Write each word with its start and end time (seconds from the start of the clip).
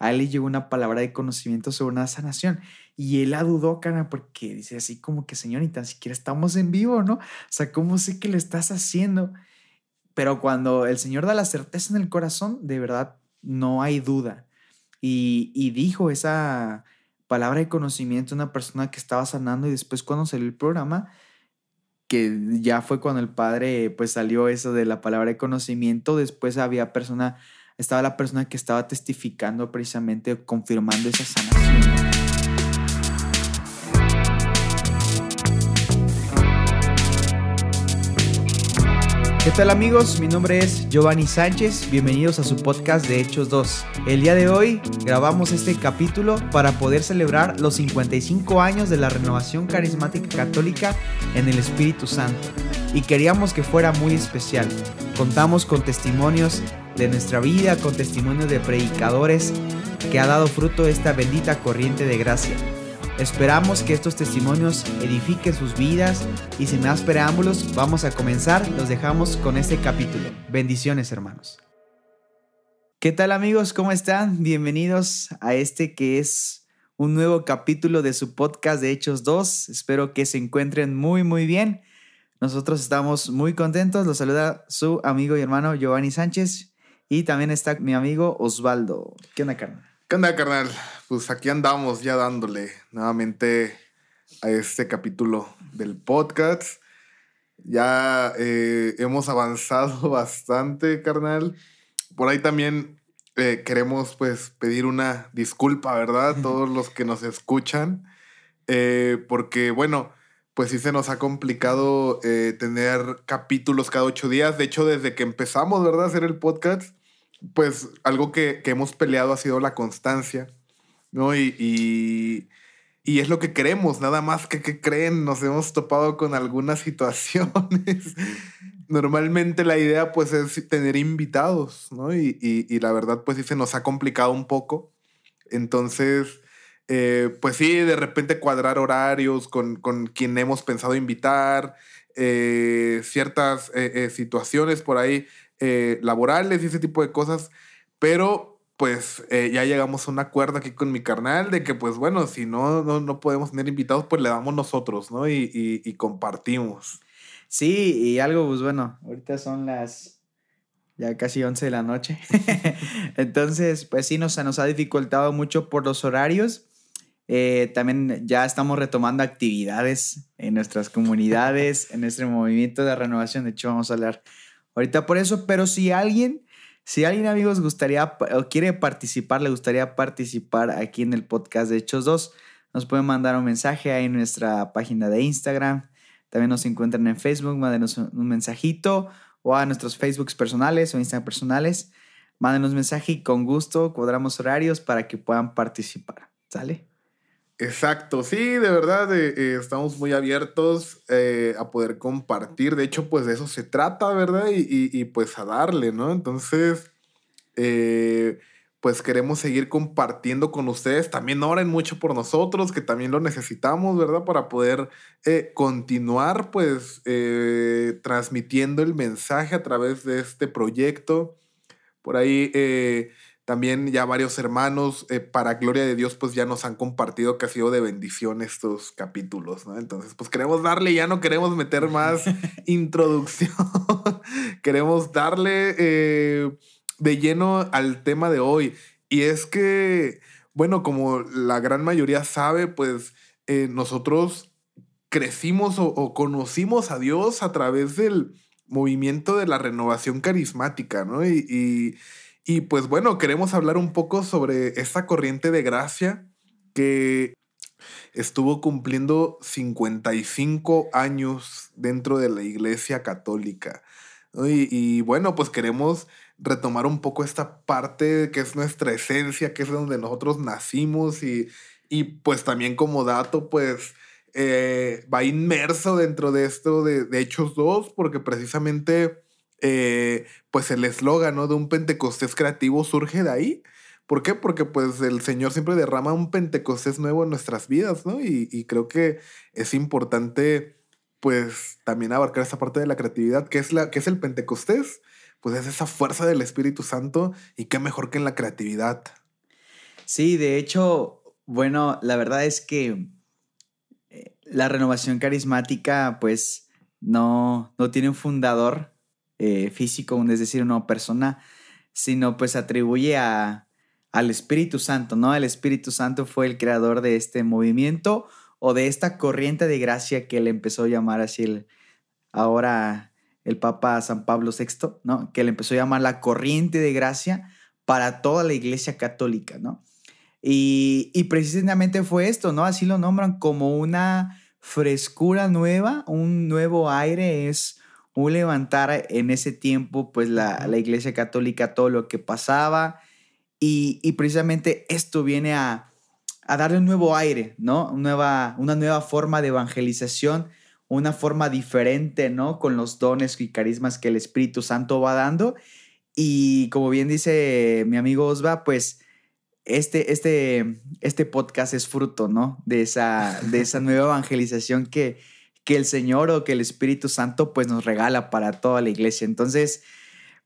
a 0.00 0.10
él 0.10 0.18
le 0.18 0.28
llegó 0.28 0.46
una 0.46 0.68
palabra 0.68 1.00
de 1.02 1.12
conocimiento 1.12 1.70
sobre 1.70 1.92
una 1.92 2.06
sanación. 2.08 2.60
Y 2.96 3.22
él 3.22 3.30
la 3.30 3.44
dudó, 3.44 3.80
cara, 3.80 4.08
porque 4.08 4.54
dice 4.54 4.76
así 4.76 5.00
como 5.00 5.26
que, 5.26 5.36
Señor, 5.36 5.62
ni 5.62 5.68
tan 5.68 5.86
siquiera 5.86 6.12
estamos 6.12 6.56
en 6.56 6.72
vivo, 6.72 7.02
¿no? 7.02 7.14
O 7.14 7.20
sea, 7.50 7.70
¿cómo 7.70 7.98
sé 7.98 8.18
que 8.18 8.28
lo 8.28 8.36
estás 8.36 8.72
haciendo? 8.72 9.32
Pero 10.14 10.40
cuando 10.40 10.86
el 10.86 10.98
Señor 10.98 11.26
da 11.26 11.34
la 11.34 11.44
certeza 11.44 11.94
en 11.94 12.02
el 12.02 12.08
corazón, 12.08 12.58
de 12.62 12.80
verdad, 12.80 13.16
no 13.42 13.82
hay 13.82 14.00
duda. 14.00 14.46
Y, 15.00 15.52
y 15.54 15.70
dijo 15.70 16.10
esa 16.10 16.84
palabra 17.28 17.60
de 17.60 17.68
conocimiento 17.68 18.34
a 18.34 18.36
una 18.36 18.52
persona 18.52 18.90
que 18.90 18.98
estaba 18.98 19.24
sanando 19.24 19.68
y 19.68 19.70
después 19.70 20.02
cuando 20.02 20.26
salió 20.26 20.46
el 20.46 20.54
programa, 20.54 21.12
que 22.10 22.36
ya 22.60 22.82
fue 22.82 23.00
cuando 23.00 23.20
el 23.20 23.28
padre 23.28 23.88
pues 23.90 24.10
salió 24.10 24.48
eso 24.48 24.72
de 24.72 24.84
la 24.84 25.00
palabra 25.00 25.30
de 25.30 25.36
conocimiento, 25.36 26.16
después 26.16 26.58
había 26.58 26.92
persona, 26.92 27.36
estaba 27.80 28.02
la 28.02 28.16
persona 28.16 28.46
que 28.46 28.58
estaba 28.58 28.86
testificando 28.86 29.72
precisamente, 29.72 30.36
confirmando 30.44 31.08
esa 31.08 31.24
sanación. 31.24 31.80
¿Qué 39.42 39.50
tal 39.52 39.70
amigos? 39.70 40.20
Mi 40.20 40.28
nombre 40.28 40.58
es 40.58 40.86
Giovanni 40.90 41.26
Sánchez, 41.26 41.90
bienvenidos 41.90 42.38
a 42.38 42.44
su 42.44 42.56
podcast 42.56 43.06
de 43.08 43.22
Hechos 43.22 43.48
2. 43.48 43.86
El 44.06 44.20
día 44.20 44.34
de 44.34 44.50
hoy 44.50 44.82
grabamos 45.06 45.50
este 45.52 45.74
capítulo 45.74 46.36
para 46.50 46.72
poder 46.72 47.02
celebrar 47.02 47.58
los 47.60 47.76
55 47.76 48.60
años 48.60 48.90
de 48.90 48.98
la 48.98 49.08
renovación 49.08 49.66
carismática 49.66 50.28
católica 50.36 50.94
en 51.34 51.48
el 51.48 51.58
Espíritu 51.58 52.06
Santo 52.06 52.48
y 52.92 53.00
queríamos 53.00 53.54
que 53.54 53.62
fuera 53.62 53.92
muy 53.92 54.12
especial. 54.12 54.68
Contamos 55.16 55.64
con 55.64 55.82
testimonios 55.82 56.62
de 57.00 57.08
nuestra 57.08 57.40
vida, 57.40 57.76
con 57.76 57.94
testimonios 57.94 58.50
de 58.50 58.60
predicadores 58.60 59.54
que 60.12 60.20
ha 60.20 60.26
dado 60.26 60.46
fruto 60.46 60.86
esta 60.86 61.14
bendita 61.14 61.58
corriente 61.60 62.04
de 62.04 62.18
gracia. 62.18 62.54
Esperamos 63.18 63.82
que 63.82 63.94
estos 63.94 64.16
testimonios 64.16 64.84
edifiquen 65.00 65.54
sus 65.54 65.74
vidas 65.78 66.26
y 66.58 66.66
sin 66.66 66.82
más 66.82 67.00
preámbulos 67.00 67.74
vamos 67.74 68.04
a 68.04 68.10
comenzar. 68.10 68.70
Los 68.72 68.90
dejamos 68.90 69.38
con 69.38 69.56
este 69.56 69.78
capítulo. 69.78 70.28
Bendiciones 70.50 71.10
hermanos. 71.10 71.58
¿Qué 72.98 73.12
tal 73.12 73.32
amigos? 73.32 73.72
¿Cómo 73.72 73.92
están? 73.92 74.42
Bienvenidos 74.42 75.28
a 75.40 75.54
este 75.54 75.94
que 75.94 76.18
es 76.18 76.66
un 76.98 77.14
nuevo 77.14 77.46
capítulo 77.46 78.02
de 78.02 78.12
su 78.12 78.34
podcast 78.34 78.82
de 78.82 78.90
Hechos 78.90 79.24
2. 79.24 79.70
Espero 79.70 80.12
que 80.12 80.26
se 80.26 80.36
encuentren 80.36 80.94
muy 80.94 81.24
muy 81.24 81.46
bien. 81.46 81.80
Nosotros 82.42 82.78
estamos 82.82 83.30
muy 83.30 83.54
contentos. 83.54 84.06
Los 84.06 84.18
saluda 84.18 84.66
su 84.68 85.00
amigo 85.02 85.38
y 85.38 85.40
hermano 85.40 85.74
Giovanni 85.74 86.10
Sánchez 86.10 86.69
y 87.12 87.24
también 87.24 87.50
está 87.50 87.74
mi 87.74 87.92
amigo 87.92 88.36
Osvaldo. 88.38 89.16
¿Qué 89.34 89.42
onda, 89.42 89.56
carnal? 89.56 89.84
¿Qué 90.06 90.14
onda, 90.14 90.36
carnal? 90.36 90.70
Pues 91.08 91.28
aquí 91.28 91.48
andamos 91.48 92.02
ya 92.02 92.14
dándole 92.14 92.70
nuevamente 92.92 93.76
a 94.42 94.50
este 94.50 94.86
capítulo 94.86 95.48
del 95.72 95.96
podcast. 95.96 96.80
Ya 97.64 98.32
eh, 98.38 98.94
hemos 98.98 99.28
avanzado 99.28 100.08
bastante, 100.10 101.02
carnal. 101.02 101.56
Por 102.14 102.28
ahí 102.28 102.38
también 102.38 103.00
eh, 103.34 103.64
queremos 103.66 104.14
pues 104.14 104.50
pedir 104.60 104.86
una 104.86 105.30
disculpa, 105.32 105.96
¿verdad? 105.96 106.30
A 106.30 106.34
todos 106.42 106.70
los 106.70 106.90
que 106.90 107.04
nos 107.04 107.24
escuchan. 107.24 108.04
Eh, 108.68 109.18
porque, 109.28 109.72
bueno, 109.72 110.12
pues 110.54 110.70
sí 110.70 110.78
se 110.78 110.92
nos 110.92 111.08
ha 111.08 111.18
complicado 111.18 112.20
tener 112.20 113.22
capítulos 113.26 113.90
cada 113.90 114.04
ocho 114.04 114.28
días. 114.28 114.58
De 114.58 114.64
hecho, 114.64 114.86
desde 114.86 115.16
que 115.16 115.24
empezamos, 115.24 115.82
¿verdad? 115.82 116.04
A 116.04 116.06
hacer 116.06 116.22
el 116.22 116.36
podcast 116.36 116.94
pues 117.54 117.88
algo 118.02 118.32
que, 118.32 118.62
hemos 118.64 118.94
peleado 118.94 119.32
ha 119.32 119.36
sido 119.36 119.60
la 119.60 119.74
constancia, 119.74 120.48
¿no? 121.10 121.34
Y, 121.34 122.48
es 123.04 123.28
lo 123.28 123.40
que 123.40 123.52
queremos, 123.52 124.00
nada 124.00 124.22
más 124.22 124.46
que 124.46 124.62
que 124.62 124.80
creen, 124.80 125.24
nos 125.24 125.42
hemos 125.42 125.72
topado 125.72 126.16
con 126.16 126.34
algunas 126.34 126.78
situaciones. 126.80 128.14
Normalmente 128.88 129.64
la 129.64 129.78
idea 129.78 130.12
pues 130.12 130.32
es 130.32 130.68
tener 130.68 130.94
invitados, 130.94 131.88
¿no? 131.90 132.14
Y, 132.14 132.78
la 132.80 132.92
verdad 132.92 133.24
pues 133.24 133.36
sí 133.36 133.42
se 133.42 133.56
nos 133.56 133.74
ha 133.74 133.82
complicado 133.82 134.30
un 134.30 134.46
poco. 134.46 134.92
Entonces, 135.50 136.40
eh, 136.86 137.36
pues 137.40 137.56
sí, 137.56 137.74
de 137.74 137.96
repente 137.96 138.38
cuadrar 138.38 138.78
horarios 138.78 139.48
con, 139.48 139.76
con 139.76 140.06
quien 140.06 140.38
hemos 140.38 140.62
pensado 140.62 140.94
invitar, 140.94 141.74
eh, 142.14 143.00
ciertas 143.02 143.72
eh, 143.74 144.10
situaciones 144.10 144.82
por 144.82 144.98
ahí 144.98 145.26
eh, 145.60 145.98
laborales 146.02 146.62
y 146.62 146.66
ese 146.66 146.78
tipo 146.78 147.02
de 147.02 147.12
cosas, 147.12 147.50
pero 147.98 148.60
pues 148.76 149.22
eh, 149.28 149.50
ya 149.52 149.64
llegamos 149.64 150.08
a 150.08 150.10
un 150.10 150.18
acuerdo 150.18 150.56
aquí 150.56 150.70
con 150.70 150.90
mi 150.90 151.02
carnal 151.02 151.50
de 151.50 151.62
que 151.62 151.74
pues 151.74 151.96
bueno, 151.96 152.26
si 152.26 152.46
no, 152.46 152.82
no, 152.82 153.20
podemos 153.20 153.50
tener 153.50 153.68
invitados, 153.68 154.06
pues 154.06 154.22
le 154.22 154.30
damos 154.30 154.54
nosotros, 154.54 155.10
¿no? 155.10 155.28
Y, 155.28 155.50
y, 155.84 155.94
compartimos. 155.94 157.00
Sí, 157.48 157.92
y 158.02 158.20
algo, 158.20 158.48
pues 158.48 158.62
bueno, 158.62 158.98
ahorita 159.04 159.36
son 159.36 159.66
las 159.66 160.20
ya 160.96 161.16
casi 161.16 161.42
11 161.42 161.66
de 161.66 161.70
la 161.70 161.82
noche. 161.82 162.18
Entonces, 163.16 163.84
pues 163.84 164.06
sí, 164.06 164.18
nos, 164.18 164.42
nos 164.42 164.58
ha 164.58 164.66
dificultado 164.66 165.32
mucho 165.32 165.68
por 165.68 165.84
los 165.84 166.04
horarios. 166.04 166.66
Eh, 167.26 167.70
también 167.74 168.26
ya 168.26 168.44
estamos 168.44 168.78
retomando 168.78 169.22
actividades 169.22 170.30
en 170.36 170.54
nuestras 170.54 170.90
comunidades, 170.90 171.90
en 171.90 172.00
nuestro 172.00 172.28
movimiento 172.28 172.84
de 172.84 172.94
renovación. 172.94 173.44
De 173.44 173.50
hecho, 173.50 173.68
vamos 173.68 173.90
a 173.90 173.94
hablar 173.94 174.22
ahorita 174.74 175.06
por 175.06 175.18
eso, 175.18 175.46
pero 175.46 175.66
si 175.66 175.92
alguien, 175.92 176.46
si 176.84 177.04
alguien 177.04 177.26
amigos 177.26 177.60
gustaría 177.60 178.16
o 178.34 178.48
quiere 178.48 178.72
participar, 178.72 179.42
le 179.42 179.50
gustaría 179.50 179.96
participar 179.96 180.70
aquí 180.70 181.02
en 181.02 181.12
el 181.12 181.24
podcast 181.24 181.70
de 181.70 181.78
Hechos 181.78 182.04
2, 182.04 182.32
nos 182.72 182.86
pueden 182.86 183.04
mandar 183.04 183.36
un 183.36 183.44
mensaje 183.44 183.92
ahí 183.92 184.04
en 184.04 184.12
nuestra 184.12 184.72
página 184.72 185.08
de 185.08 185.22
Instagram. 185.22 185.90
También 186.28 186.50
nos 186.50 186.64
encuentran 186.66 187.06
en 187.08 187.16
Facebook, 187.16 187.56
mándenos 187.56 187.98
un 187.98 188.28
mensajito 188.28 189.08
o 189.42 189.56
a 189.56 189.66
nuestros 189.66 189.96
Facebooks 189.96 190.34
personales 190.34 190.94
o 190.94 190.98
Instagram 190.98 191.24
personales. 191.24 191.92
Mándenos 192.38 192.72
mensaje 192.72 193.12
y 193.12 193.22
con 193.22 193.44
gusto 193.44 193.92
cuadramos 193.92 194.40
horarios 194.40 194.80
para 194.80 195.08
que 195.08 195.18
puedan 195.18 195.54
participar. 195.54 196.30
¿Sale? 196.48 196.89
Exacto, 197.62 198.22
sí, 198.22 198.38
de 198.38 198.70
verdad 198.70 199.14
eh, 199.14 199.34
eh, 199.36 199.58
estamos 199.60 199.98
muy 199.98 200.12
abiertos 200.14 201.02
eh, 201.10 201.54
a 201.58 201.70
poder 201.70 201.98
compartir. 201.98 202.74
De 202.74 202.84
hecho, 202.84 203.10
pues 203.10 203.26
de 203.26 203.34
eso 203.34 203.46
se 203.46 203.62
trata, 203.62 204.14
¿verdad? 204.14 204.46
Y, 204.50 205.04
pues 205.04 205.38
a 205.38 205.44
darle, 205.44 205.92
¿no? 205.92 206.10
Entonces, 206.10 206.90
pues 208.80 209.02
queremos 209.02 209.38
seguir 209.40 209.68
compartiendo 209.68 210.50
con 210.50 210.68
ustedes. 210.68 211.10
También 211.10 211.42
oren 211.42 211.68
mucho 211.68 211.98
por 211.98 212.14
nosotros, 212.14 212.72
que 212.72 212.80
también 212.80 213.10
lo 213.10 213.20
necesitamos, 213.20 213.98
¿verdad? 213.98 214.24
Para 214.24 214.48
poder 214.48 214.88
continuar, 215.52 216.50
pues, 216.50 217.02
transmitiendo 218.02 218.82
el 218.82 218.94
mensaje 218.94 219.54
a 219.54 219.62
través 219.62 220.02
de 220.04 220.20
este 220.20 220.48
proyecto. 220.48 221.36
Por 222.00 222.16
ahí 222.16 222.50
también 223.50 223.90
ya 223.90 224.04
varios 224.04 224.38
hermanos, 224.38 225.06
eh, 225.10 225.18
para 225.18 225.54
gloria 225.54 225.84
de 225.84 225.96
Dios, 225.96 226.14
pues 226.14 226.34
ya 226.34 226.46
nos 226.46 226.64
han 226.64 226.76
compartido 226.76 227.36
que 227.36 227.46
ha 227.46 227.48
sido 227.48 227.72
de 227.72 227.80
bendición 227.80 228.42
estos 228.42 228.92
capítulos, 228.92 229.66
¿no? 229.66 229.76
Entonces, 229.76 230.14
pues 230.14 230.30
queremos 230.30 230.62
darle, 230.62 230.94
ya 230.94 231.08
no 231.08 231.18
queremos 231.18 231.56
meter 231.56 231.88
más 231.88 232.22
introducción, 232.66 233.50
queremos 234.62 235.10
darle 235.10 235.74
eh, 235.78 236.56
de 237.00 237.18
lleno 237.18 237.68
al 237.72 238.04
tema 238.04 238.30
de 238.30 238.38
hoy. 238.38 238.76
Y 239.08 239.22
es 239.22 239.46
que, 239.46 240.20
bueno, 240.54 240.84
como 240.84 241.22
la 241.22 241.58
gran 241.58 241.82
mayoría 241.82 242.22
sabe, 242.22 242.68
pues 242.68 243.14
eh, 243.48 243.66
nosotros 243.68 244.52
crecimos 245.08 245.80
o, 245.80 246.14
conocimos 246.14 246.92
a 246.92 247.00
Dios 247.00 247.42
a 247.42 247.50
través 247.50 247.96
del 247.96 248.32
movimiento 248.68 249.36
de 249.36 249.48
la 249.48 249.58
renovación 249.58 250.20
carismática, 250.20 251.04
¿no? 251.04 251.26
y 251.26 251.44
y 251.48 251.96
pues 252.68 252.88
bueno, 252.88 253.18
queremos 253.18 253.54
hablar 253.54 253.76
un 253.76 253.92
poco 253.92 254.22
sobre 254.22 254.80
esta 254.80 255.06
corriente 255.06 255.50
de 255.50 255.62
gracia 255.62 256.26
que 256.74 257.34
estuvo 258.12 258.60
cumpliendo 258.60 259.38
55 259.42 260.88
años 260.92 261.70
dentro 261.76 262.18
de 262.18 262.28
la 262.28 262.42
Iglesia 262.42 263.02
Católica. 263.02 263.82
Y, 264.32 265.00
bueno, 265.00 265.34
pues 265.34 265.50
queremos 265.50 266.06
retomar 266.38 266.86
un 266.86 267.00
poco 267.00 267.24
esta 267.24 267.62
parte 267.62 268.30
que 268.30 268.40
es 268.40 268.54
nuestra 268.54 268.92
esencia, 268.92 269.52
que 269.52 269.64
es 269.64 269.70
donde 269.70 269.98
nosotros 269.98 270.38
nacimos 270.38 271.22
y, 271.22 271.48
pues 272.22 272.44
también 272.44 272.76
como 272.76 273.04
dato, 273.04 273.50
pues 273.50 273.94
eh, 274.34 275.04
va 275.12 275.24
inmerso 275.24 275.96
dentro 275.96 276.30
de 276.30 276.44
esto 276.44 276.84
de, 276.84 277.04
de 277.04 277.18
Hechos 277.18 277.56
2, 277.56 277.92
porque 277.96 278.20
precisamente 278.20 279.20
eh, 279.62 280.26
pues 280.50 280.70
el 280.70 280.84
eslogan 280.84 281.36
¿no? 281.36 281.46
de 281.46 281.54
un 281.54 281.68
Pentecostés 281.68 282.34
creativo 282.34 282.84
surge 282.84 283.22
de 283.22 283.30
ahí. 283.30 283.62
¿Por 284.06 284.22
qué? 284.22 284.34
Porque 284.34 284.64
pues 284.64 285.00
el 285.02 285.20
Señor 285.20 285.52
siempre 285.52 285.76
derrama 285.76 286.12
un 286.12 286.30
Pentecostés 286.30 286.98
nuevo 286.98 287.22
en 287.22 287.30
nuestras 287.30 287.68
vidas, 287.68 288.06
¿no? 288.06 288.20
Y, 288.20 288.64
creo 288.64 288.88
que 288.88 289.20
es 289.52 289.72
importante 289.72 290.82
pues 291.20 291.78
también 291.84 292.12
abarcar 292.12 292.42
esa 292.42 292.58
parte 292.58 292.80
de 292.80 292.88
la 292.88 292.96
creatividad, 292.96 293.48
que 293.48 293.58
es, 293.58 293.72
la, 293.72 293.90
que 293.90 294.00
es 294.00 294.08
el 294.08 294.18
Pentecostés, 294.18 295.00
pues 295.40 295.56
es 295.56 295.66
esa 295.68 295.86
fuerza 295.86 296.26
del 296.26 296.42
Espíritu 296.42 296.82
Santo 296.82 297.32
y 297.56 297.66
qué 297.66 297.78
mejor 297.78 298.10
que 298.10 298.18
en 298.18 298.24
la 298.24 298.34
creatividad. 298.34 299.04
Sí, 300.06 300.36
de 300.36 300.56
hecho, 300.56 301.22
bueno, 301.46 302.00
la 302.02 302.16
verdad 302.16 302.44
es 302.44 302.60
que 302.60 303.06
eh, 304.08 304.36
la 304.42 304.68
renovación 304.68 305.20
carismática, 305.20 306.18
pues, 306.20 306.68
no, 307.00 307.74
no 307.78 307.90
tiene 307.92 308.08
un 308.08 308.16
fundador 308.16 308.92
eh, 309.42 309.70
físico, 309.70 310.22
es 310.28 310.38
decir, 310.38 310.62
una 310.62 310.86
persona, 310.86 311.38
sino 311.94 312.36
pues 312.36 312.56
atribuye 312.56 313.16
a, 313.16 313.68
al 314.12 314.30
Espíritu 314.30 314.78
Santo, 314.78 315.16
¿no? 315.16 315.34
El 315.34 315.44
Espíritu 315.44 315.92
Santo 315.92 316.26
fue 316.26 316.44
el 316.44 316.58
creador 316.58 317.00
de 317.00 317.16
este 317.16 317.42
movimiento 317.42 318.28
o 318.58 318.74
de 318.74 318.86
esta 318.86 319.16
corriente 319.16 319.66
de 319.66 319.78
gracia 319.78 320.28
que 320.28 320.40
le 320.40 320.50
empezó 320.50 320.84
a 320.84 320.88
llamar 320.88 321.22
así 321.22 321.44
el, 321.44 321.66
ahora 322.32 323.14
el 323.44 323.56
Papa 323.56 323.98
San 324.02 324.26
Pablo 324.26 324.50
VI, 324.52 324.98
¿no? 325.04 325.32
Que 325.32 325.42
le 325.42 325.48
empezó 325.48 325.72
a 325.72 325.78
llamar 325.78 326.02
la 326.02 326.20
corriente 326.20 326.76
de 326.76 326.92
gracia 326.92 327.48
para 327.86 328.20
toda 328.20 328.44
la 328.44 328.52
iglesia 328.52 328.98
católica, 328.98 329.56
¿no? 329.58 329.82
Y, 330.42 331.12
y 331.14 331.24
precisamente 331.24 332.02
fue 332.02 332.28
esto, 332.28 332.52
¿no? 332.52 332.66
Así 332.66 332.84
lo 332.84 332.98
nombran 332.98 333.38
como 333.38 333.78
una 333.78 334.38
frescura 334.58 335.48
nueva, 335.48 336.04
un 336.06 336.46
nuevo 336.46 336.90
aire, 336.90 337.48
es 337.48 337.79
un 338.14 338.32
levantar 338.32 339.06
en 339.08 339.30
ese 339.30 339.52
tiempo, 339.52 340.12
pues 340.12 340.28
la, 340.28 340.66
la 340.66 340.78
iglesia 340.78 341.14
católica, 341.14 341.74
todo 341.74 341.88
lo 341.88 342.08
que 342.08 342.18
pasaba, 342.18 343.00
y, 343.60 344.12
precisamente 344.12 344.86
esto 344.88 345.22
viene 345.22 345.52
a, 345.52 345.92
darle 346.48 346.78
un 346.78 346.86
nuevo 346.86 347.14
aire, 347.14 347.54
¿no? 347.58 347.92
Nueva, 347.92 348.56
una 348.58 348.74
nueva 348.74 349.02
forma 349.02 349.42
de 349.42 349.48
evangelización, 349.48 350.48
una 350.88 351.12
forma 351.12 351.50
diferente, 351.50 352.30
¿no? 352.30 352.58
Con 352.58 352.76
los 352.76 352.98
dones 352.98 353.40
y 353.40 353.52
carismas 353.52 353.98
que 353.98 354.08
el 354.08 354.16
Espíritu 354.16 354.62
Santo 354.62 355.00
va 355.00 355.14
dando. 355.14 355.54
Y 356.16 356.70
como 356.70 356.88
bien 356.88 357.06
dice 357.06 357.84
mi 357.86 357.98
amigo 357.98 358.26
Osva, 358.26 358.64
pues 358.64 359.00
este, 359.64 360.10
este, 360.10 360.82
este 361.00 361.26
podcast 361.26 361.74
es 361.74 361.86
fruto, 361.86 362.26
¿no? 362.26 362.62
De 362.66 362.82
esa, 362.82 363.38
de 363.50 363.60
esa 363.60 363.78
nueva 363.80 364.06
evangelización 364.06 364.86
que, 364.86 365.20
que 365.64 365.76
el 365.76 365.84
Señor 365.84 366.30
o 366.30 366.44
que 366.44 366.52
el 366.52 366.60
Espíritu 366.60 367.08
Santo 367.08 367.52
pues 367.52 367.68
nos 367.68 367.84
regala 367.84 368.30
para 368.30 368.52
toda 368.52 368.80
la 368.80 368.90
iglesia. 368.90 369.24
Entonces, 369.24 369.82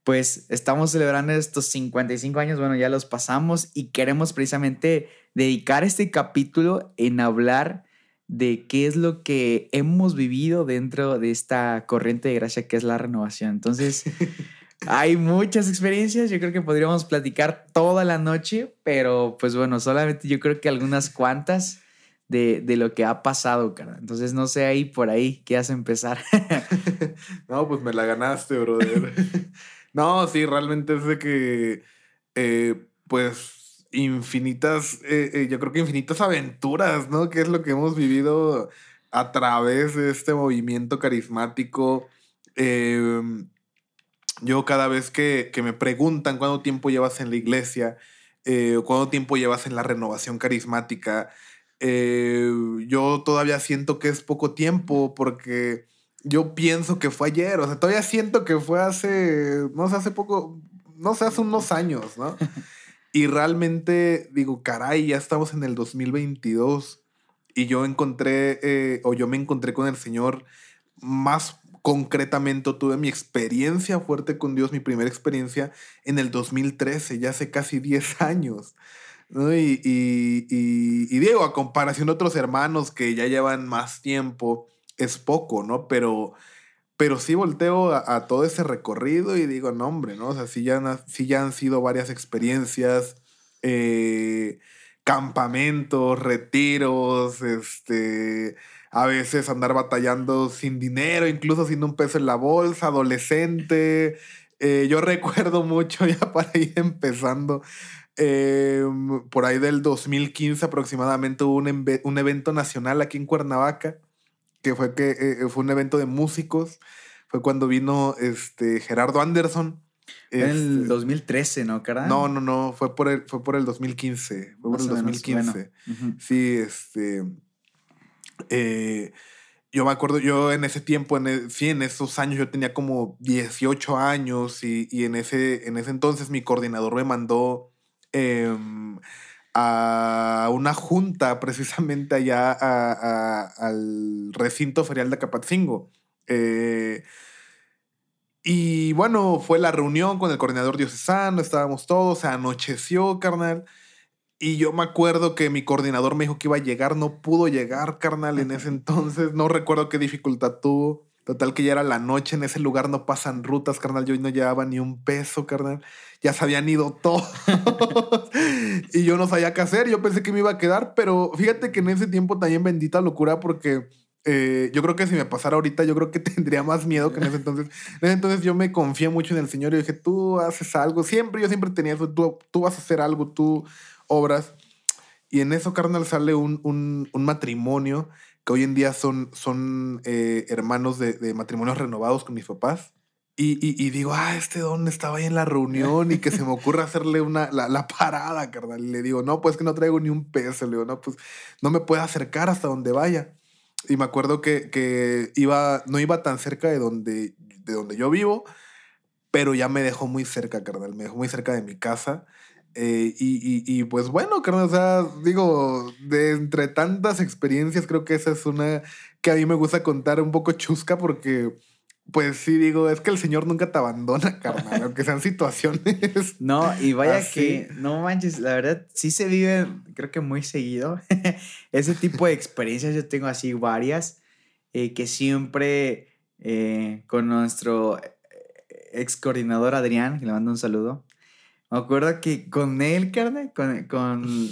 pues 0.03 0.45
estamos 0.49 0.91
celebrando 0.91 1.33
estos 1.33 1.65
55 1.65 2.39
años, 2.39 2.59
bueno, 2.59 2.75
ya 2.75 2.89
los 2.89 3.05
pasamos 3.05 3.69
y 3.73 3.87
queremos 3.87 4.33
precisamente 4.33 5.09
dedicar 5.33 5.83
este 5.83 6.11
capítulo 6.11 6.93
en 6.97 7.19
hablar 7.19 7.85
de 8.27 8.65
qué 8.67 8.87
es 8.87 8.95
lo 8.95 9.23
que 9.23 9.69
hemos 9.71 10.15
vivido 10.15 10.65
dentro 10.65 11.19
de 11.19 11.31
esta 11.31 11.85
corriente 11.87 12.29
de 12.29 12.35
gracia 12.35 12.67
que 12.67 12.77
es 12.77 12.83
la 12.83 12.97
renovación. 12.97 13.49
Entonces, 13.49 14.03
hay 14.87 15.17
muchas 15.17 15.69
experiencias, 15.69 16.29
yo 16.29 16.39
creo 16.39 16.51
que 16.51 16.61
podríamos 16.61 17.05
platicar 17.05 17.65
toda 17.73 18.03
la 18.03 18.17
noche, 18.17 18.75
pero 18.83 19.37
pues 19.39 19.55
bueno, 19.55 19.79
solamente 19.79 20.27
yo 20.27 20.39
creo 20.39 20.61
que 20.61 20.69
algunas 20.69 21.09
cuantas 21.09 21.81
de, 22.27 22.61
de 22.61 22.77
lo 22.77 22.93
que 22.93 23.05
ha 23.05 23.21
pasado, 23.23 23.75
cara. 23.75 23.97
Entonces, 23.99 24.33
no 24.33 24.47
sé 24.47 24.65
ahí 24.65 24.85
por 24.85 25.09
ahí, 25.09 25.43
¿qué 25.45 25.57
hace 25.57 25.73
empezar? 25.73 26.19
no, 27.47 27.67
pues 27.67 27.81
me 27.81 27.93
la 27.93 28.05
ganaste, 28.05 28.57
brother. 28.57 29.13
No, 29.95 30.27
sí, 30.27 30.45
realmente 30.45 30.93
es 30.97 31.05
de 31.05 31.17
que, 31.17 31.83
eh, 32.35 32.75
pues, 33.07 33.87
infinitas, 33.93 34.99
eh, 35.05 35.31
eh, 35.33 35.47
yo 35.49 35.57
creo 35.57 35.71
que 35.71 35.79
infinitas 35.79 36.19
aventuras, 36.19 37.09
¿no? 37.09 37.29
Que 37.29 37.39
es 37.39 37.47
lo 37.47 37.63
que 37.63 37.71
hemos 37.71 37.95
vivido 37.95 38.69
a 39.11 39.31
través 39.31 39.95
de 39.95 40.11
este 40.11 40.33
movimiento 40.33 40.99
carismático. 40.99 42.09
Em, 42.57 43.49
yo 44.41 44.65
cada 44.65 44.89
vez 44.89 45.11
que, 45.11 45.49
que, 45.53 45.61
me 45.63 45.71
preguntan 45.71 46.37
cuánto 46.39 46.61
tiempo 46.61 46.89
llevas 46.89 47.21
en 47.21 47.29
la 47.29 47.37
iglesia, 47.37 47.97
cuánto 48.85 49.09
tiempo 49.09 49.37
llevas 49.37 49.65
en 49.65 49.75
la 49.75 49.83
renovación 49.83 50.39
carismática, 50.39 51.29
yo 51.79 53.23
todavía 53.23 53.59
siento 53.59 53.99
que 53.99 54.09
es 54.09 54.21
poco 54.21 54.53
tiempo 54.53 55.13
porque 55.15 55.85
yo 56.23 56.55
pienso 56.55 56.97
que 56.97 57.11
fue 57.11 57.27
ayer, 57.27 57.59
o 57.59 57.67
sea, 57.67 57.79
todavía 57.79 58.01
siento 58.01 58.45
que 58.45 58.59
fue 58.59 58.81
hace, 58.81 59.69
no 59.75 59.87
sé, 59.87 59.95
hace 59.95 60.11
poco, 60.11 60.59
no 60.95 61.13
sé, 61.13 61.25
hace 61.25 61.41
unos 61.41 61.71
años, 61.71 62.17
¿no? 62.17 62.35
Y 63.13 63.27
realmente 63.27 64.29
digo, 64.33 64.61
caray, 64.61 65.07
ya 65.07 65.15
estamos 65.17 65.53
en 65.53 65.63
el 65.63 65.73
2022 65.73 67.01
y 67.53 67.65
yo 67.67 67.85
encontré, 67.85 68.59
eh, 68.61 68.99
o 69.05 69.13
yo 69.13 69.25
me 69.27 69.37
encontré 69.37 69.73
con 69.73 69.87
el 69.87 69.95
Señor 69.95 70.43
más 70.97 71.61
concretamente, 71.81 72.73
tuve 72.73 72.97
mi 72.97 73.07
experiencia 73.07 73.99
fuerte 73.99 74.37
con 74.37 74.55
Dios, 74.55 74.71
mi 74.73 74.81
primera 74.81 75.07
experiencia 75.07 75.71
en 76.03 76.19
el 76.19 76.31
2013, 76.31 77.19
ya 77.19 77.29
hace 77.29 77.51
casi 77.51 77.79
10 77.79 78.21
años. 78.21 78.75
¿No? 79.29 79.53
Y, 79.53 79.81
y, 79.83 80.47
y, 80.49 81.15
y 81.15 81.19
digo, 81.19 81.43
a 81.43 81.53
comparación 81.53 82.07
de 82.07 82.13
otros 82.13 82.35
hermanos 82.35 82.91
que 82.91 83.15
ya 83.15 83.27
llevan 83.27 83.67
más 83.67 84.01
tiempo, 84.01 84.67
es 84.97 85.17
poco, 85.17 85.63
¿no? 85.63 85.87
Pero, 85.87 86.33
pero 86.97 87.19
sí 87.19 87.35
volteo 87.35 87.93
a, 87.93 88.27
todo 88.27 88.45
ese 88.45 88.63
recorrido 88.63 89.37
y 89.37 89.45
digo, 89.47 89.71
no, 89.71 89.87
hombre, 89.87 90.15
¿no? 90.15 90.29
O 90.29 90.33
sea, 90.33 90.47
sí 90.47 90.63
ya, 90.63 91.03
ya 91.07 91.43
han 91.43 91.51
sido 91.53 91.81
varias 91.81 92.09
experiencias, 92.09 93.17
eh, 93.61 94.59
campamentos, 95.03 96.19
retiros, 96.19 97.41
este, 97.41 98.55
a 98.91 99.05
veces 99.07 99.49
andar 99.49 99.73
batallando 99.73 100.49
sin 100.49 100.79
dinero, 100.79 101.27
incluso 101.27 101.67
sin 101.67 101.83
un 101.83 101.95
peso 101.95 102.17
en 102.17 102.25
la 102.25 102.35
bolsa, 102.35 102.87
adolescente. 102.87 104.17
Eh, 104.59 104.87
yo 104.89 105.01
recuerdo 105.01 105.63
mucho 105.63 106.05
ya 106.07 106.31
para 106.33 106.51
ir 106.57 106.73
empezando. 106.77 107.61
Em, 108.17 109.27
por 109.29 109.45
ahí 109.45 109.59
del 109.59 109.81
2015 109.81 110.65
aproximadamente 110.65 111.43
hubo 111.43 111.55
un, 111.55 111.85
un 112.03 112.17
evento 112.17 112.53
nacional 112.53 113.01
aquí 113.01 113.17
en 113.17 113.25
Cuernavaca 113.25 113.97
que 114.65 114.73
fue 114.73 114.95
que 114.95 115.11
eh, 115.11 115.17
eh, 115.43 115.49
fue 115.49 115.63
un 115.63 115.69
evento 115.69 115.99
de 115.99 116.07
músicos. 116.07 116.79
Fue 117.27 117.41
cuando 117.41 117.67
vino 117.67 118.15
este 118.19 118.79
Gerardo 118.79 119.21
Anderson. 119.21 119.79
En 120.31 120.41
el 120.41 120.87
2013, 120.87 121.61
este, 121.61 121.71
¿no, 121.71 121.83
cara? 121.83 122.07
No, 122.07 122.27
no, 122.27 122.41
no, 122.41 122.73
fue 122.73 122.95
por 122.95 123.07
el, 123.07 123.25
fue 123.27 123.43
por 123.43 123.55
el 123.55 123.63
2015. 123.63 124.55
Fue 124.59 124.71
por 124.71 124.81
el 124.81 124.87
2015. 124.87 125.71
Sí, 126.19 126.57
este. 126.57 127.25
Eh, 128.49 129.13
yo 129.71 129.85
me 129.85 129.91
acuerdo, 129.91 130.17
yo 130.17 130.51
en 130.51 130.63
ese 130.63 130.81
tiempo, 130.81 131.17
en 131.17 131.27
e, 131.27 131.49
sí, 131.49 131.69
en 131.69 131.83
esos 131.83 132.17
años, 132.17 132.39
yo 132.39 132.49
tenía 132.49 132.73
como 132.73 133.17
18 133.19 133.97
años 133.97 134.63
y, 134.63 134.87
y, 134.89 135.03
en, 135.03 135.15
ese, 135.15 135.67
en 135.67 135.77
ese 135.77 135.91
entonces 135.91 136.29
mi 136.29 136.41
coordinador 136.41 136.95
me 136.95 137.03
mandó 137.03 137.74
em, 138.15 138.99
a 139.53 140.49
una 140.53 140.73
junta 140.73 141.39
precisamente 141.39 142.15
allá 142.15 142.51
al 143.57 144.31
recinto 144.33 144.83
ferial 144.83 145.09
de 145.09 145.17
Capatzingo. 145.17 145.91
Eh, 146.27 147.03
y 148.43 148.93
bueno, 148.93 149.39
fue 149.39 149.59
la 149.59 149.71
reunión 149.71 150.19
con 150.19 150.31
el 150.31 150.37
coordinador 150.37 150.77
diocesano, 150.77 151.41
estábamos 151.41 151.87
todos, 151.87 152.19
se 152.19 152.27
anocheció, 152.27 153.19
carnal. 153.19 153.65
Y 154.39 154.57
yo 154.57 154.73
me 154.73 154.83
acuerdo 154.83 155.35
que 155.35 155.49
mi 155.49 155.63
coordinador 155.65 156.15
me 156.15 156.25
dijo 156.25 156.37
que 156.37 156.47
iba 156.47 156.57
a 156.57 156.59
llegar, 156.59 156.95
no 156.95 157.21
pudo 157.21 157.47
llegar, 157.47 157.99
carnal, 157.99 158.39
en 158.39 158.51
ese 158.51 158.67
entonces. 158.69 159.33
No 159.33 159.47
recuerdo 159.47 159.89
qué 159.89 159.97
dificultad 159.97 160.59
tuvo. 160.61 161.04
Total 161.25 161.55
que 161.55 161.63
ya 161.63 161.71
era 161.71 161.81
la 161.81 161.97
noche, 161.97 162.35
en 162.35 162.43
ese 162.43 162.59
lugar 162.59 162.87
no 162.87 163.07
pasan 163.07 163.43
rutas, 163.43 163.79
carnal. 163.79 164.05
Yo 164.05 164.15
no 164.17 164.29
llevaba 164.29 164.63
ni 164.63 164.79
un 164.79 165.03
peso, 165.03 165.47
carnal. 165.47 165.83
Ya 166.21 166.33
se 166.33 166.43
habían 166.43 166.69
ido 166.69 166.93
todos. 167.01 167.27
y 168.93 169.03
yo 169.03 169.17
no 169.17 169.27
sabía 169.27 169.51
qué 169.51 169.61
hacer. 169.61 169.89
Yo 169.89 170.03
pensé 170.03 170.21
que 170.21 170.31
me 170.31 170.39
iba 170.39 170.51
a 170.51 170.57
quedar, 170.59 170.93
pero 170.93 171.31
fíjate 171.35 171.71
que 171.71 171.79
en 171.79 171.89
ese 171.89 172.05
tiempo 172.05 172.37
también 172.37 172.63
bendita 172.63 173.01
locura 173.01 173.39
porque 173.39 173.89
eh, 174.23 174.69
yo 174.71 174.83
creo 174.83 174.95
que 174.95 175.07
si 175.07 175.15
me 175.15 175.25
pasara 175.25 175.55
ahorita, 175.55 175.83
yo 175.83 175.95
creo 175.95 176.11
que 176.11 176.19
tendría 176.35 176.61
más 176.61 176.85
miedo 176.85 177.11
que 177.11 177.19
en 177.21 177.25
ese 177.25 177.37
entonces. 177.37 177.69
En 177.93 178.07
ese 178.07 178.13
entonces 178.13 178.41
yo 178.41 178.53
me 178.53 178.71
confié 178.71 179.09
mucho 179.09 179.33
en 179.33 179.39
el 179.39 179.49
Señor 179.49 179.73
y 179.73 179.77
dije, 179.77 179.93
tú 179.93 180.39
haces 180.39 180.75
algo. 180.75 181.03
Siempre, 181.03 181.41
yo 181.41 181.47
siempre 181.47 181.71
tenía 181.71 181.95
eso. 181.95 182.07
Tú, 182.07 182.37
tú 182.51 182.61
vas 182.61 182.75
a 182.75 182.77
hacer 182.77 183.01
algo, 183.01 183.29
tú 183.29 183.65
obras. 184.05 184.53
Y 185.31 185.41
en 185.41 185.53
eso, 185.53 185.73
carnal, 185.73 186.05
sale 186.05 186.35
un, 186.35 186.59
un, 186.61 187.09
un 187.11 187.25
matrimonio 187.25 188.09
que 188.45 188.53
hoy 188.53 188.63
en 188.63 188.75
día 188.75 188.93
son, 188.93 189.31
son 189.33 190.01
eh, 190.05 190.45
hermanos 190.49 190.99
de, 190.99 191.33
matrimonios 191.33 191.77
renovados 191.77 192.23
con 192.23 192.35
mis 192.35 192.45
papás. 192.45 192.93
Y, 193.37 193.57
y, 193.61 193.89
digo, 193.89 194.13
ah, 194.13 194.37
este 194.37 194.59
don 194.59 194.87
estaba 194.87 195.17
ahí 195.17 195.25
en 195.25 195.35
la 195.35 195.43
reunión 195.43 196.09
y 196.13 196.19
que 196.19 196.31
se 196.31 196.41
me 196.41 196.51
ocurre 196.51 196.81
hacerle 196.83 197.19
una, 197.19 197.51
la, 197.51 197.87
parada, 197.87 198.49
carnal. 198.49 198.81
Y 198.81 198.87
le 198.87 199.01
digo, 199.01 199.23
no, 199.23 199.41
pues 199.41 199.57
que 199.57 199.65
no 199.65 199.73
traigo 199.73 199.99
ni 199.99 200.09
un 200.09 200.31
peso. 200.31 200.65
Le 200.65 200.71
digo, 200.71 200.85
no, 200.85 201.01
pues 201.01 201.17
no 201.61 201.69
me 201.69 201.81
puedo 201.81 202.01
acercar 202.01 202.49
hasta 202.49 202.69
donde 202.69 202.93
vaya. 202.93 203.33
Y 203.89 203.97
me 203.97 204.05
acuerdo 204.05 204.39
que, 204.39 204.69
que 204.69 205.33
iba, 205.35 205.83
no 205.85 205.99
iba 205.99 206.23
tan 206.23 206.39
cerca 206.39 206.69
de 206.69 206.79
donde, 206.79 207.35
de 207.39 207.73
donde 207.73 207.97
yo 207.97 208.09
vivo, 208.09 208.45
pero 209.31 209.53
ya 209.53 209.67
me 209.67 209.81
dejó 209.81 210.07
muy 210.07 210.23
cerca, 210.23 210.63
carnal. 210.63 210.95
Me 210.95 211.03
dejó 211.03 211.17
muy 211.17 211.27
cerca 211.27 211.51
de 211.51 211.61
mi 211.61 211.77
casa. 211.77 212.25
Eh, 212.75 213.13
y, 213.17 213.63
y, 213.65 213.83
pues 213.85 214.09
bueno, 214.09 214.41
carnal, 214.41 214.65
o 214.65 214.69
sea, 214.69 215.07
digo, 215.23 215.93
de 216.01 216.31
entre 216.31 216.67
tantas 216.67 217.21
experiencias, 217.21 217.87
creo 217.87 218.03
que 218.03 218.15
esa 218.15 218.31
es 218.31 218.45
una 218.45 218.83
que 219.21 219.31
a 219.31 219.35
mí 219.35 219.45
me 219.45 219.55
gusta 219.55 219.81
contar 219.81 220.19
un 220.21 220.31
poco 220.31 220.51
chusca 220.51 220.97
porque 220.97 221.53
Pues 222.11 222.37
sí, 222.37 222.57
digo, 222.57 222.89
es 222.89 223.01
que 223.01 223.09
el 223.09 223.17
Señor 223.17 223.47
nunca 223.47 223.71
te 223.71 223.77
abandona, 223.79 224.39
carnal, 224.39 224.83
aunque 224.83 225.03
sean 225.03 225.21
situaciones. 225.21 226.35
No, 226.39 226.71
y 226.79 226.93
vaya 226.93 227.23
que, 227.31 227.67
no 227.75 228.01
manches, 228.03 228.39
la 228.39 228.53
verdad, 228.55 228.85
sí 228.93 229.09
se 229.09 229.25
vive, 229.25 229.67
creo 229.95 230.11
que 230.11 230.19
muy 230.19 230.43
seguido. 230.43 231.01
Ese 231.71 231.95
tipo 231.95 232.27
de 232.27 232.33
experiencias 232.33 232.93
yo 232.93 233.07
tengo 233.07 233.27
así 233.27 233.53
varias, 233.53 234.21
eh, 234.73 234.93
que 234.93 235.07
siempre 235.07 236.09
eh, 236.39 237.03
con 237.07 237.27
nuestro 237.27 237.99
ex 238.91 239.17
coordinador 239.17 239.75
Adrián, 239.75 240.19
que 240.19 240.25
le 240.25 240.33
mando 240.33 240.51
un 240.51 240.57
saludo. 240.57 241.04
Me 241.75 241.81
acuerdo 241.81 242.21
que 242.21 242.49
con 242.49 242.81
él, 242.81 243.11
carne, 243.11 243.51
con, 243.53 243.83
con, 243.83 244.49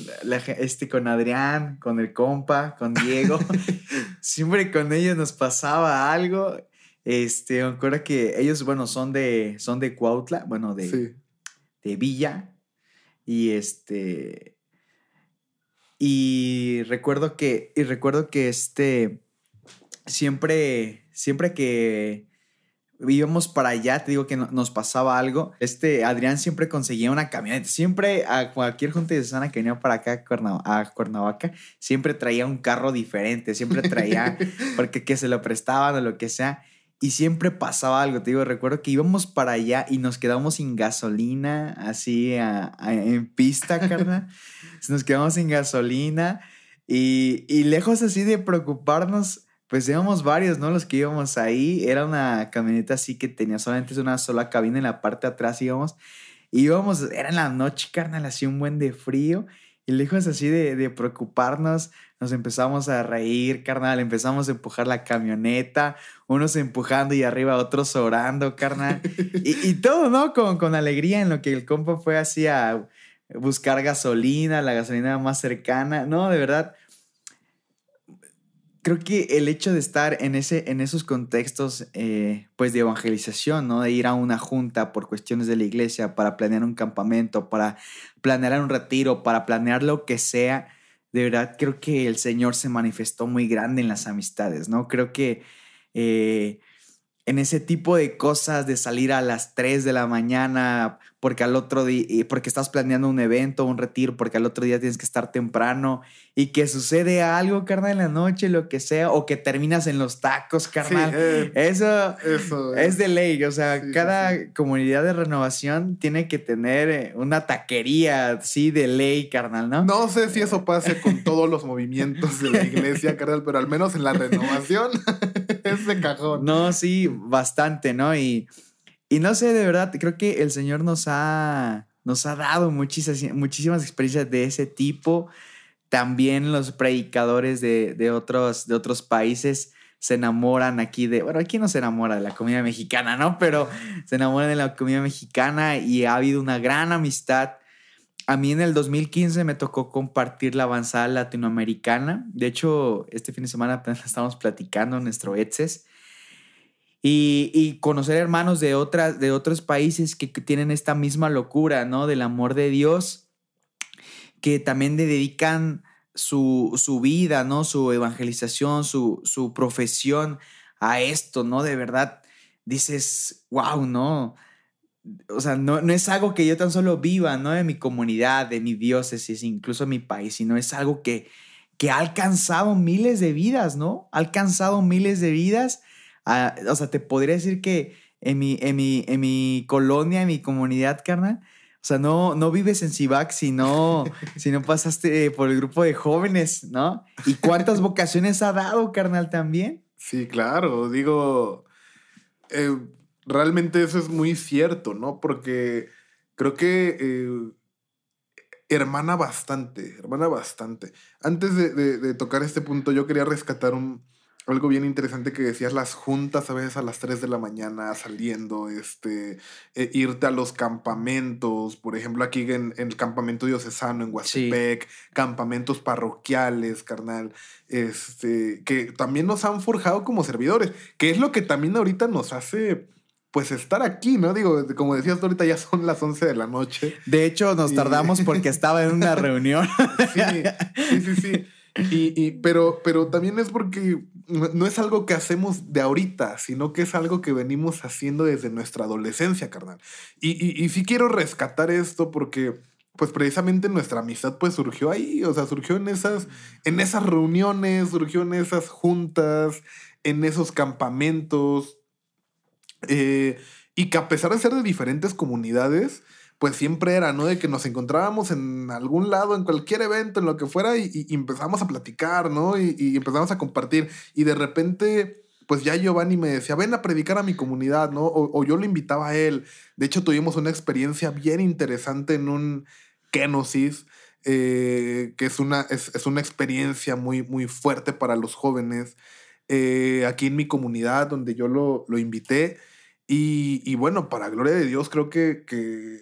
este, 0.57 0.89
con 0.89 1.07
Adrián, 1.07 1.77
con 1.77 1.99
el 1.99 2.11
compa, 2.11 2.75
con 2.77 2.93
Diego, 2.93 3.39
siempre 4.21 4.71
con 4.71 4.91
ellos 4.91 5.15
nos 5.15 5.31
pasaba 5.31 6.11
algo 6.11 6.57
este, 7.05 7.61
me 7.63 7.69
acuerdo 7.69 8.03
que 8.03 8.39
ellos, 8.39 8.63
bueno, 8.63 8.87
son 8.87 9.11
de, 9.11 9.57
son 9.59 9.79
de 9.79 9.95
Cuautla, 9.95 10.45
bueno, 10.47 10.73
de, 10.73 11.15
de 11.83 11.95
Villa. 11.95 12.55
Y 13.25 13.51
este. 13.51 14.57
Y 15.97 16.83
recuerdo 16.87 17.35
que. 17.35 17.73
Y 17.75 17.83
recuerdo 17.83 18.29
que 18.29 18.49
este. 18.49 19.21
Siempre. 20.05 21.07
Siempre 21.11 21.53
que 21.53 22.27
íbamos 22.99 23.47
para 23.47 23.69
allá, 23.69 24.03
te 24.03 24.11
digo 24.11 24.27
que 24.27 24.37
nos 24.37 24.71
pasaba 24.71 25.17
algo. 25.17 25.51
Este 25.59 26.05
Adrián 26.05 26.37
siempre 26.37 26.69
conseguía 26.69 27.11
una 27.11 27.29
camioneta. 27.29 27.67
Siempre 27.67 28.25
a 28.25 28.53
cualquier 28.53 28.91
junta 28.91 29.13
de 29.13 29.23
sana 29.23 29.51
que 29.51 29.59
venía 29.59 29.79
para 29.79 29.95
acá 29.95 30.23
a 30.65 30.85
Cuernavaca, 30.93 31.51
siempre 31.79 32.13
traía 32.13 32.45
un 32.45 32.57
carro 32.57 32.91
diferente. 32.91 33.55
Siempre 33.55 33.81
traía, 33.81 34.37
porque 34.75 35.03
que 35.03 35.17
se 35.17 35.27
lo 35.27 35.41
prestaban 35.41 35.95
o 35.95 36.01
lo 36.01 36.17
que 36.17 36.29
sea. 36.29 36.63
Y 37.01 37.11
siempre 37.11 37.51
pasaba 37.51 38.01
algo, 38.01 38.21
te 38.21 38.31
digo, 38.31 38.45
recuerdo 38.45 38.81
que 38.81 38.91
íbamos 38.91 39.27
para 39.27 39.51
allá 39.51 39.85
y 39.89 39.97
nos 39.97 40.17
quedamos 40.17 40.55
sin 40.55 40.77
gasolina, 40.77 41.73
así 41.77 42.33
en 42.33 43.27
pista, 43.35 43.77
carnal. 43.79 44.29
nos 44.87 45.03
quedamos 45.03 45.33
sin 45.33 45.49
gasolina 45.49 46.39
y, 46.87 47.45
y, 47.49 47.63
lejos 47.63 48.01
así 48.01 48.23
de 48.23 48.37
preocuparnos, 48.37 49.42
pues 49.73 49.89
íbamos 49.89 50.21
varios, 50.21 50.59
¿no? 50.59 50.69
Los 50.69 50.85
que 50.85 50.97
íbamos 50.97 51.35
ahí, 51.35 51.83
era 51.89 52.05
una 52.05 52.51
camioneta 52.51 52.93
así 52.93 53.17
que 53.17 53.27
tenía 53.27 53.57
solamente 53.57 53.99
una 53.99 54.19
sola 54.19 54.51
cabina 54.51 54.77
en 54.77 54.83
la 54.83 55.01
parte 55.01 55.25
de 55.25 55.33
atrás 55.33 55.63
íbamos. 55.63 55.95
íbamos, 56.51 57.01
era 57.11 57.29
en 57.29 57.37
la 57.37 57.49
noche, 57.49 57.89
carnal, 57.91 58.23
así 58.27 58.45
un 58.45 58.59
buen 58.59 58.77
de 58.77 58.93
frío. 58.93 59.47
Y 59.87 59.93
lejos 59.93 60.27
así 60.27 60.47
de, 60.47 60.75
de 60.75 60.91
preocuparnos, 60.91 61.89
nos 62.19 62.31
empezamos 62.33 62.87
a 62.87 63.01
reír, 63.01 63.63
carnal, 63.63 63.99
empezamos 63.99 64.47
a 64.47 64.51
empujar 64.51 64.85
la 64.85 65.03
camioneta, 65.03 65.95
unos 66.27 66.55
empujando 66.55 67.15
y 67.15 67.23
arriba 67.23 67.57
otros 67.57 67.95
orando, 67.95 68.55
carnal. 68.55 69.01
y, 69.43 69.67
y, 69.67 69.73
todo, 69.81 70.11
¿no? 70.11 70.33
Con, 70.33 70.59
con 70.59 70.75
alegría 70.75 71.19
en 71.19 71.29
lo 71.29 71.41
que 71.41 71.51
el 71.51 71.65
compa 71.65 71.97
fue 71.97 72.19
así 72.19 72.45
a 72.45 72.87
buscar 73.33 73.81
gasolina, 73.81 74.61
la 74.61 74.73
gasolina 74.73 75.17
más 75.17 75.41
cercana. 75.41 76.05
No, 76.05 76.29
de 76.29 76.37
verdad, 76.37 76.75
creo 78.83 78.99
que 78.99 79.23
el 79.37 79.47
hecho 79.47 79.73
de 79.73 79.79
estar 79.79 80.17
en, 80.21 80.35
ese, 80.35 80.65
en 80.69 80.81
esos 80.81 81.03
contextos, 81.03 81.87
eh, 81.93 82.47
pues 82.55 82.73
de 82.73 82.79
evangelización, 82.79 83.67
¿no? 83.67 83.81
De 83.81 83.91
ir 83.91 84.05
a 84.05 84.13
una 84.13 84.37
junta 84.37 84.91
por 84.91 85.07
cuestiones 85.07 85.47
de 85.47 85.55
la 85.55 85.63
iglesia, 85.63 86.15
para 86.15 86.37
planear 86.37 86.63
un 86.63 86.75
campamento, 86.75 87.49
para 87.49 87.77
planear 88.21 88.61
un 88.61 88.69
retiro, 88.69 89.23
para 89.23 89.45
planear 89.45 89.83
lo 89.83 90.05
que 90.05 90.17
sea, 90.17 90.67
de 91.13 91.23
verdad 91.23 91.55
creo 91.57 91.79
que 91.79 92.07
el 92.07 92.17
Señor 92.17 92.55
se 92.55 92.69
manifestó 92.69 93.27
muy 93.27 93.47
grande 93.47 93.81
en 93.81 93.87
las 93.87 94.07
amistades, 94.07 94.67
¿no? 94.67 94.87
Creo 94.87 95.13
que 95.13 95.43
eh, 95.93 96.59
en 97.25 97.39
ese 97.39 97.59
tipo 97.59 97.95
de 97.95 98.17
cosas 98.17 98.67
de 98.67 98.75
salir 98.77 99.13
a 99.13 99.21
las 99.21 99.55
3 99.55 99.83
de 99.85 99.93
la 99.93 100.07
mañana 100.07 100.99
porque 101.23 101.45
al 101.45 101.55
otro 101.55 101.85
día, 101.85 102.05
porque 102.27 102.49
estás 102.49 102.67
planeando 102.67 103.07
un 103.07 103.17
evento, 103.17 103.63
un 103.63 103.77
retiro, 103.77 104.17
porque 104.17 104.35
al 104.35 104.45
otro 104.45 104.65
día 104.65 104.77
tienes 104.77 104.97
que 104.97 105.05
estar 105.05 105.31
temprano 105.31 106.01
y 106.35 106.47
que 106.47 106.67
sucede 106.67 107.23
algo, 107.23 107.63
carnal, 107.63 107.91
en 107.91 107.97
la 107.99 108.07
noche, 108.09 108.49
lo 108.49 108.67
que 108.67 108.81
sea, 108.81 109.09
o 109.09 109.25
que 109.25 109.37
terminas 109.37 109.87
en 109.87 109.99
los 109.99 110.19
tacos, 110.19 110.67
carnal. 110.67 111.13
Eh, 111.15 111.49
eso, 111.55 112.17
es 112.75 112.97
de 112.97 113.07
ley, 113.07 113.41
o 113.45 113.53
sea, 113.53 113.81
cada 113.93 114.51
comunidad 114.51 115.01
de 115.05 115.13
renovación 115.13 115.95
tiene 115.95 116.27
que 116.27 116.39
tener 116.39 116.89
eh, 116.89 117.13
una 117.15 117.45
taquería, 117.47 118.41
sí, 118.41 118.71
de 118.71 118.87
ley, 118.87 119.29
carnal, 119.29 119.69
¿no? 119.69 119.85
No 119.85 120.09
sé 120.09 120.29
si 120.29 120.41
eso 120.41 120.65
pase 120.65 120.99
con 120.99 121.23
todos 121.23 121.49
los 121.49 121.63
movimientos 121.63 122.41
de 122.41 122.49
la 122.49 122.63
iglesia, 122.65 123.15
carnal, 123.15 123.43
pero 123.45 123.59
al 123.59 123.69
menos 123.69 123.95
en 123.95 124.03
la 124.03 124.11
renovación 124.11 124.91
es 125.63 125.87
de 125.87 126.01
cajón. 126.01 126.43
No, 126.43 126.73
sí, 126.73 127.07
bastante, 127.09 127.93
¿no? 127.93 128.13
Y 128.13 128.49
y 129.13 129.19
no 129.19 129.35
sé, 129.35 129.53
de 129.53 129.63
verdad, 129.63 129.93
creo 129.99 130.17
que 130.17 130.41
el 130.41 130.49
Señor 130.49 130.83
nos 130.83 131.03
ha, 131.07 131.87
nos 132.03 132.25
ha 132.25 132.35
dado 132.35 132.71
muchísimas, 132.71 133.21
muchísimas 133.31 133.83
experiencias 133.83 134.31
de 134.31 134.45
ese 134.45 134.65
tipo. 134.65 135.29
También 135.87 136.51
los 136.51 136.71
predicadores 136.71 137.61
de, 137.61 137.93
de, 137.93 138.09
otros, 138.09 138.65
de 138.65 138.73
otros 138.73 139.03
países 139.03 139.73
se 139.99 140.15
enamoran 140.15 140.79
aquí 140.79 141.05
de, 141.05 141.21
bueno, 141.21 141.37
aquí 141.37 141.59
no 141.59 141.67
se 141.67 141.77
enamora 141.77 142.15
de 142.15 142.21
la 142.21 142.33
comida 142.33 142.63
mexicana, 142.63 143.15
¿no? 143.15 143.37
Pero 143.37 143.69
se 144.07 144.15
enamoran 144.15 144.49
de 144.49 144.55
la 144.55 144.73
comida 144.73 144.99
mexicana 144.99 145.77
y 145.77 146.05
ha 146.05 146.15
habido 146.15 146.41
una 146.41 146.57
gran 146.57 146.91
amistad. 146.91 147.57
A 148.25 148.35
mí 148.35 148.51
en 148.51 148.61
el 148.61 148.73
2015 148.73 149.43
me 149.43 149.53
tocó 149.53 149.91
compartir 149.91 150.55
la 150.55 150.63
avanzada 150.63 151.07
latinoamericana. 151.07 152.25
De 152.33 152.47
hecho, 152.47 153.05
este 153.11 153.31
fin 153.31 153.43
de 153.43 153.47
semana 153.47 153.83
estamos 154.03 154.37
platicando 154.37 154.97
en 154.97 155.03
nuestro 155.03 155.35
ETSES 155.35 155.85
y, 157.05 157.79
conocer 157.81 158.15
hermanos 158.15 158.61
de, 158.61 158.75
otras, 158.75 159.19
de 159.19 159.31
otros 159.31 159.61
países 159.61 160.15
que, 160.15 160.27
tienen 160.27 160.71
esta 160.71 160.95
misma 160.95 161.29
locura, 161.29 161.83
¿no? 161.83 162.07
Del 162.07 162.21
amor 162.21 162.53
de 162.53 162.69
Dios, 162.69 163.29
que 164.39 164.59
también 164.59 164.95
dedican 164.95 165.83
su, 166.15 166.99
vida, 167.01 167.43
¿no? 167.43 167.65
Su 167.65 167.91
evangelización, 167.91 168.85
su, 168.85 169.21
su 169.25 169.53
profesión 169.53 170.39
a 170.79 171.01
esto, 171.01 171.43
¿no? 171.43 171.61
De 171.61 171.75
verdad, 171.75 172.21
dices, 172.63 173.45
wow, 173.49 173.85
¿no? 173.85 174.35
O 175.27 175.41
sea, 175.41 175.57
no, 175.57 175.81
no 175.81 175.91
es 175.91 176.07
algo 176.07 176.33
que 176.33 176.47
yo 176.47 176.55
tan 176.55 176.71
solo 176.71 176.99
viva, 176.99 177.35
¿no? 177.35 177.51
De 177.51 177.65
mi 177.65 177.75
comunidad, 177.75 178.47
de 178.47 178.61
mi 178.61 178.75
diócesis, 178.75 179.43
incluso 179.43 179.85
mi 179.85 179.99
país, 179.99 180.35
sino 180.35 180.55
es 180.55 180.71
algo 180.71 181.01
que, 181.01 181.27
que 181.75 181.91
ha 181.91 181.97
alcanzado 181.97 182.75
miles 182.75 183.19
de 183.19 183.33
vidas, 183.33 183.75
¿no? 183.75 184.07
Ha 184.13 184.19
alcanzado 184.19 184.81
miles 184.81 185.19
de 185.19 185.31
vidas 185.31 185.81
o 186.25 186.75
sea, 186.75 186.89
te 186.89 186.99
podría 186.99 187.35
decir 187.35 187.61
que 187.61 187.95
en 188.21 188.39
mi, 188.39 188.57
en 188.61 188.75
mi, 188.75 189.05
en 189.07 189.19
mi 189.19 189.65
colonia, 189.67 190.21
en 190.21 190.27
mi 190.27 190.41
comunidad, 190.41 191.01
carnal, 191.03 191.41
o 191.83 191.85
sea, 191.85 191.99
no, 191.99 192.33
no 192.35 192.49
vives 192.49 192.81
en 192.81 192.91
Cibac 192.91 193.31
si 193.31 193.51
no, 193.51 194.05
si 194.37 194.51
no 194.51 194.61
pasaste 194.61 195.31
por 195.31 195.49
el 195.49 195.57
grupo 195.57 195.83
de 195.83 195.93
jóvenes, 195.93 196.63
¿no? 196.63 197.03
¿Y 197.25 197.33
cuántas 197.33 197.81
vocaciones 197.81 198.41
ha 198.41 198.53
dado, 198.53 198.93
carnal, 198.93 199.29
también? 199.29 199.83
Sí, 199.97 200.27
claro. 200.27 200.89
Digo, 200.89 201.65
eh, 202.49 202.77
realmente 203.25 203.83
eso 203.83 203.99
es 203.99 204.07
muy 204.07 204.35
cierto, 204.35 204.93
¿no? 204.93 205.19
Porque 205.19 205.89
creo 206.35 206.53
que 206.53 206.97
eh, 207.01 207.51
hermana 208.69 209.17
bastante, 209.17 209.97
hermana 209.99 210.27
bastante. 210.27 210.93
Antes 211.21 211.55
de, 211.55 212.13
tocar 212.13 212.43
este 212.43 212.61
punto, 212.61 212.93
yo 212.93 213.07
quería 213.07 213.25
rescatar 213.25 213.73
un, 213.73 214.05
algo 214.45 214.67
bien 214.67 214.85
interesante 214.85 215.31
que 215.31 215.41
decías, 215.41 215.73
las 215.73 215.93
juntas 215.93 216.49
a 216.49 216.53
veces 216.53 216.77
a 216.77 216.81
las 216.81 216.99
3 216.99 217.21
de 217.21 217.27
la 217.27 217.37
mañana 217.37 217.93
saliendo, 217.95 218.69
este, 218.69 219.37
eh, 219.75 219.89
irte 219.93 220.25
a 220.27 220.31
los 220.31 220.51
campamentos, 220.51 221.75
por 221.75 221.95
ejemplo, 221.95 222.23
aquí 222.23 222.41
en, 222.51 222.73
el 222.77 222.95
campamento 222.95 223.45
diocesano 223.45 224.03
en 224.03 224.13
Huastepec, 224.13 224.87
campamentos 225.13 225.79
parroquiales, 225.79 226.83
carnal, 226.83 227.33
este, 227.69 228.63
que 228.65 228.91
también 228.91 229.27
nos 229.27 229.45
han 229.45 229.61
forjado 229.61 230.03
como 230.03 230.23
servidores, 230.23 230.71
que 230.97 231.09
es 231.09 231.17
lo 231.17 231.31
que 231.31 231.41
también 231.41 231.77
ahorita 231.77 232.07
nos 232.07 232.33
hace 232.33 232.87
pues 233.31 233.51
estar 233.51 233.81
aquí, 233.81 234.19
¿no? 234.19 234.31
Digo, 234.31 234.63
como 234.75 234.95
decías 234.95 235.17
ahorita 235.19 235.43
ya 235.43 235.57
son 235.57 235.87
las 235.87 236.03
11 236.03 236.23
de 236.23 236.35
la 236.35 236.45
noche. 236.45 236.95
De 237.07 237.25
hecho, 237.25 237.55
nos 237.55 237.73
tardamos 237.73 238.21
porque 238.21 238.47
estaba 238.47 238.83
en 238.83 238.91
una 238.91 239.15
reunión. 239.15 239.67
sí, 240.13 240.21
sí, 240.75 241.01
sí, 241.01 241.15
sí. 241.15 241.47
Y, 241.75 242.31
pero, 242.31 242.81
pero 242.83 243.07
también 243.07 243.39
es 243.39 243.49
porque 243.49 244.05
no 244.27 244.67
es 244.67 244.77
algo 244.77 245.07
que 245.07 245.15
hacemos 245.15 245.73
de 245.73 245.81
ahorita, 245.81 246.37
sino 246.37 246.71
que 246.71 246.83
es 246.83 246.93
algo 246.93 247.21
que 247.21 247.33
venimos 247.33 247.83
haciendo 247.83 248.25
desde 248.25 248.51
nuestra 248.51 248.85
adolescencia, 248.85 249.49
carnal. 249.49 249.79
Y, 250.21 250.63
y, 250.63 250.69
sí 250.69 250.83
quiero 250.83 251.07
rescatar 251.07 251.71
esto 251.71 252.11
porque, 252.11 252.61
pues 252.95 253.11
precisamente 253.11 253.69
nuestra 253.69 254.01
amistad 254.01 254.37
pues 254.37 254.53
surgió 254.53 254.91
ahí, 254.91 255.23
o 255.23 255.33
sea, 255.33 255.47
surgió 255.47 255.75
en 255.77 255.87
esas, 255.87 256.27
en 256.63 256.79
esas 256.79 257.03
reuniones, 257.03 257.89
surgió 257.89 258.21
en 258.21 258.35
esas 258.35 258.69
juntas, 258.69 259.63
en 260.03 260.23
esos 260.23 260.51
campamentos. 260.51 261.79
Eh, 262.87 263.39
y 263.75 263.89
que 263.89 263.97
a 263.97 264.07
pesar 264.07 264.31
de 264.31 264.37
ser 264.37 264.53
de 264.53 264.61
diferentes 264.61 265.15
comunidades, 265.15 266.03
pues 266.43 266.57
siempre 266.57 266.95
era, 266.95 267.13
¿no? 267.13 267.23
De 267.23 267.39
que 267.39 267.47
nos 267.47 267.65
encontrábamos 267.65 268.29
en 268.29 268.69
algún 268.69 269.09
lado, 269.09 269.33
en 269.33 269.45
cualquier 269.45 269.81
evento, 269.81 270.19
en 270.19 270.25
lo 270.25 270.35
que 270.35 270.45
fuera, 270.45 270.75
y, 270.75 271.07
empezamos 271.11 271.61
a 271.61 271.67
platicar, 271.67 272.29
¿no? 272.29 272.57
Y, 272.57 272.97
empezamos 272.97 273.31
a 273.31 273.37
compartir. 273.37 273.87
Y 274.13 274.25
de 274.25 274.35
repente, 274.35 275.23
pues 275.47 275.63
ya 275.63 275.77
Giovanni 275.77 276.17
me 276.17 276.27
decía, 276.27 276.55
ven 276.55 276.73
a 276.73 276.81
predicar 276.81 277.17
a 277.17 277.23
mi 277.23 277.33
comunidad, 277.33 277.91
¿no? 277.91 278.01
O, 278.13 278.43
yo 278.43 278.57
lo 278.57 278.65
invitaba 278.65 279.07
a 279.07 279.15
él. 279.15 279.45
De 279.77 279.85
hecho, 279.85 280.03
tuvimos 280.03 280.35
una 280.35 280.49
experiencia 280.49 281.11
bien 281.11 281.39
interesante 281.39 282.15
en 282.15 282.27
un 282.27 282.65
kenosis, 283.09 283.85
eh, 284.25 285.13
que 285.15 285.27
es 285.27 285.39
una, 285.39 285.61
es, 285.69 286.05
una 286.05 286.19
experiencia 286.19 286.97
muy, 286.97 287.23
muy 287.23 287.47
fuerte 287.47 287.93
para 287.93 288.17
los 288.17 288.35
jóvenes. 288.35 288.97
Eh, 289.47 290.05
aquí 290.05 290.27
en 290.27 290.35
mi 290.35 290.45
comunidad, 290.45 291.07
donde 291.07 291.35
yo 291.35 291.47
lo, 291.47 291.85
lo 291.87 291.97
invité. 291.97 292.57
Y, 293.05 293.75
bueno, 293.75 294.09
para 294.09 294.29
gloria 294.29 294.53
de 294.53 294.65
Dios, 294.65 294.89
creo 294.89 295.09
que, 295.09 295.43
que 295.45 295.57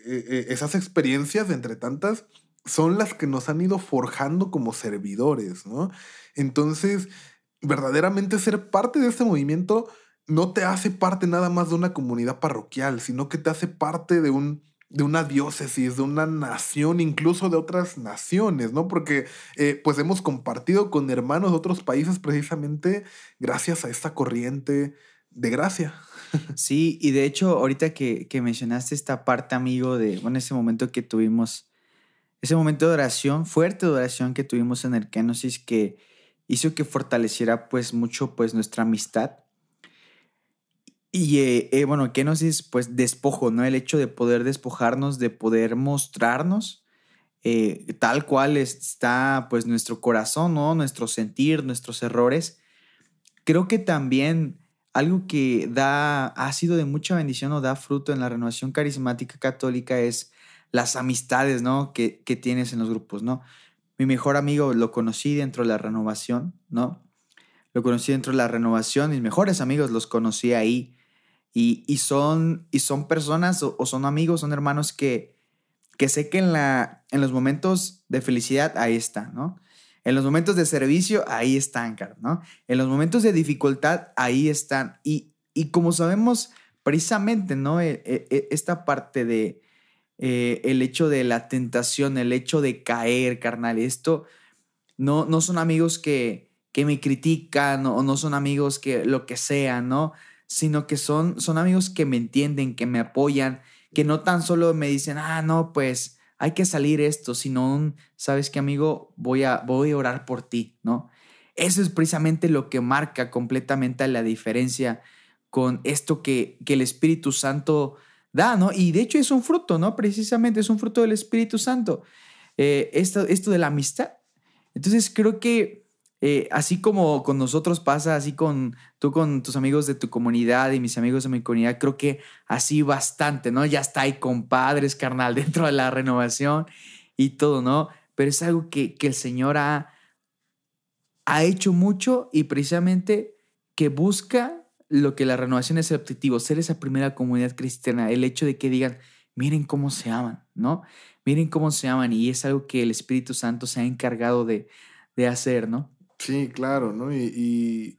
eh, 0.06 0.46
esas 0.50 0.76
experiencias, 0.76 1.50
entre 1.50 1.76
tantas, 1.76 2.26
son 2.66 2.98
las 2.98 3.14
que 3.14 3.28
nos 3.28 3.50
han 3.50 3.60
ido 3.62 3.80
forjando 3.80 4.52
como 4.52 4.72
servidores, 4.72 5.66
¿no? 5.66 5.92
Entonces, 6.36 7.10
verdaderamente 7.62 8.40
ser 8.40 8.70
parte 8.70 9.00
de 9.00 9.08
este 9.08 9.24
movimiento 9.24 9.90
no 10.28 10.54
te 10.54 10.64
hace 10.64 10.92
parte 10.92 11.28
nada 11.28 11.50
más 11.50 11.70
de 11.70 11.76
una 11.76 11.94
comunidad 11.94 12.40
parroquial, 12.40 13.02
sino 13.02 13.30
que 13.30 13.38
te 13.38 13.50
hace 13.50 13.68
parte 13.68 14.22
de 14.22 14.30
un 14.30 14.64
de 14.92 15.04
una 15.04 15.24
diócesis, 15.24 15.96
de 15.96 16.02
una 16.02 16.26
nación, 16.26 17.00
incluso 17.00 17.50
de 17.50 17.56
otras 17.56 17.98
naciones, 17.98 18.74
¿no? 18.74 18.90
Porque 18.90 19.26
eh, 19.56 19.80
pues 19.82 19.98
hemos 20.00 20.22
compartido 20.22 20.92
con 20.92 21.10
hermanos 21.10 21.52
de 21.52 21.58
otros 21.58 21.82
países 21.82 22.20
precisamente 22.20 23.06
gracias 23.40 23.86
a 23.86 23.90
esta 23.90 24.14
corriente 24.14 24.94
de 25.30 25.50
gracia. 25.50 25.94
Sí, 26.56 26.98
y 27.02 27.12
de 27.12 27.26
hecho, 27.26 27.58
ahorita 27.58 27.94
que, 27.94 28.28
que 28.28 28.42
mencionaste 28.42 28.96
esta 28.96 29.26
parte, 29.26 29.56
amigo, 29.56 29.98
de, 29.98 30.20
bueno, 30.20 30.38
ese 30.38 30.54
momento 30.54 30.92
que 30.92 31.02
tuvimos, 31.02 31.70
ese 32.42 32.56
momento 32.56 32.88
de 32.88 32.94
oración, 32.94 33.46
fuerte 33.46 33.86
de 33.86 33.92
oración 33.92 34.34
que 34.34 34.44
tuvimos 34.44 34.86
en 34.86 34.96
el 34.96 35.10
Kenosis, 35.10 35.60
que 35.60 35.98
hizo 36.48 36.74
que 36.76 36.86
fortaleciera 36.86 37.70
pues 37.70 37.94
mucho 37.94 38.36
pues 38.36 38.54
nuestra 38.54 38.84
amistad. 38.84 39.32
Y 41.12 41.40
eh, 41.40 41.70
eh, 41.72 41.86
bueno, 41.86 42.14
Kenosis 42.14 42.64
pues 42.64 42.96
despojo, 42.96 43.52
¿no? 43.52 43.66
El 43.66 43.76
hecho 43.76 43.98
de 43.98 44.08
poder 44.08 44.44
despojarnos, 44.44 45.20
de 45.20 45.30
poder 45.30 45.76
mostrarnos 45.76 46.82
eh, 47.44 47.96
tal 48.00 48.26
cual 48.26 48.56
está 48.56 49.48
pues 49.50 49.66
nuestro 49.66 50.00
corazón, 50.00 50.54
¿no? 50.54 50.76
Nuestro 50.76 51.08
sentir, 51.08 51.64
nuestros 51.64 52.04
errores. 52.04 52.60
Creo 53.44 53.68
que 53.68 53.80
también 53.80 54.61
algo 54.94 55.26
que 55.28 55.70
da, 55.72 56.28
ha 56.28 56.52
sido 56.54 56.76
de 56.76 56.86
mucha 56.86 57.16
bendición 57.16 57.52
o 57.54 57.62
da 57.62 57.76
fruto 57.76 58.12
en 58.12 58.20
la 58.20 58.30
renovación 58.30 58.72
carismática 58.72 59.38
católica 59.40 60.00
es 60.00 60.32
las 60.72 60.96
amistades, 60.96 61.62
¿no? 61.62 61.94
Que, 61.94 62.22
que 62.24 62.36
tienes 62.36 62.74
en 62.74 62.80
los 62.80 62.90
grupos, 62.90 63.24
¿no? 63.24 63.42
Mi 63.98 64.06
mejor 64.06 64.38
amigo 64.38 64.74
lo 64.74 64.92
conocí 64.92 65.36
dentro 65.36 65.64
de 65.64 65.70
la 65.70 65.78
renovación, 65.78 66.54
¿no? 66.70 67.02
Lo 67.74 67.84
conocí 67.84 68.12
dentro 68.12 68.32
de 68.32 68.38
la 68.38 68.48
renovación, 68.48 69.12
mis 69.12 69.22
mejores 69.22 69.62
amigos 69.62 69.92
los 69.92 70.08
conocí 70.08 70.54
ahí. 70.54 70.98
Y, 71.54 71.84
y 71.86 71.98
son, 71.98 72.68
y 72.72 72.80
son 72.80 73.08
personas 73.08 73.62
o, 73.62 73.86
son 73.86 74.06
amigos, 74.06 74.42
son 74.42 74.54
hermanos 74.54 74.94
que, 74.94 75.38
que 75.98 76.08
sé 76.08 76.30
que 76.30 76.38
en, 76.38 76.54
la, 76.54 77.04
en 77.12 77.20
los 77.20 77.34
momentos 77.34 78.04
de 78.08 78.22
felicidad 78.22 78.78
ahí 78.78 78.96
están, 78.96 79.34
¿no? 79.36 79.58
En 80.04 80.16
los 80.16 80.24
momentos 80.24 80.56
de 80.56 80.66
servicio 80.66 81.24
ahí 81.28 81.58
están, 81.58 81.96
¿no? 82.20 82.42
En 82.68 82.78
los 82.78 82.88
momentos 82.88 83.24
de 83.24 83.34
dificultad 83.34 84.08
ahí 84.16 84.50
están. 84.50 85.00
Y, 85.04 85.34
y 85.54 85.70
como 85.70 85.92
sabemos, 85.92 86.52
precisamente, 86.84 87.56
¿no? 87.56 87.82
E, 87.82 88.02
e, 88.06 88.28
e, 88.30 88.48
esta 88.52 88.86
parte 88.86 89.26
de, 89.26 89.62
eh, 90.24 90.62
el 90.66 90.84
hecho 90.84 91.10
de 91.10 91.24
la 91.24 91.48
tentación, 91.48 92.16
el 92.20 92.32
hecho 92.32 92.62
de 92.62 92.84
caer, 92.84 93.40
carnal. 93.40 93.80
Esto 93.80 94.26
no, 94.96 95.26
no 95.26 95.42
son 95.42 95.58
amigos 95.58 95.98
que, 95.98 96.52
que 96.72 96.86
me 96.86 97.00
critican 97.00 97.88
o 97.88 98.04
no 98.04 98.18
son 98.18 98.36
amigos 98.36 98.78
que 98.78 99.04
lo 99.04 99.26
que 99.26 99.36
sea, 99.36 99.82
¿no? 99.82 100.14
Sino 100.46 100.86
que 100.86 100.98
son, 100.98 101.42
son 101.42 101.58
amigos 101.58 101.90
que 101.90 102.06
me 102.06 102.18
entienden, 102.18 102.76
que 102.76 102.86
me 102.86 103.00
apoyan, 103.00 103.62
que 103.96 104.04
no 104.04 104.22
tan 104.22 104.44
solo 104.44 104.76
me 104.76 104.90
dicen, 104.90 105.18
ah, 105.18 105.42
no, 105.42 105.74
pues 105.74 106.20
hay 106.42 106.54
que 106.54 106.66
salir 106.66 107.02
esto, 107.02 107.36
sino 107.36 107.94
sabes 108.16 108.50
qué, 108.50 108.58
amigo, 108.58 109.14
voy 109.16 109.44
a, 109.44 109.58
voy 109.58 109.92
a 109.92 109.98
orar 109.98 110.26
por 110.26 110.42
ti, 110.42 110.76
¿no? 110.82 111.08
Eso 111.56 111.84
es 111.84 111.90
precisamente 111.90 112.50
lo 112.50 112.68
que 112.68 112.82
marca 112.82 113.30
completamente 113.30 114.08
la 114.08 114.24
diferencia 114.24 115.04
con 115.52 115.82
esto 115.84 116.24
que, 116.24 116.58
que 116.66 116.74
el 116.74 116.82
Espíritu 116.82 117.32
Santo 117.32 117.98
da, 118.34 118.58
¿no? 118.58 118.72
Y 118.74 118.92
de 118.92 119.02
hecho 119.02 119.20
es 119.20 119.30
un 119.30 119.44
fruto, 119.44 119.78
¿no? 119.78 119.96
Precisamente 119.96 120.62
es 120.62 120.72
un 120.72 120.80
fruto 120.80 121.02
del 121.02 121.12
Espíritu 121.12 121.60
Santo. 121.60 122.02
Eh, 122.58 122.90
esto, 122.92 123.28
esto 123.28 123.52
de 123.52 123.60
la 123.60 123.68
amistad. 123.68 124.14
Entonces 124.74 125.12
creo 125.14 125.40
que 125.40 125.91
eh, 126.22 126.48
así 126.52 126.82
como 126.82 127.24
con 127.24 127.38
nosotros 127.38 127.80
pasa, 127.80 128.16
así 128.16 128.34
con 128.34 128.76
tú 129.00 129.12
con 129.12 129.44
tus 129.44 129.56
amigos 129.56 129.88
de 129.88 129.96
tu 129.96 130.10
comunidad 130.10 130.72
y 130.72 130.80
mis 130.80 130.98
amigos 130.98 131.24
de 131.24 131.30
mi 131.30 131.42
comunidad, 131.42 131.80
creo 131.80 131.98
que 131.98 132.20
así 132.48 132.82
bastante, 132.84 133.52
¿no? 133.52 133.66
Ya 133.66 133.82
está 133.82 134.02
ahí 134.02 134.14
compadres, 134.14 134.96
carnal, 134.96 135.36
dentro 135.36 135.66
de 135.66 135.72
la 135.72 135.92
renovación 135.92 136.68
y 137.18 137.32
todo, 137.32 137.62
¿no? 137.62 137.90
Pero 138.16 138.30
es 138.30 138.42
algo 138.44 138.70
que, 138.70 138.96
que 138.96 139.08
el 139.08 139.14
Señor 139.16 139.58
ha, 139.58 139.90
ha 141.26 141.44
hecho 141.44 141.74
mucho 141.74 142.30
y 142.32 142.44
precisamente 142.44 143.36
que 143.76 143.90
busca 143.90 144.62
lo 144.90 145.16
que 145.16 145.26
la 145.26 145.38
renovación 145.38 145.78
es 145.78 145.90
el 145.92 146.02
objetivo, 146.02 146.40
ser 146.40 146.60
esa 146.60 146.80
primera 146.80 147.16
comunidad 147.16 147.56
cristiana, 147.56 148.12
el 148.12 148.26
hecho 148.26 148.46
de 148.46 148.58
que 148.58 148.70
digan, 148.70 148.98
miren 149.36 149.64
cómo 149.64 149.90
se 149.90 150.12
aman, 150.12 150.44
¿no? 150.54 150.82
Miren 151.26 151.48
cómo 151.48 151.72
se 151.72 151.88
aman 151.88 152.12
y 152.12 152.30
es 152.30 152.44
algo 152.44 152.68
que 152.68 152.84
el 152.84 152.92
Espíritu 152.92 153.34
Santo 153.34 153.68
se 153.68 153.80
ha 153.80 153.86
encargado 153.86 154.46
de, 154.46 154.68
hacer, 155.30 155.70
¿no? 155.70 155.90
Sí, 156.22 156.50
claro, 156.50 156.94
¿no? 156.94 157.14
Y, 157.14 157.98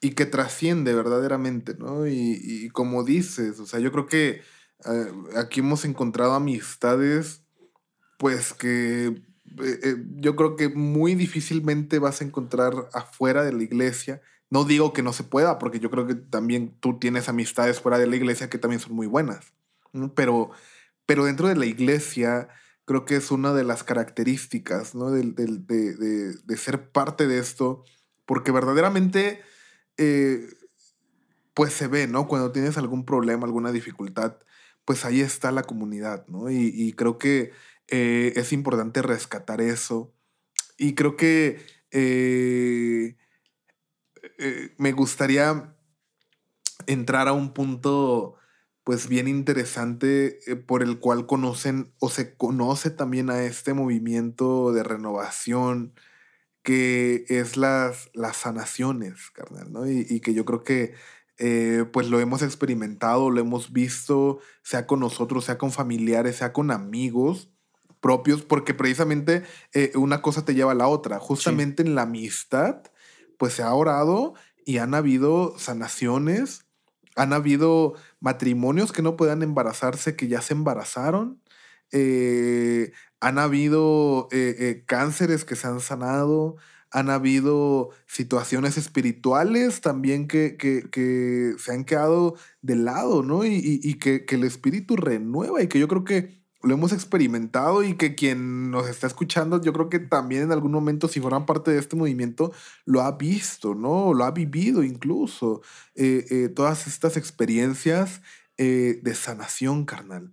y, 0.00 0.10
que 0.10 0.26
trasciende 0.26 0.94
verdaderamente, 0.94 1.74
¿no? 1.74 2.06
Y, 2.06 2.68
como 2.72 3.04
dices, 3.04 3.58
o 3.58 3.66
sea, 3.66 3.80
yo 3.80 3.90
creo 3.90 4.06
que 4.06 4.42
eh, 4.84 5.12
aquí 5.36 5.60
hemos 5.60 5.84
encontrado 5.84 6.34
amistades, 6.34 7.42
pues 8.18 8.52
que 8.54 9.06
eh, 9.06 9.22
eh, 9.82 9.96
yo 10.16 10.36
creo 10.36 10.56
que 10.56 10.68
muy 10.68 11.14
difícilmente 11.14 11.98
vas 11.98 12.20
a 12.20 12.24
encontrar 12.24 12.74
afuera 12.92 13.42
de 13.44 13.52
la 13.52 13.62
iglesia 13.62 14.22
no 14.52 14.64
digo 14.64 14.92
que 14.92 15.02
no 15.02 15.14
se 15.14 15.24
pueda, 15.24 15.58
porque 15.58 15.80
yo 15.80 15.90
creo 15.90 16.06
que 16.06 16.14
también 16.14 16.76
tú 16.78 16.98
tienes 16.98 17.30
amistades 17.30 17.80
fuera 17.80 17.98
de 17.98 18.06
la 18.06 18.16
iglesia 18.16 18.50
que 18.50 18.58
también 18.58 18.80
son 18.80 18.92
muy 18.94 19.06
buenas. 19.06 19.54
Pero, 20.14 20.50
pero 21.06 21.24
dentro 21.24 21.48
de 21.48 21.56
la 21.56 21.64
iglesia 21.64 22.50
creo 22.84 23.04
que 23.04 23.16
es 23.16 23.30
una 23.30 23.52
de 23.52 23.64
las 23.64 23.84
características 23.84 24.94
¿no? 24.94 25.10
de, 25.10 25.22
de, 25.22 26.56
ser 26.56 26.90
parte 26.90 27.26
de 27.26 27.38
esto, 27.38 27.84
porque 28.26 28.52
verdaderamente 28.52 29.40
eh, 29.96 30.46
pues 31.54 31.72
se 31.72 31.86
ve, 31.86 32.06
¿no? 32.06 32.28
Cuando 32.28 32.52
tienes 32.52 32.78
algún 32.78 33.04
problema, 33.04 33.44
alguna 33.44 33.72
dificultad, 33.72 34.38
pues 34.84 35.04
ahí 35.04 35.20
está 35.20 35.52
la 35.52 35.62
comunidad, 35.62 36.26
¿no? 36.28 36.50
Y, 36.50 36.92
creo 36.94 37.18
que 37.18 37.52
eh, 37.88 38.32
es 38.36 38.52
importante 38.52 39.02
rescatar 39.02 39.60
eso. 39.60 40.14
Y 40.78 40.94
creo 40.94 41.16
que 41.16 41.64
eh, 41.90 43.16
me 44.78 44.92
gustaría 44.92 45.76
entrar 46.86 47.28
a 47.28 47.32
un 47.32 47.52
punto 47.52 48.36
pues 48.84 49.08
bien 49.08 49.28
interesante 49.28 50.38
eh, 50.50 50.56
por 50.56 50.82
el 50.82 50.98
cual 50.98 51.26
conocen 51.26 51.92
o 52.00 52.10
se 52.10 52.36
conoce 52.36 52.90
también 52.90 53.30
a 53.30 53.42
este 53.44 53.74
movimiento 53.74 54.72
de 54.72 54.82
renovación 54.82 55.94
que 56.62 57.24
es 57.28 57.56
las, 57.56 58.10
las 58.14 58.36
sanaciones, 58.36 59.30
carnal, 59.32 59.72
¿no? 59.72 59.88
Y, 59.88 60.20
que 60.20 60.32
yo 60.32 60.44
creo 60.44 60.62
que 60.62 60.94
eh, 61.38 61.84
pues 61.92 62.08
lo 62.08 62.20
hemos 62.20 62.42
experimentado, 62.42 63.30
lo 63.30 63.40
hemos 63.40 63.72
visto, 63.72 64.38
sea 64.62 64.86
con 64.86 65.00
nosotros, 65.00 65.44
sea 65.44 65.58
con 65.58 65.72
familiares, 65.72 66.36
sea 66.36 66.52
con 66.52 66.70
amigos 66.70 67.50
propios, 68.00 68.42
porque 68.42 68.74
precisamente 68.74 69.44
una 69.94 70.22
cosa 70.22 70.44
te 70.44 70.54
lleva 70.54 70.72
a 70.72 70.76
la 70.76 70.88
otra. 70.88 71.18
Justamente 71.18 71.82
en 71.82 71.94
la 71.94 72.02
amistad 72.02 72.82
pues 73.38 73.54
se 73.54 73.64
ha 73.64 73.74
orado 73.74 74.34
y 74.64 74.78
han 74.78 74.94
habido 74.94 75.58
sanaciones, 75.58 76.64
han 77.16 77.32
habido 77.32 77.94
matrimonios 78.22 78.92
que 78.92 79.02
no 79.02 79.16
puedan 79.16 79.42
embarazarse, 79.42 80.16
que 80.16 80.28
ya 80.28 80.40
se 80.40 80.54
embarazaron, 80.54 81.42
eh, 81.90 82.92
han 83.20 83.38
habido 83.38 84.28
eh, 84.32 84.56
eh, 84.58 84.84
cánceres 84.86 85.44
que 85.44 85.56
se 85.56 85.66
han 85.66 85.80
sanado, 85.80 86.56
han 86.90 87.10
habido 87.10 87.90
situaciones 88.06 88.78
espirituales 88.78 89.80
también 89.80 90.28
que, 90.28 90.56
que, 90.56 91.54
se 91.58 91.72
han 91.72 91.84
quedado 91.84 92.36
de 92.62 92.76
lado, 92.76 93.22
¿no? 93.22 93.44
Y, 93.44 93.98
que, 93.98 94.24
que, 94.24 94.34
el 94.36 94.44
espíritu 94.44 94.96
renueva 94.96 95.62
y 95.62 95.68
que 95.68 95.78
yo 95.78 95.88
creo 95.88 96.04
que 96.04 96.41
lo 96.62 96.74
hemos 96.74 96.92
experimentado 96.92 97.82
y 97.82 97.94
que 97.94 98.14
quien 98.14 98.70
nos 98.70 98.88
está 98.88 99.06
escuchando, 99.06 99.60
yo 99.60 99.72
creo 99.72 99.88
que 99.88 99.98
también 99.98 100.42
en 100.42 100.52
algún 100.52 100.72
momento, 100.72 101.08
si 101.08 101.20
fueran 101.20 101.46
parte 101.46 101.70
de 101.70 101.78
este 101.78 101.96
movimiento, 101.96 102.52
lo 102.84 103.02
ha 103.02 103.12
visto, 103.12 103.74
¿no? 103.74 104.14
Lo 104.14 104.24
ha 104.24 104.30
vivido 104.30 104.82
incluso. 104.82 105.62
Eh, 105.94 106.24
eh, 106.30 106.48
todas 106.48 106.86
estas 106.86 107.16
experiencias 107.16 108.22
eh, 108.58 109.00
de 109.02 109.14
sanación 109.14 109.84
carnal. 109.84 110.32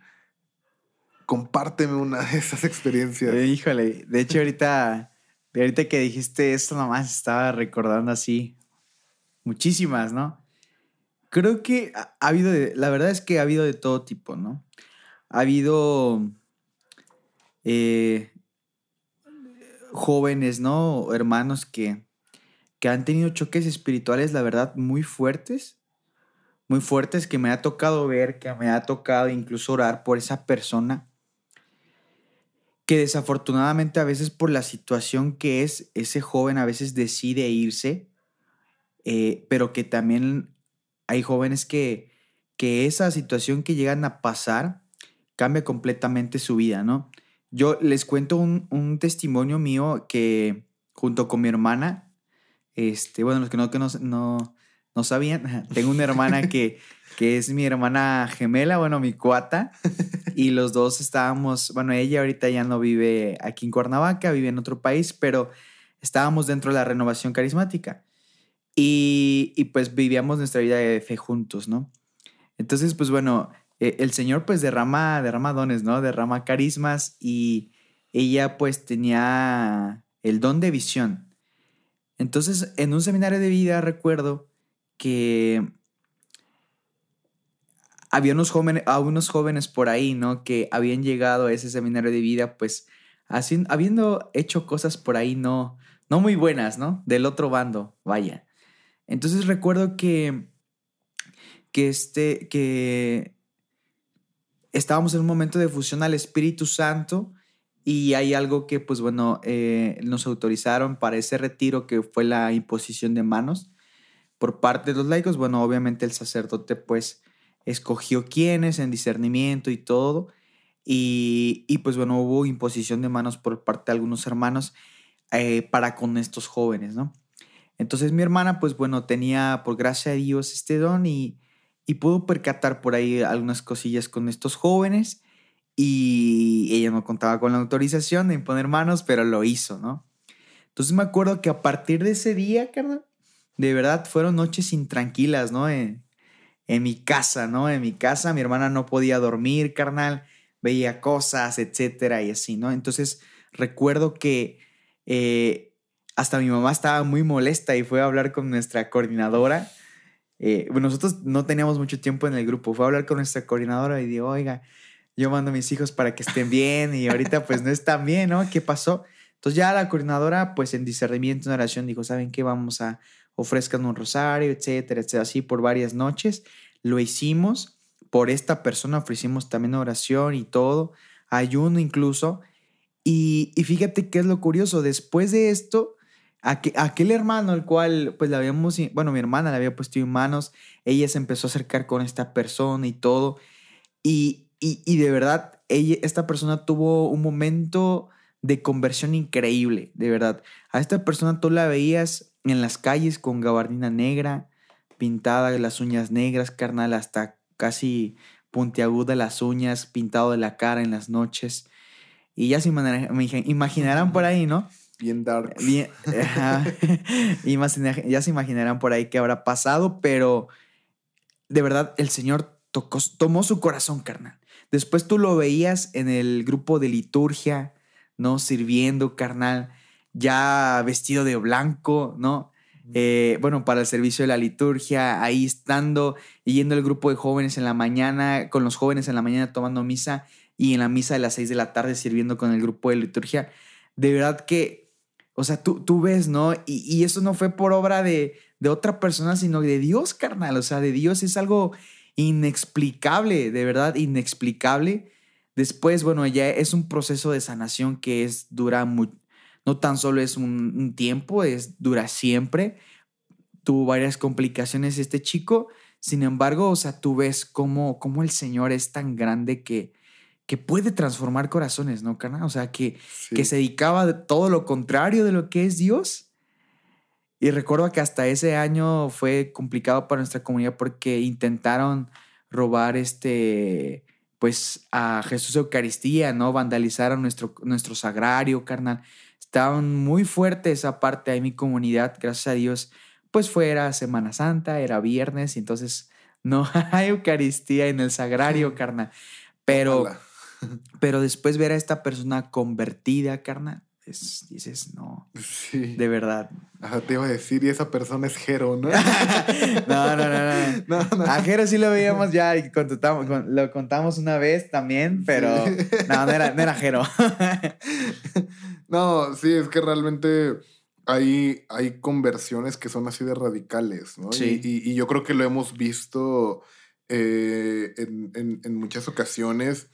Compárteme 1.26 1.94
una 1.94 2.22
de 2.24 2.38
esas 2.38 2.64
experiencias. 2.64 3.34
híjole, 3.36 4.06
de 4.08 4.20
hecho 4.20 4.40
ahorita, 4.40 5.12
ahorita 5.56 5.88
que 5.88 6.00
dijiste 6.00 6.54
esto 6.54 6.76
nomás 6.76 7.12
estaba 7.12 7.52
recordando 7.52 8.12
así 8.12 8.58
muchísimas, 9.44 10.14
¿no? 10.14 10.44
Creo 11.30 11.62
que 11.62 11.92
ha, 11.96 12.16
habido, 12.20 12.52
de, 12.52 12.74
la 12.76 12.90
verdad 12.90 13.10
es 13.10 13.22
que 13.22 13.40
ha 13.40 13.44
habido 13.44 13.64
de 13.64 13.74
todo 13.74 14.04
tipo, 14.04 14.36
¿no? 14.36 14.64
Ha 15.30 15.42
habido 15.42 16.32
eh, 17.64 18.32
jóvenes, 19.92 20.60
¿no? 20.60 21.14
Hermanos 21.14 21.66
que, 21.66 22.06
que 22.80 22.90
han 22.90 23.06
tenido 23.06 23.30
choques 23.30 23.66
espirituales, 23.66 24.34
la 24.34 24.42
verdad, 24.42 24.76
muy 24.76 25.04
fuertes, 25.04 25.80
muy 26.68 26.82
fuertes 26.82 27.28
que 27.28 27.38
me 27.38 27.52
ha 27.52 27.62
tocado 27.62 28.08
ver, 28.08 28.40
que 28.40 28.54
me 28.56 28.70
ha 28.70 28.82
tocado 28.84 29.30
incluso 29.30 29.74
orar 29.74 30.04
por 30.04 30.18
esa 30.18 30.46
persona 30.46 31.10
que 32.90 32.98
desafortunadamente 32.98 34.00
a 34.00 34.04
veces 34.04 34.32
por 34.32 34.50
la 34.50 34.64
situación 34.64 35.38
que 35.38 35.62
es, 35.62 35.92
ese 35.94 36.22
joven 36.22 36.58
a 36.58 36.66
veces 36.66 36.96
decide 36.96 37.48
irse, 37.48 38.10
eh, 39.06 39.46
pero 39.48 39.74
que 39.74 39.84
también 39.84 40.56
hay 41.06 41.22
jóvenes 41.22 41.68
que, 41.68 42.12
que 42.58 42.88
esa 42.88 43.12
situación 43.12 43.62
que 43.62 43.76
llegan 43.76 44.06
a 44.06 44.24
pasar 44.24 44.82
cambia 45.40 45.64
completamente 45.64 46.38
su 46.38 46.58
vida, 46.58 46.84
¿no? 46.84 47.10
Yo 47.50 47.80
les 47.82 48.04
cuento 48.04 48.36
un, 48.36 49.00
testimonio 49.00 49.58
mío 49.58 50.06
que 50.10 50.68
junto 50.92 51.30
con 51.30 51.40
mi 51.40 51.48
hermana, 51.48 52.12
este, 52.76 53.24
bueno, 53.24 53.40
los 53.40 53.50
que 53.50 53.56
no, 53.56 53.72
que 53.72 53.80
no, 53.80 54.56
no 54.96 55.04
sabían, 55.04 55.68
tengo 55.74 55.92
una 55.92 56.04
hermana 56.04 56.50
que 56.50 56.80
que 57.20 57.38
es 57.38 57.50
mi 57.50 57.66
hermana 57.66 58.30
gemela, 58.34 58.78
bueno, 58.78 59.02
mi 59.02 59.12
cuata, 59.12 59.72
y 60.36 60.52
los 60.52 60.72
dos 60.72 61.02
estábamos, 61.02 61.74
bueno, 61.74 61.92
ella 61.92 62.22
ahorita 62.22 62.50
ya 62.50 62.64
no 62.64 62.80
vive 62.80 63.38
aquí 63.42 63.66
en 63.66 63.72
Cuernavaca, 63.72 64.32
vive 64.32 64.48
en 64.48 64.58
otro 64.58 64.82
país, 64.82 65.12
pero 65.12 65.50
estábamos 66.00 66.48
dentro 66.48 66.72
de 66.72 66.76
la 66.76 66.86
renovación 66.86 67.34
carismática 67.34 68.06
y, 68.74 69.52
y 69.58 69.66
pues 69.66 69.96
vivíamos 69.96 70.38
nuestra 70.38 70.62
vida 70.62 70.78
de 70.78 71.02
fe 71.02 71.18
juntos, 71.18 71.68
¿no? 71.68 71.92
Entonces, 72.58 72.96
pues 72.96 73.10
bueno, 73.10 73.50
e, 73.80 73.98
el 74.00 74.12
Señor 74.12 74.46
pues 74.46 74.62
derrama, 74.62 75.22
derrama 75.22 75.54
dones, 75.54 75.84
¿no? 75.84 76.02
Derrama 76.02 76.46
carismas 76.46 77.18
y 77.20 77.72
ella 78.14 78.58
pues 78.58 78.86
tenía 78.86 80.06
el 80.24 80.40
don 80.40 80.60
de 80.60 80.72
visión. 80.72 81.36
Entonces, 82.18 82.74
en 82.78 82.94
un 82.94 83.02
seminario 83.02 83.40
de 83.40 83.50
vida 83.50 83.82
recuerdo 83.82 84.50
que 84.98 85.72
había 88.12 88.34
unos 88.34 88.52
jóvenes, 88.52 88.84
a 88.86 89.00
unos 89.00 89.30
jóvenes 89.30 89.68
por 89.68 89.88
ahí, 89.88 90.14
¿no? 90.14 90.44
Que 90.44 90.68
habían 90.72 91.04
llegado 91.04 91.48
a 91.48 91.54
ese 91.54 91.70
seminario 91.70 92.12
de 92.12 92.20
vida, 92.20 92.58
pues, 92.58 92.88
habiendo 93.28 94.32
hecho 94.34 94.66
cosas 94.66 94.98
por 94.98 95.16
ahí 95.16 95.36
no, 95.36 95.78
no 96.10 96.20
muy 96.20 96.36
buenas, 96.36 96.78
¿no? 96.78 97.04
Del 97.06 97.26
otro 97.26 97.50
bando, 97.50 97.98
vaya. 98.04 98.46
Entonces 99.08 99.48
recuerdo 99.48 99.96
que, 99.96 100.50
que, 101.72 101.88
este, 101.88 102.50
que 102.50 103.39
estábamos 104.74 105.14
en 105.14 105.22
un 105.22 105.26
momento 105.26 105.60
de 105.60 105.70
fusión 105.70 106.04
al 106.04 106.14
Espíritu 106.14 106.66
Santo 106.66 107.34
y 107.84 108.14
hay 108.14 108.34
algo 108.34 108.68
que, 108.68 108.80
pues 108.80 109.02
bueno, 109.02 109.40
eh, 109.44 110.00
nos 110.04 110.28
autorizaron 110.28 110.98
para 110.98 111.18
ese 111.18 111.38
retiro 111.38 111.88
que 111.88 112.04
fue 112.04 112.24
la 112.24 112.52
imposición 112.52 113.14
de 113.14 113.24
manos 113.24 113.72
por 114.38 114.60
parte 114.60 114.92
de 114.92 114.98
los 114.98 115.08
laicos. 115.08 115.38
Bueno, 115.38 115.64
obviamente 115.64 116.06
el 116.06 116.12
sacerdote, 116.12 116.76
pues, 116.76 117.24
escogió 117.66 118.26
quiénes 118.26 118.80
en 118.80 118.92
discernimiento 118.92 119.72
y 119.72 119.78
todo. 119.78 120.28
Y, 120.86 121.66
y, 121.68 121.80
pues 121.80 121.98
bueno, 121.98 122.20
hubo 122.20 122.46
imposición 122.46 123.02
de 123.02 123.10
manos 123.10 123.38
por 123.38 123.64
parte 123.64 123.92
de 123.92 123.98
algunos 123.98 124.26
hermanos 124.28 124.74
eh, 125.32 125.62
para 125.62 125.96
con 125.96 126.18
estos 126.18 126.48
jóvenes, 126.48 126.96
¿no? 126.96 127.14
Entonces 127.78 128.12
mi 128.12 128.22
hermana, 128.22 128.60
pues 128.60 128.76
bueno, 128.76 129.06
tenía 129.06 129.62
por 129.64 129.78
gracia 129.78 130.12
de 130.12 130.18
Dios 130.18 130.54
este 130.54 130.80
don 130.80 131.06
y, 131.06 131.40
y 131.90 131.96
pudo 131.96 132.28
percatar 132.28 132.82
por 132.82 132.94
ahí 132.94 133.24
algunas 133.24 133.64
cosillas 133.64 134.10
con 134.10 134.30
estos 134.30 134.56
jóvenes 134.56 135.24
y 135.76 136.70
ella 136.72 136.92
no 136.92 137.04
contaba 137.04 137.40
con 137.40 137.52
la 137.52 137.58
autorización 137.58 138.28
de 138.28 138.36
imponer 138.36 138.68
manos, 138.68 139.02
pero 139.02 139.24
lo 139.24 139.44
hizo, 139.44 139.80
¿no? 139.80 140.06
Entonces 140.68 140.94
me 140.94 141.02
acuerdo 141.02 141.42
que 141.42 141.50
a 141.50 141.64
partir 141.64 142.04
de 142.04 142.12
ese 142.12 142.36
día, 142.36 142.70
carnal, 142.70 143.08
de 143.58 143.74
verdad 143.74 144.06
fueron 144.06 144.36
noches 144.36 144.72
intranquilas, 144.72 145.52
¿no? 145.52 145.68
Eh, 145.68 146.00
en 146.68 146.84
mi 146.84 146.94
casa, 146.94 147.48
¿no? 147.48 147.72
En 147.72 147.82
mi 147.82 147.94
casa 147.94 148.36
mi 148.36 148.42
hermana 148.42 148.70
no 148.70 148.86
podía 148.86 149.18
dormir, 149.18 149.74
carnal, 149.74 150.26
veía 150.62 151.02
cosas, 151.02 151.58
etcétera, 151.58 152.22
y 152.22 152.30
así, 152.30 152.56
¿no? 152.56 152.72
Entonces 152.72 153.20
recuerdo 153.52 154.14
que 154.14 154.60
eh, 155.08 155.74
hasta 156.16 156.38
mi 156.38 156.52
mamá 156.52 156.72
estaba 156.72 157.02
muy 157.02 157.24
molesta 157.24 157.76
y 157.76 157.82
fue 157.82 158.00
a 158.00 158.06
hablar 158.06 158.32
con 158.32 158.52
nuestra 158.52 158.92
coordinadora. 158.92 159.72
Eh, 160.40 160.68
nosotros 160.72 161.24
no 161.24 161.46
teníamos 161.46 161.78
mucho 161.78 162.00
tiempo 162.00 162.28
en 162.28 162.34
el 162.34 162.46
grupo, 162.46 162.74
fue 162.74 162.86
a 162.86 162.88
hablar 162.88 163.06
con 163.06 163.18
nuestra 163.18 163.46
coordinadora 163.46 164.02
y 164.02 164.08
dijo, 164.08 164.28
oiga, 164.28 164.62
yo 165.18 165.30
mando 165.30 165.52
a 165.52 165.54
mis 165.54 165.72
hijos 165.72 165.92
para 165.92 166.16
que 166.16 166.24
estén 166.24 166.50
bien 166.50 166.96
y 166.96 167.10
ahorita 167.10 167.46
pues 167.46 167.62
no 167.62 167.70
están 167.70 168.06
bien, 168.06 168.30
¿no? 168.30 168.50
¿Qué 168.50 168.62
pasó? 168.62 169.04
Entonces 169.36 169.58
ya 169.58 169.74
la 169.74 169.90
coordinadora 169.90 170.56
pues 170.56 170.74
en 170.74 170.86
discernimiento, 170.86 171.50
en 171.50 171.54
oración 171.54 171.86
dijo, 171.86 172.04
¿saben 172.04 172.32
qué? 172.32 172.44
Vamos 172.44 172.82
a 172.82 173.00
ofrezcan 173.40 173.86
un 173.86 173.96
rosario, 173.96 174.52
etcétera, 174.52 175.02
etcétera, 175.02 175.24
así 175.24 175.42
por 175.42 175.62
varias 175.62 175.94
noches. 175.94 176.44
Lo 176.84 177.00
hicimos, 177.00 177.80
por 178.10 178.30
esta 178.30 178.64
persona 178.64 178.98
ofrecimos 178.98 179.50
también 179.50 179.76
oración 179.76 180.36
y 180.36 180.44
todo, 180.44 180.94
ayuno 181.30 181.80
incluso. 181.80 182.42
Y, 183.04 183.54
fíjate 183.64 184.10
qué 184.10 184.20
es 184.20 184.26
lo 184.26 184.42
curioso, 184.42 184.82
después 184.82 185.32
de 185.32 185.50
esto, 185.50 185.96
aquel 186.42 187.12
hermano 187.12 187.52
al 187.52 187.66
cual 187.66 188.16
pues 188.18 188.30
le 188.30 188.38
habíamos, 188.38 188.80
bueno, 188.94 189.12
mi 189.12 189.20
hermana 189.20 189.52
le 189.52 189.58
había 189.58 189.76
puesto 189.76 190.00
en 190.00 190.10
manos, 190.10 190.54
ella 190.86 191.08
se 191.08 191.18
empezó 191.18 191.48
a 191.48 191.50
acercar 191.50 191.86
con 191.86 192.02
esta 192.02 192.34
persona 192.34 192.88
y 192.88 192.94
todo. 192.94 193.38
Y, 194.04 194.48
y, 194.60 194.98
de 194.98 195.12
verdad, 195.12 195.62
ella, 195.68 195.98
esta 196.02 196.28
persona 196.28 196.66
tuvo 196.66 197.10
un 197.10 197.22
momento 197.22 198.10
de 198.42 198.62
conversión 198.62 199.16
increíble, 199.16 199.92
de 199.96 200.10
verdad. 200.10 200.44
A 200.72 200.80
esta 200.80 201.04
persona 201.04 201.42
tú 201.42 201.50
la 201.50 201.68
veías 201.68 202.32
en 202.46 202.62
las 202.62 202.78
calles 202.78 203.20
con 203.20 203.42
gabardina 203.42 203.90
negra, 203.90 204.50
pintada 204.98 205.58
las 205.60 205.82
uñas 205.82 206.12
negras, 206.12 206.52
carnal, 206.52 206.94
hasta 206.94 207.38
casi 207.58 208.16
puntiaguda 208.52 209.16
las 209.16 209.42
uñas, 209.42 209.86
pintado 209.86 210.32
de 210.32 210.38
la 210.38 210.56
cara 210.58 210.82
en 210.82 210.92
las 210.92 211.10
noches. 211.10 211.70
Y 212.36 212.48
ya 212.48 212.62
se 212.62 212.70
imaginarán 212.70 214.14
por 214.14 214.24
ahí, 214.24 214.46
¿no? 214.46 214.70
Bien 215.00 215.24
dark. 215.24 215.56
Bien, 215.60 215.90
ya 218.08 218.22
se 218.22 218.30
imaginarán 218.30 218.80
por 218.80 218.94
ahí 218.94 219.10
qué 219.10 219.18
habrá 219.18 219.44
pasado, 219.44 220.02
pero 220.02 220.50
de 221.48 221.62
verdad 221.62 221.94
el 221.98 222.10
Señor 222.10 222.60
tocó, 222.72 223.00
tomó 223.18 223.44
su 223.44 223.60
corazón, 223.60 224.02
carnal. 224.02 224.40
Después 224.72 225.08
tú 225.08 225.18
lo 225.18 225.36
veías 225.36 225.90
en 225.94 226.10
el 226.10 226.44
grupo 226.44 226.80
de 226.80 226.90
liturgia, 226.90 227.74
¿no? 228.18 228.40
Sirviendo, 228.40 229.16
carnal 229.16 229.72
ya 230.14 230.82
vestido 230.86 231.24
de 231.24 231.36
blanco, 231.36 232.16
¿no? 232.18 232.52
Eh, 232.94 233.38
bueno, 233.42 233.66
para 233.66 233.82
el 233.82 233.86
servicio 233.86 234.24
de 234.24 234.28
la 234.28 234.38
liturgia, 234.38 235.24
ahí 235.24 235.46
estando 235.46 236.16
y 236.44 236.54
yendo 236.54 236.76
el 236.76 236.84
grupo 236.84 237.10
de 237.10 237.16
jóvenes 237.16 237.58
en 237.58 237.64
la 237.64 237.74
mañana, 237.74 238.50
con 238.50 238.64
los 238.64 238.76
jóvenes 238.76 239.08
en 239.08 239.16
la 239.16 239.22
mañana 239.22 239.54
tomando 239.54 239.84
misa 239.84 240.26
y 240.58 240.74
en 240.74 240.80
la 240.80 240.90
misa 240.90 241.14
de 241.14 241.20
las 241.20 241.36
seis 241.36 241.50
de 241.50 241.56
la 241.56 241.72
tarde 241.72 241.94
sirviendo 241.94 242.38
con 242.38 242.52
el 242.52 242.62
grupo 242.62 242.90
de 242.90 242.96
liturgia. 242.96 243.52
De 243.96 244.12
verdad 244.12 244.46
que, 244.46 244.89
o 245.40 245.44
sea, 245.44 245.64
tú, 245.64 245.80
tú 245.80 246.02
ves, 246.02 246.28
¿no? 246.28 246.54
Y, 246.66 246.84
y 246.86 247.04
eso 247.04 247.22
no 247.22 247.34
fue 247.34 247.50
por 247.50 247.72
obra 247.72 248.04
de, 248.04 248.38
de 248.60 248.70
otra 248.70 249.00
persona, 249.00 249.36
sino 249.36 249.62
de 249.62 249.80
Dios, 249.80 250.14
carnal. 250.14 250.58
O 250.58 250.62
sea, 250.62 250.82
de 250.82 250.92
Dios 250.92 251.24
es 251.24 251.38
algo 251.38 251.72
inexplicable, 252.16 253.50
de 253.52 253.66
verdad, 253.66 253.96
inexplicable. 253.96 255.12
Después, 255.56 256.04
bueno, 256.04 256.28
ya 256.28 256.50
es 256.50 256.74
un 256.74 256.90
proceso 256.90 257.32
de 257.32 257.42
sanación 257.42 257.96
que 257.98 258.26
es, 258.26 258.48
dura 258.50 258.84
mucho 258.86 259.20
no 259.66 259.78
tan 259.78 259.98
solo 259.98 260.20
es 260.20 260.36
un, 260.36 260.96
tiempo, 260.96 261.44
es 261.44 261.80
dura 261.80 262.08
siempre. 262.08 262.80
Tuvo 263.64 263.86
varias 263.86 264.18
complicaciones 264.18 264.98
este 264.98 265.22
chico, 265.22 265.68
sin 266.00 266.24
embargo, 266.24 266.70
o 266.70 266.76
sea, 266.76 267.00
tú 267.00 267.16
ves 267.16 267.46
cómo, 267.46 268.00
cómo 268.00 268.24
el 268.24 268.32
Señor 268.32 268.72
es 268.72 268.92
tan 268.92 269.16
grande 269.16 269.64
que, 269.64 269.94
que 270.50 270.58
puede 270.58 270.92
transformar 270.92 271.48
corazones, 271.48 272.02
¿no, 272.02 272.18
carnal? 272.18 272.42
O 272.42 272.50
sea, 272.50 272.72
que, 272.72 272.98
que 273.36 273.46
se 273.46 273.58
dedicaba 273.58 274.02
a 274.02 274.26
todo 274.26 274.50
lo 274.50 274.66
contrario 274.66 275.24
de 275.24 275.32
lo 275.32 275.48
que 275.48 275.64
es 275.64 275.78
Dios. 275.78 276.32
Y 277.40 277.52
recuerdo 277.52 277.92
que 277.92 278.02
hasta 278.02 278.26
ese 278.26 278.56
año 278.56 279.10
fue 279.10 279.52
complicado 279.54 280.08
para 280.08 280.22
nuestra 280.22 280.42
comunidad 280.42 280.76
porque 280.76 281.20
intentaron 281.20 282.10
robar 282.50 282.98
este, 282.98 284.06
pues 284.40 284.88
a 284.92 285.22
Jesús 285.24 285.56
Eucaristía, 285.56 286.34
¿no? 286.34 286.52
Vandalizaron 286.52 287.22
nuestro, 287.22 287.54
nuestro 287.62 287.94
sagrario, 287.94 288.66
carnal. 288.66 289.04
Estaban 289.40 289.98
muy 289.98 290.24
fuerte 290.24 290.72
esa 290.72 291.00
parte 291.00 291.30
de 291.30 291.42
mi 291.42 291.52
comunidad, 291.52 292.18
gracias 292.20 292.48
a 292.48 292.54
Dios. 292.54 292.92
Pues 293.30 293.52
fuera 293.52 293.94
Semana 293.94 294.34
Santa, 294.34 294.80
era 294.80 295.00
viernes, 295.00 295.58
y 295.58 295.60
entonces 295.60 296.10
no 296.42 296.68
hay 296.92 297.10
Eucaristía 297.10 297.86
en 297.86 298.00
el 298.00 298.10
sagrario, 298.10 298.74
carnal. 298.74 299.12
Pero, 299.64 300.08
pero 301.00 301.22
después 301.22 301.58
ver 301.58 301.72
a 301.72 301.76
esta 301.76 302.04
persona 302.04 302.52
convertida, 302.52 303.44
carnal, 303.44 303.84
dices, 304.50 304.94
no, 304.96 305.30
de 305.72 306.08
verdad, 306.08 306.50
Ajá, 306.82 307.02
te 307.02 307.14
iba 307.14 307.26
a 307.26 307.28
decir, 307.28 307.64
y 307.64 307.70
esa 307.70 307.92
persona 307.92 308.26
es 308.28 308.38
Jero, 308.38 308.78
¿no? 308.78 308.90
no, 309.88 310.16
no, 310.16 310.30
no, 310.88 311.18
no, 311.18 311.24
A 311.26 311.42
Jero 311.42 311.68
sí 311.68 311.78
lo 311.78 311.92
veíamos 311.92 312.32
ya 312.32 312.56
y 312.56 312.72
contamos, 312.72 313.46
lo 313.48 313.72
contamos 313.72 314.18
una 314.18 314.38
vez 314.38 314.72
también, 314.72 315.26
pero 315.26 315.50
no, 316.08 316.26
no 316.26 316.32
era, 316.32 316.54
no 316.54 316.62
era 316.62 316.74
Jero. 316.74 317.04
no, 318.88 319.36
sí, 319.36 319.52
es 319.52 319.68
que 319.68 319.82
realmente 319.82 320.58
hay, 321.06 321.66
hay 321.68 322.00
conversiones 322.00 322.78
que 322.78 322.88
son 322.88 323.08
así 323.08 323.26
de 323.26 323.36
radicales, 323.36 324.18
¿no? 324.18 324.32
Sí. 324.32 324.62
Y, 324.64 324.96
yo 324.96 325.06
creo 325.06 325.24
que 325.24 325.34
lo 325.34 325.44
hemos 325.44 325.78
visto 325.78 326.62
eh, 327.10 327.94
en, 327.98 328.62
en 328.64 328.76
muchas 328.76 329.08
ocasiones. 329.10 329.88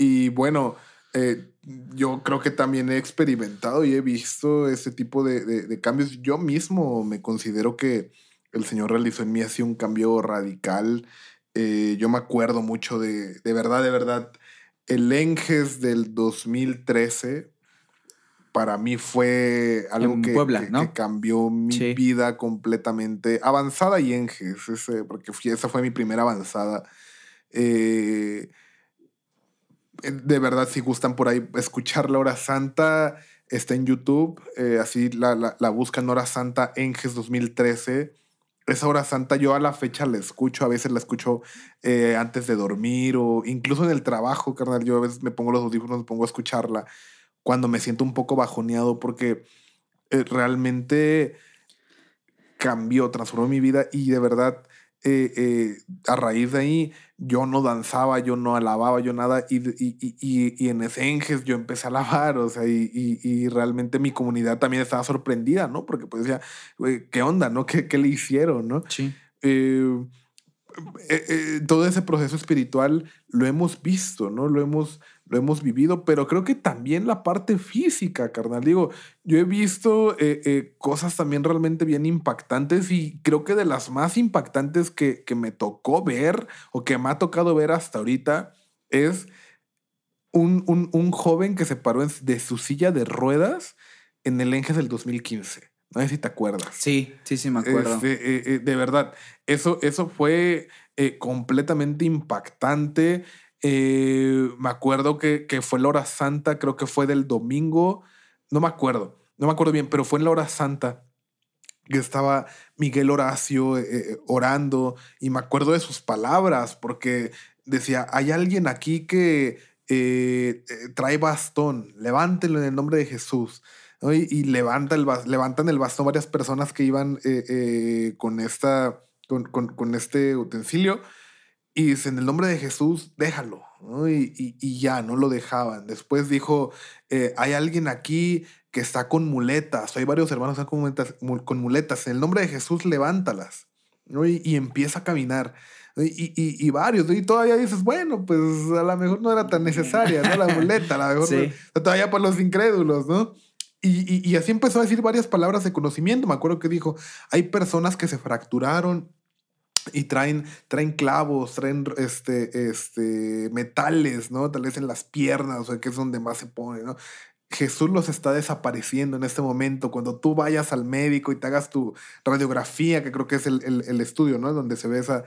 Y 0.00 0.30
bueno, 0.30 0.76
eh, 1.12 1.52
yo 1.94 2.22
creo 2.22 2.40
que 2.40 2.50
también 2.50 2.88
he 2.88 2.96
experimentado 2.96 3.84
y 3.84 3.94
he 3.94 4.00
visto 4.00 4.66
ese 4.66 4.90
tipo 4.90 5.22
de, 5.22 5.78
cambios. 5.82 6.22
Yo 6.22 6.38
mismo 6.38 7.04
me 7.04 7.20
considero 7.20 7.76
que 7.76 8.10
el 8.52 8.64
Señor 8.64 8.90
realizó 8.90 9.24
en 9.24 9.32
mí 9.32 9.42
así 9.42 9.60
un 9.60 9.74
cambio 9.74 10.22
radical. 10.22 11.06
Eh, 11.52 11.96
yo 11.98 12.08
me 12.08 12.16
acuerdo 12.16 12.62
mucho 12.62 12.98
de, 12.98 13.34
de 13.40 13.52
verdad, 13.52 13.82
de 13.82 13.90
verdad, 13.90 14.32
el 14.86 15.12
Enges 15.12 15.82
del 15.82 16.14
2013 16.14 17.52
para 18.52 18.78
mí 18.78 18.96
fue 18.96 19.86
algo 19.92 20.16
que, 20.22 20.90
cambió 20.94 21.50
mi 21.50 21.92
vida 21.92 22.38
completamente. 22.38 23.38
Avanzada 23.42 24.00
y 24.00 24.14
Enges, 24.14 24.56
porque 25.06 25.30
esa 25.44 25.68
fue 25.68 25.82
mi 25.82 25.90
primera 25.90 26.22
avanzada. 26.22 26.84
Eh, 27.52 28.48
de 30.02 30.38
verdad, 30.38 30.68
si 30.68 30.80
gustan 30.80 31.16
por 31.16 31.28
ahí 31.28 31.48
escuchar 31.54 32.10
la 32.10 32.18
hora 32.18 32.36
santa, 32.36 33.16
está 33.48 33.74
en 33.74 33.86
YouTube. 33.86 34.40
Eh, 34.56 34.78
así 34.80 35.10
la, 35.10 35.34
la, 35.34 35.56
la, 35.58 35.70
buscan 35.70 36.08
hora 36.08 36.26
santa 36.26 36.72
Enges 36.76 37.14
2013. 37.14 38.14
Esa 38.66 38.86
hora 38.86 39.04
santa 39.04 39.36
yo 39.36 39.54
a 39.54 39.60
la 39.60 39.72
fecha 39.72 40.06
la 40.06 40.18
escucho, 40.18 40.64
a 40.64 40.68
veces 40.68 40.92
la 40.92 40.98
escucho 40.98 41.42
eh, 41.82 42.16
antes 42.16 42.46
de 42.46 42.54
dormir 42.54 43.16
o 43.16 43.42
incluso 43.44 43.84
en 43.84 43.90
el 43.90 44.02
trabajo, 44.02 44.54
carnal. 44.54 44.84
Yo 44.84 44.98
a 44.98 45.00
veces 45.00 45.22
me 45.22 45.30
pongo 45.30 45.52
los 45.52 45.62
audífonos, 45.62 45.98
me 45.98 46.04
pongo 46.04 46.24
a 46.24 46.26
escucharla 46.26 46.86
cuando 47.42 47.68
me 47.68 47.80
siento 47.80 48.04
un 48.04 48.14
poco 48.14 48.36
bajoneado 48.36 49.00
porque 49.00 49.44
realmente 50.10 51.36
cambió, 52.58 53.10
transformó 53.10 53.48
mi 53.48 53.60
vida 53.60 53.86
y 53.92 54.10
de 54.10 54.18
verdad 54.18 54.62
eh, 55.02 55.32
eh, 55.36 55.78
a 56.06 56.16
raíz 56.16 56.52
de 56.52 56.58
ahí 56.58 56.92
yo 57.16 57.44
no 57.44 57.62
danzaba, 57.62 58.18
yo 58.18 58.36
no 58.36 58.56
alababa, 58.56 59.00
yo 59.00 59.12
nada, 59.12 59.44
y, 59.50 59.56
y, 59.56 60.16
y, 60.20 60.54
y 60.58 60.68
en 60.70 60.82
Esenges 60.82 61.44
yo 61.44 61.54
empecé 61.54 61.86
a 61.86 61.90
alabar, 61.90 62.38
o 62.38 62.48
sea, 62.48 62.66
y, 62.66 63.48
realmente 63.48 63.98
mi 63.98 64.10
comunidad 64.10 64.58
también 64.58 64.82
estaba 64.82 65.04
sorprendida, 65.04 65.68
¿no? 65.68 65.84
Porque 65.84 66.06
pues 66.06 66.24
decía, 66.24 66.40
¿qué 67.10 67.22
onda, 67.22 67.50
no? 67.50 67.66
¿Qué, 67.66 67.88
qué 67.88 67.98
le 67.98 68.08
hicieron, 68.08 68.68
no? 68.68 68.84
Sí. 68.88 69.14
Eh, 69.42 71.60
todo 71.66 71.86
ese 71.86 72.02
proceso 72.02 72.36
espiritual 72.36 73.10
lo 73.28 73.46
hemos 73.46 73.82
visto, 73.82 74.30
¿no? 74.30 74.48
Lo 74.48 74.62
hemos, 74.62 75.00
lo 75.30 75.38
hemos 75.38 75.62
vivido, 75.62 76.04
pero 76.04 76.26
creo 76.26 76.42
que 76.42 76.56
también 76.56 77.06
la 77.06 77.22
parte 77.22 77.56
física, 77.56 78.32
carnal. 78.32 78.64
Digo, 78.64 78.90
yo 79.22 79.38
he 79.38 79.44
visto 79.44 80.18
eh, 80.18 80.40
eh, 80.44 80.74
cosas 80.76 81.16
también 81.16 81.44
realmente 81.44 81.84
bien 81.84 82.04
impactantes 82.04 82.90
y 82.90 83.20
creo 83.22 83.44
que 83.44 83.54
de 83.54 83.64
las 83.64 83.90
más 83.90 84.16
impactantes 84.16 84.90
que, 84.90 85.22
que, 85.24 85.36
me 85.36 85.52
tocó 85.52 86.02
ver 86.02 86.48
o 86.72 86.84
que 86.84 86.98
me 86.98 87.10
ha 87.10 87.18
tocado 87.18 87.54
ver 87.54 87.70
hasta 87.70 87.98
ahorita 87.98 88.54
es 88.88 89.28
un, 90.32 90.64
un, 90.66 90.90
un 90.92 91.12
joven 91.12 91.54
que 91.54 91.64
se 91.64 91.76
paró 91.76 92.04
de 92.04 92.40
su 92.40 92.58
silla 92.58 92.90
de 92.90 93.04
ruedas 93.04 93.76
en 94.24 94.40
el 94.40 94.52
Enges 94.52 94.76
del 94.76 94.88
2015. 94.88 95.70
No 95.94 96.00
sé 96.00 96.08
si 96.08 96.18
te 96.18 96.26
acuerdas. 96.26 96.70
Sí, 96.72 97.14
sí, 97.22 97.36
sí, 97.36 97.50
me 97.50 97.60
acuerdo. 97.60 97.94
Este, 97.94 98.54
eh, 98.54 98.58
de 98.58 98.76
verdad, 98.76 99.14
eso, 99.46 99.78
eso 99.82 100.08
fue 100.08 100.68
completamente 101.18 102.04
impactante. 102.04 103.24
Eh, 103.62 104.50
me 104.58 104.70
acuerdo 104.70 105.18
que, 105.18 105.46
que, 105.46 105.60
fue 105.60 105.80
la 105.80 105.88
hora 105.88 106.06
santa, 106.06 106.58
creo 106.58 106.76
que 106.76 106.86
fue 106.86 107.06
del 107.06 107.28
domingo, 107.28 108.02
no 108.50 108.60
me 108.60 108.68
acuerdo, 108.68 109.18
no 109.36 109.46
me 109.46 109.52
acuerdo 109.52 109.72
bien, 109.72 109.88
pero 109.88 110.04
fue 110.04 110.18
en 110.18 110.24
la 110.24 110.30
hora 110.30 110.48
santa 110.48 111.04
que 111.84 111.98
estaba 111.98 112.46
Miguel 112.76 113.10
Horacio 113.10 113.76
eh, 113.76 113.84
eh, 113.90 114.18
orando 114.28 114.96
y 115.18 115.28
me 115.28 115.40
acuerdo 115.40 115.72
de 115.72 115.80
sus 115.80 116.00
palabras 116.00 116.76
porque 116.76 117.32
decía, 117.66 118.06
hay 118.10 118.30
alguien 118.30 118.66
aquí 118.66 119.06
que 119.06 119.58
trae 120.94 121.18
bastón, 121.18 121.92
levántelo 121.96 122.60
en 122.60 122.64
el 122.64 122.74
nombre 122.76 122.96
de 122.96 123.06
Jesús. 123.06 123.64
Y, 124.02 124.44
levanta 124.44 124.94
el, 124.94 125.04
levantan 125.26 125.68
el 125.68 125.80
bastón 125.80 126.06
varias 126.06 126.28
personas 126.28 126.72
que 126.72 126.84
iban 126.84 127.18
con, 128.18 128.38
esta, 128.38 129.00
con, 129.26 129.44
con, 129.44 129.74
con 129.74 129.96
este 129.96 130.36
utensilio 130.36 131.00
y 131.74 131.84
dice, 131.84 132.08
en 132.08 132.18
el 132.18 132.26
nombre 132.26 132.48
de 132.48 132.58
Jesús, 132.58 133.12
déjalo. 133.16 133.62
Y, 134.08 134.56
y, 134.60 134.80
ya, 134.80 135.02
no 135.02 135.16
lo 135.16 135.28
dejaban. 135.28 135.86
Después 135.86 136.28
dijo, 136.28 136.72
eh, 137.08 137.32
hay 137.36 137.52
alguien 137.52 137.88
aquí 137.88 138.44
que 138.70 138.80
está 138.80 139.08
con 139.08 139.28
muletas. 139.28 139.96
Hay 139.96 140.04
varios 140.04 140.30
hermanos 140.30 140.56
que 140.56 140.62
están 140.62 140.70
con 140.70 140.80
muletas. 140.80 141.14
Con 141.44 141.58
muletas. 141.58 142.06
En 142.06 142.14
el 142.14 142.20
nombre 142.20 142.42
de 142.42 142.48
Jesús, 142.48 142.84
levántalas. 142.84 143.68
Y, 144.06 144.50
y, 144.50 144.56
empieza 144.56 144.98
a 144.98 145.04
caminar. 145.04 145.54
Y, 145.96 146.32
y, 146.36 146.70
varios. 146.70 147.10
Y 147.10 147.22
todavía 147.22 147.56
dices, 147.56 147.82
bueno, 147.82 148.26
pues 148.26 148.40
a 148.76 148.82
lo 148.82 148.96
mejor 148.96 149.20
no 149.22 149.32
era 149.32 149.46
tan 149.46 149.64
necesaria, 149.64 150.22
¿no? 150.22 150.36
La 150.36 150.48
muleta, 150.54 150.96
a 150.96 151.14
lo 151.14 151.20
mejor 151.20 151.54
todavía 151.74 152.10
por 152.10 152.20
los 152.20 152.40
incrédulos, 152.40 153.06
¿no? 153.06 153.34
Y, 153.82 154.28
y, 154.28 154.36
así 154.36 154.50
empezó 154.50 154.78
a 154.78 154.82
decir 154.82 155.00
varias 155.00 155.26
palabras 155.26 155.64
de 155.64 155.72
conocimiento. 155.72 156.26
Me 156.26 156.34
acuerdo 156.34 156.58
que 156.58 156.68
dijo, 156.68 156.96
hay 157.30 157.44
personas 157.44 157.96
que 157.96 158.08
se 158.08 158.18
fracturaron 158.18 159.10
y 159.92 160.04
traen, 160.04 160.44
traen 160.68 160.92
clavos, 160.92 161.54
traen 161.54 161.84
este, 161.96 162.68
este, 162.68 163.48
metales, 163.52 164.30
¿no? 164.30 164.50
Tal 164.50 164.62
vez 164.62 164.76
en 164.76 164.86
las 164.86 165.04
piernas, 165.04 165.68
o 165.68 165.80
que 165.80 165.88
es 165.88 165.94
donde 165.94 166.20
más 166.20 166.38
se 166.38 166.46
pone, 166.46 166.82
¿no? 166.82 166.96
Jesús 167.52 167.90
los 167.90 168.08
está 168.08 168.32
desapareciendo 168.32 169.16
en 169.16 169.24
este 169.24 169.42
momento. 169.42 169.90
Cuando 169.90 170.14
tú 170.14 170.36
vayas 170.36 170.72
al 170.72 170.84
médico 170.84 171.32
y 171.32 171.36
te 171.36 171.48
hagas 171.48 171.68
tu 171.68 171.94
radiografía, 172.24 173.02
que 173.02 173.10
creo 173.10 173.26
que 173.26 173.34
es 173.34 173.48
el, 173.48 173.60
el, 173.64 174.00
estudio, 174.00 174.38
¿no? 174.38 174.52
Donde 174.52 174.76
se 174.76 174.86
ve 174.86 175.00
esa, 175.00 175.24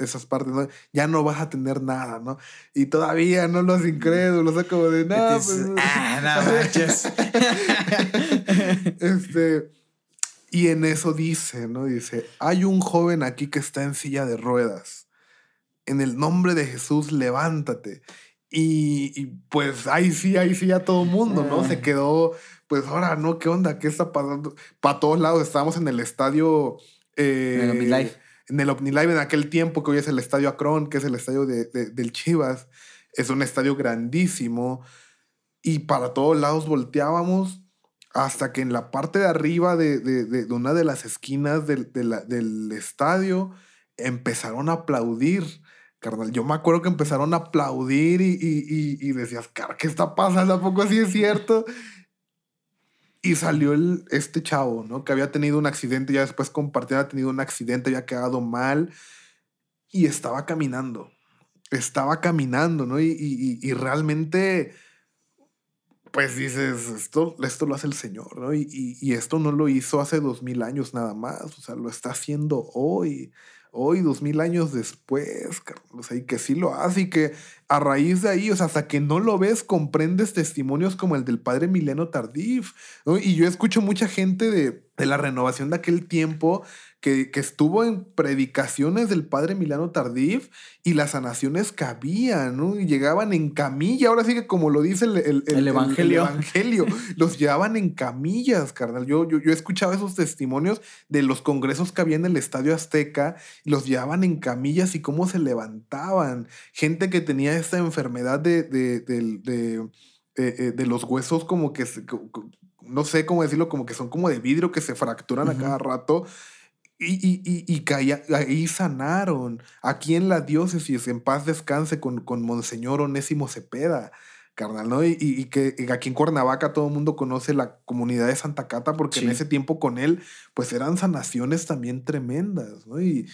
esas 0.00 0.26
partes, 0.26 0.52
¿no? 0.52 0.66
Ya 0.92 1.06
no 1.06 1.22
vas 1.22 1.40
a 1.40 1.50
tener 1.50 1.80
nada, 1.80 2.18
¿no? 2.18 2.38
Y 2.74 2.86
todavía, 2.86 3.46
¿no? 3.46 3.62
Los 3.62 3.86
incrédulos, 3.86 4.56
o 4.56 4.66
como 4.66 4.90
de, 4.90 5.04
nada. 5.04 5.36
Pues, 5.36 5.66
ah, 5.76 6.42
no 6.44 6.52
este 9.06 9.81
y 10.54 10.68
en 10.68 10.84
eso 10.84 11.14
dice, 11.14 11.66
¿no? 11.66 11.86
Dice, 11.86 12.26
hay 12.38 12.64
un 12.64 12.80
joven 12.80 13.22
aquí 13.22 13.46
que 13.46 13.58
está 13.58 13.84
en 13.84 13.94
silla 13.94 14.26
de 14.26 14.36
ruedas. 14.36 15.08
En 15.86 16.02
el 16.02 16.18
nombre 16.18 16.54
de 16.54 16.66
Jesús, 16.66 17.10
levántate. 17.10 18.02
Y, 18.50 19.28
pues 19.48 19.86
ahí 19.86 20.12
sí, 20.12 20.36
ahí 20.36 20.54
sí 20.54 20.66
ya 20.66 20.84
todo 20.84 21.04
el 21.04 21.08
mundo, 21.08 21.42
¿no? 21.42 21.66
Se 21.66 21.80
quedó, 21.80 22.36
pues 22.68 22.84
ahora, 22.84 23.16
¿no? 23.16 23.38
¿Qué 23.38 23.48
onda? 23.48 23.78
¿Qué 23.78 23.88
está 23.88 24.12
pasando? 24.12 24.54
Para 24.80 25.00
todos 25.00 25.18
lados, 25.18 25.40
estábamos 25.40 25.78
en 25.78 25.88
el 25.88 26.00
estadio... 26.00 26.76
Eh, 27.16 27.54
en 27.54 27.62
el 27.62 27.70
OmniLife. 27.70 28.16
En 28.48 28.60
el 28.60 28.68
OmniLife 28.68 29.10
en 29.10 29.18
aquel 29.18 29.48
tiempo, 29.48 29.82
que 29.82 29.92
hoy 29.92 29.98
es 29.98 30.08
el 30.08 30.18
estadio 30.18 30.50
Akron, 30.50 30.90
que 30.90 30.98
es 30.98 31.04
el 31.04 31.14
estadio 31.14 31.46
de, 31.46 31.64
del 31.64 32.12
Chivas. 32.12 32.68
Es 33.14 33.30
un 33.30 33.40
estadio 33.40 33.74
grandísimo. 33.74 34.84
Y 35.62 35.78
para 35.78 36.12
todos 36.12 36.36
lados 36.36 36.68
volteábamos 36.68 37.61
hasta 38.14 38.52
que 38.52 38.60
en 38.60 38.72
la 38.72 38.90
parte 38.90 39.18
de 39.18 39.26
arriba 39.26 39.76
de, 39.76 39.98
de, 39.98 40.24
de 40.24 40.52
una 40.52 40.74
de 40.74 40.84
las 40.84 41.04
esquinas 41.04 41.66
del, 41.66 41.92
del, 41.92 42.72
estadio 42.72 43.52
empezaron 43.96 44.68
a 44.68 44.72
aplaudir. 44.72 45.44
Carnal, 45.98 46.32
yo 46.32 46.44
me 46.44 46.54
acuerdo 46.54 46.82
que 46.82 46.88
empezaron 46.88 47.32
a 47.32 47.38
aplaudir 47.38 48.20
y, 48.20 48.32
y, 48.34 48.98
y, 49.00 49.12
decías, 49.12 49.48
¿qué 49.78 49.86
está 49.86 50.14
pasando? 50.14 50.54
¿A 50.54 50.60
poco 50.60 50.82
así 50.82 50.98
es 50.98 51.12
cierto? 51.12 51.64
Y 53.22 53.36
salió 53.36 53.72
el, 53.72 54.04
este 54.10 54.42
chavo, 54.42 54.84
¿no? 54.86 55.04
Que 55.04 55.12
había 55.12 55.30
tenido 55.30 55.58
un 55.58 55.66
accidente, 55.66 56.12
ya 56.12 56.22
después 56.22 56.50
compartió, 56.50 56.98
había 56.98 57.08
tenido 57.08 57.30
un 57.30 57.40
accidente, 57.40 57.90
había 57.90 58.04
quedado 58.04 58.40
mal 58.40 58.90
y 59.90 60.06
estaba 60.06 60.44
caminando. 60.44 61.12
Estaba 61.70 62.20
caminando, 62.20 62.84
¿no? 62.84 63.00
Y 63.00 63.72
realmente 63.72 64.74
pues 66.12 66.36
dices, 66.36 66.88
esto, 66.88 67.36
esto 67.42 67.66
lo 67.66 67.74
hace 67.74 67.86
el 67.86 67.94
Señor, 67.94 68.38
¿no? 68.38 68.52
Y, 68.54 68.68
y, 69.00 69.12
esto 69.14 69.38
no 69.38 69.50
lo 69.50 69.68
hizo 69.68 70.00
hace 70.00 70.20
dos 70.20 70.42
mil 70.42 70.62
años 70.62 70.94
nada 70.94 71.14
más, 71.14 71.42
o 71.42 71.60
sea, 71.62 71.74
lo 71.74 71.88
está 71.88 72.10
haciendo 72.10 72.70
hoy, 72.74 73.32
hoy, 73.70 74.02
dos 74.02 74.20
mil 74.20 74.40
años 74.40 74.72
después, 74.72 75.60
Carlos, 75.60 76.12
y 76.12 76.24
que 76.24 76.38
sí 76.38 76.54
lo 76.54 76.74
hace 76.74 77.02
y 77.02 77.10
que 77.10 77.32
a 77.68 77.80
raíz 77.80 78.20
de 78.20 78.28
ahí, 78.28 78.50
o 78.50 78.56
sea, 78.56 78.66
hasta 78.66 78.86
que 78.86 79.00
no 79.00 79.20
lo 79.20 79.38
ves, 79.38 79.64
comprendes 79.64 80.34
testimonios 80.34 80.96
como 80.96 81.16
el 81.16 81.24
del 81.24 81.40
padre 81.40 81.66
Mileno 81.66 82.08
Tardif. 82.08 82.72
Y 83.22 83.34
yo 83.34 83.48
escucho 83.48 83.80
mucha 83.80 84.06
gente 84.06 84.50
de, 84.50 84.86
de 84.98 85.06
la 85.06 85.16
renovación 85.16 85.70
de 85.70 85.76
aquel 85.76 86.06
tiempo 86.06 86.62
que, 87.02 87.28
estuvo 87.34 87.82
en 87.82 88.04
predicaciones 88.04 89.08
del 89.08 89.26
padre 89.26 89.56
Milano 89.56 89.90
Tardif 89.90 90.50
y 90.84 90.94
las 90.94 91.10
sanaciones 91.10 91.72
cabían, 91.72 92.56
¿no? 92.56 92.78
Y 92.78 92.86
llegaban 92.86 93.32
en 93.32 93.50
camilla, 93.50 94.08
ahora 94.08 94.22
sí 94.22 94.34
que 94.34 94.46
como 94.46 94.70
lo 94.70 94.82
dice 94.82 95.06
el, 95.06 95.42
el, 95.48 95.66
evangelio, 95.68 96.22
evangelio 96.22 96.86
los 97.16 97.40
llevaban 97.40 97.76
en 97.76 97.90
camillas, 97.90 98.72
carnal. 98.72 99.04
Yo, 99.04 99.28
yo, 99.28 99.40
yo 99.40 99.50
he 99.50 99.52
escuchado 99.52 99.92
esos 99.92 100.14
testimonios 100.14 100.80
de 101.08 101.22
los 101.22 101.42
congresos 101.42 101.90
que 101.90 102.02
había 102.02 102.14
en 102.14 102.24
el 102.24 102.36
Estadio 102.36 102.72
Azteca, 102.72 103.34
los 103.64 103.84
llevaban 103.84 104.22
en 104.22 104.36
camillas 104.36 104.94
y 104.94 105.00
cómo 105.00 105.26
se 105.26 105.40
levantaban. 105.40 106.46
Gente 106.72 107.10
que 107.10 107.20
tenía 107.20 107.56
esta 107.58 107.78
enfermedad 107.78 108.38
de, 108.38 108.62
de, 108.62 109.00
de, 109.00 109.88
eh, 110.36 110.54
eh, 110.58 110.72
de 110.72 110.86
los 110.86 111.02
huesos 111.02 111.44
como 111.44 111.72
que... 111.72 111.84
no 112.82 113.04
sé 113.04 113.26
cómo 113.26 113.42
decirlo, 113.42 113.68
como 113.68 113.86
que 113.86 113.94
son 113.94 114.08
como 114.08 114.28
de 114.28 114.38
vidrio 114.38 114.70
que 114.70 114.80
se 114.80 114.94
fracturan 114.94 115.48
a 115.48 115.58
cada 115.58 115.78
rato 115.78 116.26
y, 117.06 117.42
y, 117.44 117.64
y, 117.66 117.80
que 117.80 117.94
ahí, 117.94 118.66
sanaron. 118.66 119.62
Aquí 119.82 120.14
en 120.14 120.28
la 120.28 120.40
diócesis, 120.40 121.08
en 121.08 121.20
paz 121.20 121.46
descanse 121.46 122.00
con, 122.00 122.20
con 122.20 122.42
Monseñor 122.42 123.00
Onésimo 123.00 123.48
Cepeda, 123.48 124.12
carnal, 124.54 124.88
¿no? 124.88 125.04
Y, 125.04 125.16
y 125.18 125.44
que 125.46 125.74
aquí 125.92 126.08
en 126.08 126.14
Cuernavaca 126.14 126.72
todo 126.72 126.88
el 126.88 126.94
mundo 126.94 127.16
conoce 127.16 127.54
la 127.54 127.78
comunidad 127.84 128.26
de 128.26 128.36
Santa 128.36 128.68
Cata 128.68 128.94
porque 128.94 129.20
en 129.20 129.30
ese 129.30 129.44
tiempo 129.44 129.78
con 129.80 129.98
él, 129.98 130.22
pues 130.54 130.72
eran 130.72 130.96
sanaciones 130.96 131.66
también 131.66 132.04
tremendas, 132.04 132.86
¿no? 132.86 133.00
Y 133.00 133.28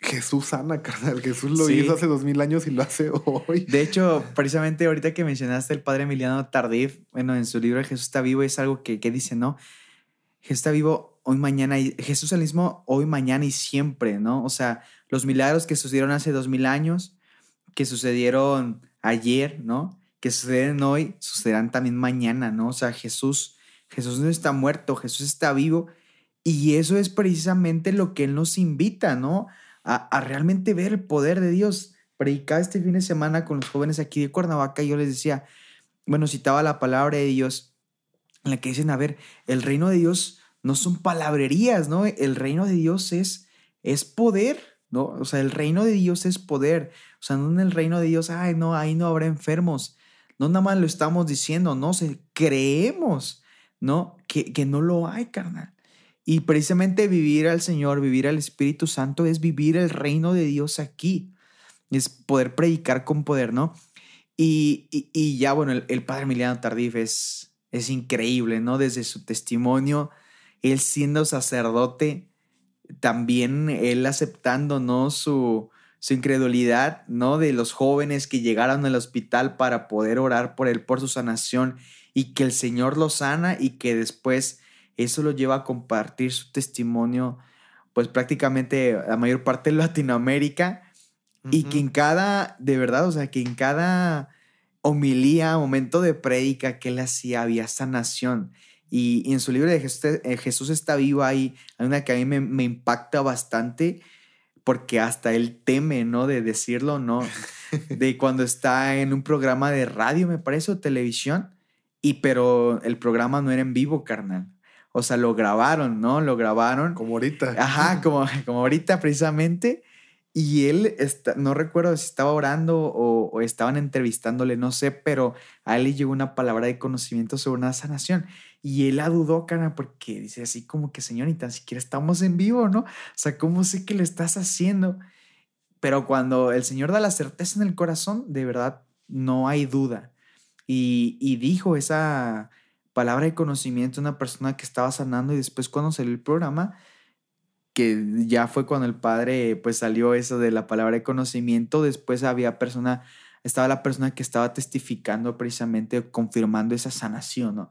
Jesús 0.00 0.46
sana, 0.46 0.82
carnal. 0.82 1.20
Jesús 1.20 1.58
lo 1.58 1.68
hizo 1.70 1.94
hace 1.94 2.06
dos 2.06 2.24
mil 2.24 2.40
años 2.40 2.66
y 2.66 2.70
lo 2.70 2.82
hace 2.82 3.10
hoy. 3.24 3.66
De 3.68 3.80
hecho, 3.80 4.24
precisamente 4.34 4.86
ahorita 4.86 5.14
que 5.14 5.24
mencionaste 5.24 5.74
el 5.74 5.82
padre 5.82 6.04
Emiliano 6.04 6.48
Tardif, 6.48 7.00
bueno, 7.12 7.34
en 7.36 7.46
su 7.46 7.60
libro 7.60 7.82
Jesús 7.82 8.02
está 8.02 8.20
vivo, 8.20 8.42
es 8.42 8.58
algo 8.58 8.82
que, 8.82 9.00
que 9.00 9.10
dice, 9.10 9.36
¿no? 9.36 9.56
Jesús 10.40 10.58
está 10.58 10.70
vivo 10.70 11.17
hoy, 11.28 11.36
mañana, 11.36 11.78
y 11.78 11.94
Jesús 11.98 12.32
el 12.32 12.40
mismo 12.40 12.84
hoy, 12.86 13.04
mañana 13.04 13.44
y 13.44 13.50
siempre, 13.50 14.18
¿no? 14.18 14.42
O 14.44 14.48
sea, 14.48 14.82
los 15.10 15.26
milagros 15.26 15.66
que 15.66 15.76
sucedieron 15.76 16.10
hace 16.10 16.32
dos 16.32 16.48
mil 16.48 16.64
años, 16.64 17.18
que 17.74 17.84
sucedieron 17.84 18.80
ayer, 19.02 19.60
¿no? 19.62 20.00
Que 20.20 20.30
suceden 20.30 20.82
hoy, 20.82 21.16
sucederán 21.18 21.70
también 21.70 21.96
mañana, 21.96 22.50
¿no? 22.50 22.68
O 22.68 22.72
sea, 22.72 22.94
Jesús, 22.94 23.58
Jesús 23.90 24.20
no 24.20 24.30
está 24.30 24.52
muerto, 24.52 24.96
Jesús 24.96 25.26
está 25.26 25.52
vivo 25.52 25.88
y 26.44 26.76
eso 26.76 26.96
es 26.96 27.10
precisamente 27.10 27.92
lo 27.92 28.14
que 28.14 28.24
Él 28.24 28.34
nos 28.34 28.56
invita, 28.56 29.14
¿no? 29.14 29.48
A, 29.84 29.96
a 29.96 30.22
realmente 30.22 30.72
ver 30.72 30.94
el 30.94 31.04
poder 31.04 31.40
de 31.42 31.50
Dios. 31.50 31.92
Predicaba 32.16 32.62
este 32.62 32.80
fin 32.80 32.94
de 32.94 33.02
semana 33.02 33.44
con 33.44 33.60
los 33.60 33.68
jóvenes 33.68 33.98
aquí 33.98 34.22
de 34.22 34.30
Cuernavaca 34.30 34.82
y 34.82 34.88
yo 34.88 34.96
les 34.96 35.08
decía, 35.08 35.44
bueno, 36.06 36.26
citaba 36.26 36.62
la 36.62 36.78
palabra 36.78 37.18
de 37.18 37.26
Dios 37.26 37.74
en 38.44 38.52
la 38.52 38.56
que 38.62 38.70
dicen, 38.70 38.88
a 38.88 38.96
ver, 38.96 39.18
el 39.46 39.60
reino 39.60 39.90
de 39.90 39.98
Dios 39.98 40.40
no 40.62 40.74
son 40.74 40.96
palabrerías, 40.96 41.88
¿no? 41.88 42.06
El 42.06 42.36
reino 42.36 42.66
de 42.66 42.72
Dios 42.72 43.12
es, 43.12 43.48
es 43.82 44.04
poder, 44.04 44.60
¿no? 44.90 45.06
O 45.06 45.24
sea, 45.24 45.40
el 45.40 45.50
reino 45.50 45.84
de 45.84 45.92
Dios 45.92 46.26
es 46.26 46.38
poder. 46.38 46.92
O 47.14 47.22
sea, 47.22 47.36
no 47.36 47.50
en 47.50 47.60
el 47.60 47.70
reino 47.70 48.00
de 48.00 48.06
Dios, 48.06 48.30
ay, 48.30 48.54
no, 48.54 48.74
ahí 48.74 48.94
no 48.94 49.06
habrá 49.06 49.26
enfermos. 49.26 49.96
No 50.38 50.48
nada 50.48 50.60
más 50.60 50.78
lo 50.78 50.86
estamos 50.86 51.26
diciendo, 51.26 51.74
no, 51.74 51.94
se, 51.94 52.20
creemos, 52.32 53.42
¿no? 53.80 54.16
Que, 54.26 54.52
que 54.52 54.66
no 54.66 54.80
lo 54.80 55.08
hay, 55.08 55.26
carnal. 55.26 55.74
Y 56.24 56.40
precisamente 56.40 57.08
vivir 57.08 57.48
al 57.48 57.60
Señor, 57.60 58.00
vivir 58.00 58.28
al 58.28 58.36
Espíritu 58.36 58.86
Santo 58.86 59.24
es 59.24 59.40
vivir 59.40 59.76
el 59.76 59.90
reino 59.90 60.34
de 60.34 60.44
Dios 60.44 60.78
aquí. 60.78 61.34
Es 61.90 62.08
poder 62.08 62.54
predicar 62.54 63.04
con 63.04 63.24
poder, 63.24 63.54
¿no? 63.54 63.72
Y, 64.36 64.88
y, 64.90 65.38
ya, 65.38 65.52
bueno, 65.52 65.72
el, 65.72 65.84
el, 65.88 66.04
Padre 66.04 66.24
Emiliano 66.24 66.60
Tardif 66.60 66.94
es, 66.94 67.56
es 67.72 67.90
increíble, 67.90 68.60
¿no? 68.60 68.78
Desde 68.78 69.02
su 69.04 69.24
testimonio, 69.24 70.10
él 70.62 70.80
siendo 70.80 71.24
sacerdote, 71.24 72.28
también 73.00 73.68
él 73.70 74.06
aceptando, 74.06 74.80
¿no? 74.80 75.10
Su, 75.10 75.70
su 76.00 76.14
incredulidad, 76.14 77.06
¿no? 77.08 77.38
De 77.38 77.52
los 77.52 77.72
jóvenes 77.72 78.26
que 78.26 78.40
llegaron 78.40 78.84
al 78.84 78.94
hospital 78.94 79.56
para 79.56 79.88
poder 79.88 80.18
orar 80.18 80.54
por 80.54 80.68
él, 80.68 80.84
por 80.84 81.00
su 81.00 81.08
sanación, 81.08 81.76
y 82.14 82.34
que 82.34 82.44
el 82.44 82.52
Señor 82.52 82.96
lo 82.96 83.10
sana 83.10 83.56
y 83.58 83.78
que 83.78 83.94
después 83.94 84.60
eso 84.96 85.22
lo 85.22 85.30
lleva 85.30 85.56
a 85.56 85.64
compartir 85.64 86.32
su 86.32 86.50
testimonio, 86.50 87.38
pues 87.92 88.08
prácticamente 88.08 88.98
la 89.08 89.16
mayor 89.16 89.44
parte 89.44 89.70
de 89.70 89.76
Latinoamérica, 89.76 90.82
y 91.50 91.64
que 91.64 91.78
en 91.78 91.88
cada, 91.88 92.56
de 92.58 92.76
verdad, 92.76 93.06
o 93.06 93.12
sea, 93.12 93.30
que 93.30 93.40
en 93.40 93.54
cada 93.54 94.28
homilía, 94.82 95.56
momento 95.56 96.00
de 96.00 96.14
prédica 96.14 96.78
que 96.78 96.88
él 96.88 96.98
hacía, 96.98 97.42
había 97.42 97.68
sanación. 97.68 98.52
Y, 98.90 99.32
en 99.32 99.40
su 99.40 99.52
libro 99.52 99.70
de 99.70 99.80
Jesús, 99.80 100.04
eh, 100.04 100.36
Jesús, 100.36 100.70
está 100.70 100.96
vivo 100.96 101.22
ahí, 101.22 101.54
hay 101.76 101.86
una 101.86 102.04
que 102.04 102.12
a 102.12 102.16
mí 102.16 102.24
me, 102.24 102.62
impacta 102.62 103.20
bastante 103.20 104.00
porque 104.64 105.00
hasta 105.00 105.32
él 105.32 105.60
teme, 105.64 106.04
¿no? 106.04 106.26
De 106.26 106.42
decirlo, 106.42 106.98
¿no? 106.98 107.20
De 107.88 108.16
cuando 108.16 108.42
está 108.42 108.96
en 108.96 109.12
un 109.12 109.22
programa 109.22 109.70
de 109.70 109.84
radio, 109.84 110.26
me 110.26 110.38
parece, 110.38 110.72
o 110.72 110.78
televisión, 110.78 111.50
y 112.00 112.14
pero 112.14 112.80
el 112.82 112.98
programa 112.98 113.42
no 113.42 113.50
era 113.50 113.62
en 113.62 113.74
vivo, 113.74 114.04
carnal. 114.04 114.46
O 114.92 115.02
sea, 115.02 115.16
lo 115.16 115.34
grabaron, 115.34 116.00
¿no? 116.00 116.20
Lo 116.20 116.36
grabaron. 116.36 116.94
Como 116.94 117.14
ahorita. 117.14 117.54
Ajá, 117.58 118.00
como, 118.00 118.26
como 118.44 118.60
ahorita 118.60 119.00
precisamente. 119.00 119.82
Y 120.40 120.68
él, 120.68 120.94
está, 120.98 121.34
no 121.34 121.52
recuerdo 121.52 121.96
si 121.96 122.04
estaba 122.04 122.30
orando 122.30 122.78
o, 122.78 123.28
o, 123.28 123.40
estaban 123.40 123.76
entrevistándole, 123.76 124.56
no 124.56 124.70
sé, 124.70 124.92
pero 124.92 125.34
a 125.64 125.76
él 125.76 125.82
le 125.82 125.94
llegó 125.94 126.12
una 126.12 126.36
palabra 126.36 126.66
de 126.66 126.78
conocimiento 126.78 127.36
sobre 127.38 127.58
una 127.58 127.72
sanación. 127.72 128.24
Y 128.62 128.88
él 128.88 128.98
la 128.98 129.08
dudó, 129.08 129.46
cara, 129.46 129.74
porque 129.74 130.20
dice 130.20 130.42
así 130.42 130.64
como 130.64 130.92
que, 130.92 131.00
Señor, 131.00 131.26
ni 131.26 131.34
tan 131.34 131.50
siquiera 131.50 131.80
estamos 131.80 132.22
en 132.22 132.36
vivo, 132.36 132.68
¿no? 132.68 132.82
O 132.82 132.86
sea, 133.16 133.36
¿cómo 133.36 133.64
sé 133.64 133.84
que 133.84 133.94
lo 133.94 134.04
estás 134.04 134.36
haciendo? 134.36 135.00
Pero 135.80 136.06
cuando 136.06 136.52
el 136.52 136.62
Señor 136.62 136.92
da 136.92 137.00
la 137.00 137.10
certeza 137.10 137.60
en 137.60 137.66
el 137.66 137.74
corazón, 137.74 138.24
de 138.28 138.44
verdad, 138.44 138.82
no 139.08 139.48
hay 139.48 139.66
duda. 139.66 140.12
Y, 140.68 141.18
y 141.20 141.34
dijo 141.34 141.74
esa 141.74 142.50
palabra 142.92 143.24
de 143.24 143.34
conocimiento 143.34 143.98
a 143.98 144.02
una 144.02 144.18
persona 144.18 144.56
que 144.56 144.64
estaba 144.64 144.92
sanando 144.92 145.32
y 145.32 145.36
después 145.36 145.68
cuando 145.68 145.90
salió 145.90 146.12
el 146.12 146.20
programa, 146.22 146.78
que 147.78 148.04
ya 148.26 148.48
fue 148.48 148.66
cuando 148.66 148.88
el 148.88 148.96
padre 148.96 149.54
pues 149.54 149.78
salió 149.78 150.14
eso 150.14 150.40
de 150.40 150.50
la 150.50 150.66
palabra 150.66 150.96
de 150.96 151.04
conocimiento, 151.04 151.80
después 151.80 152.24
había 152.24 152.58
persona, 152.58 153.04
estaba 153.44 153.68
la 153.68 153.84
persona 153.84 154.16
que 154.16 154.24
estaba 154.24 154.52
testificando 154.52 155.38
precisamente, 155.38 156.10
confirmando 156.10 156.74
esa 156.74 156.90
sanación, 156.90 157.54
¿no? 157.54 157.70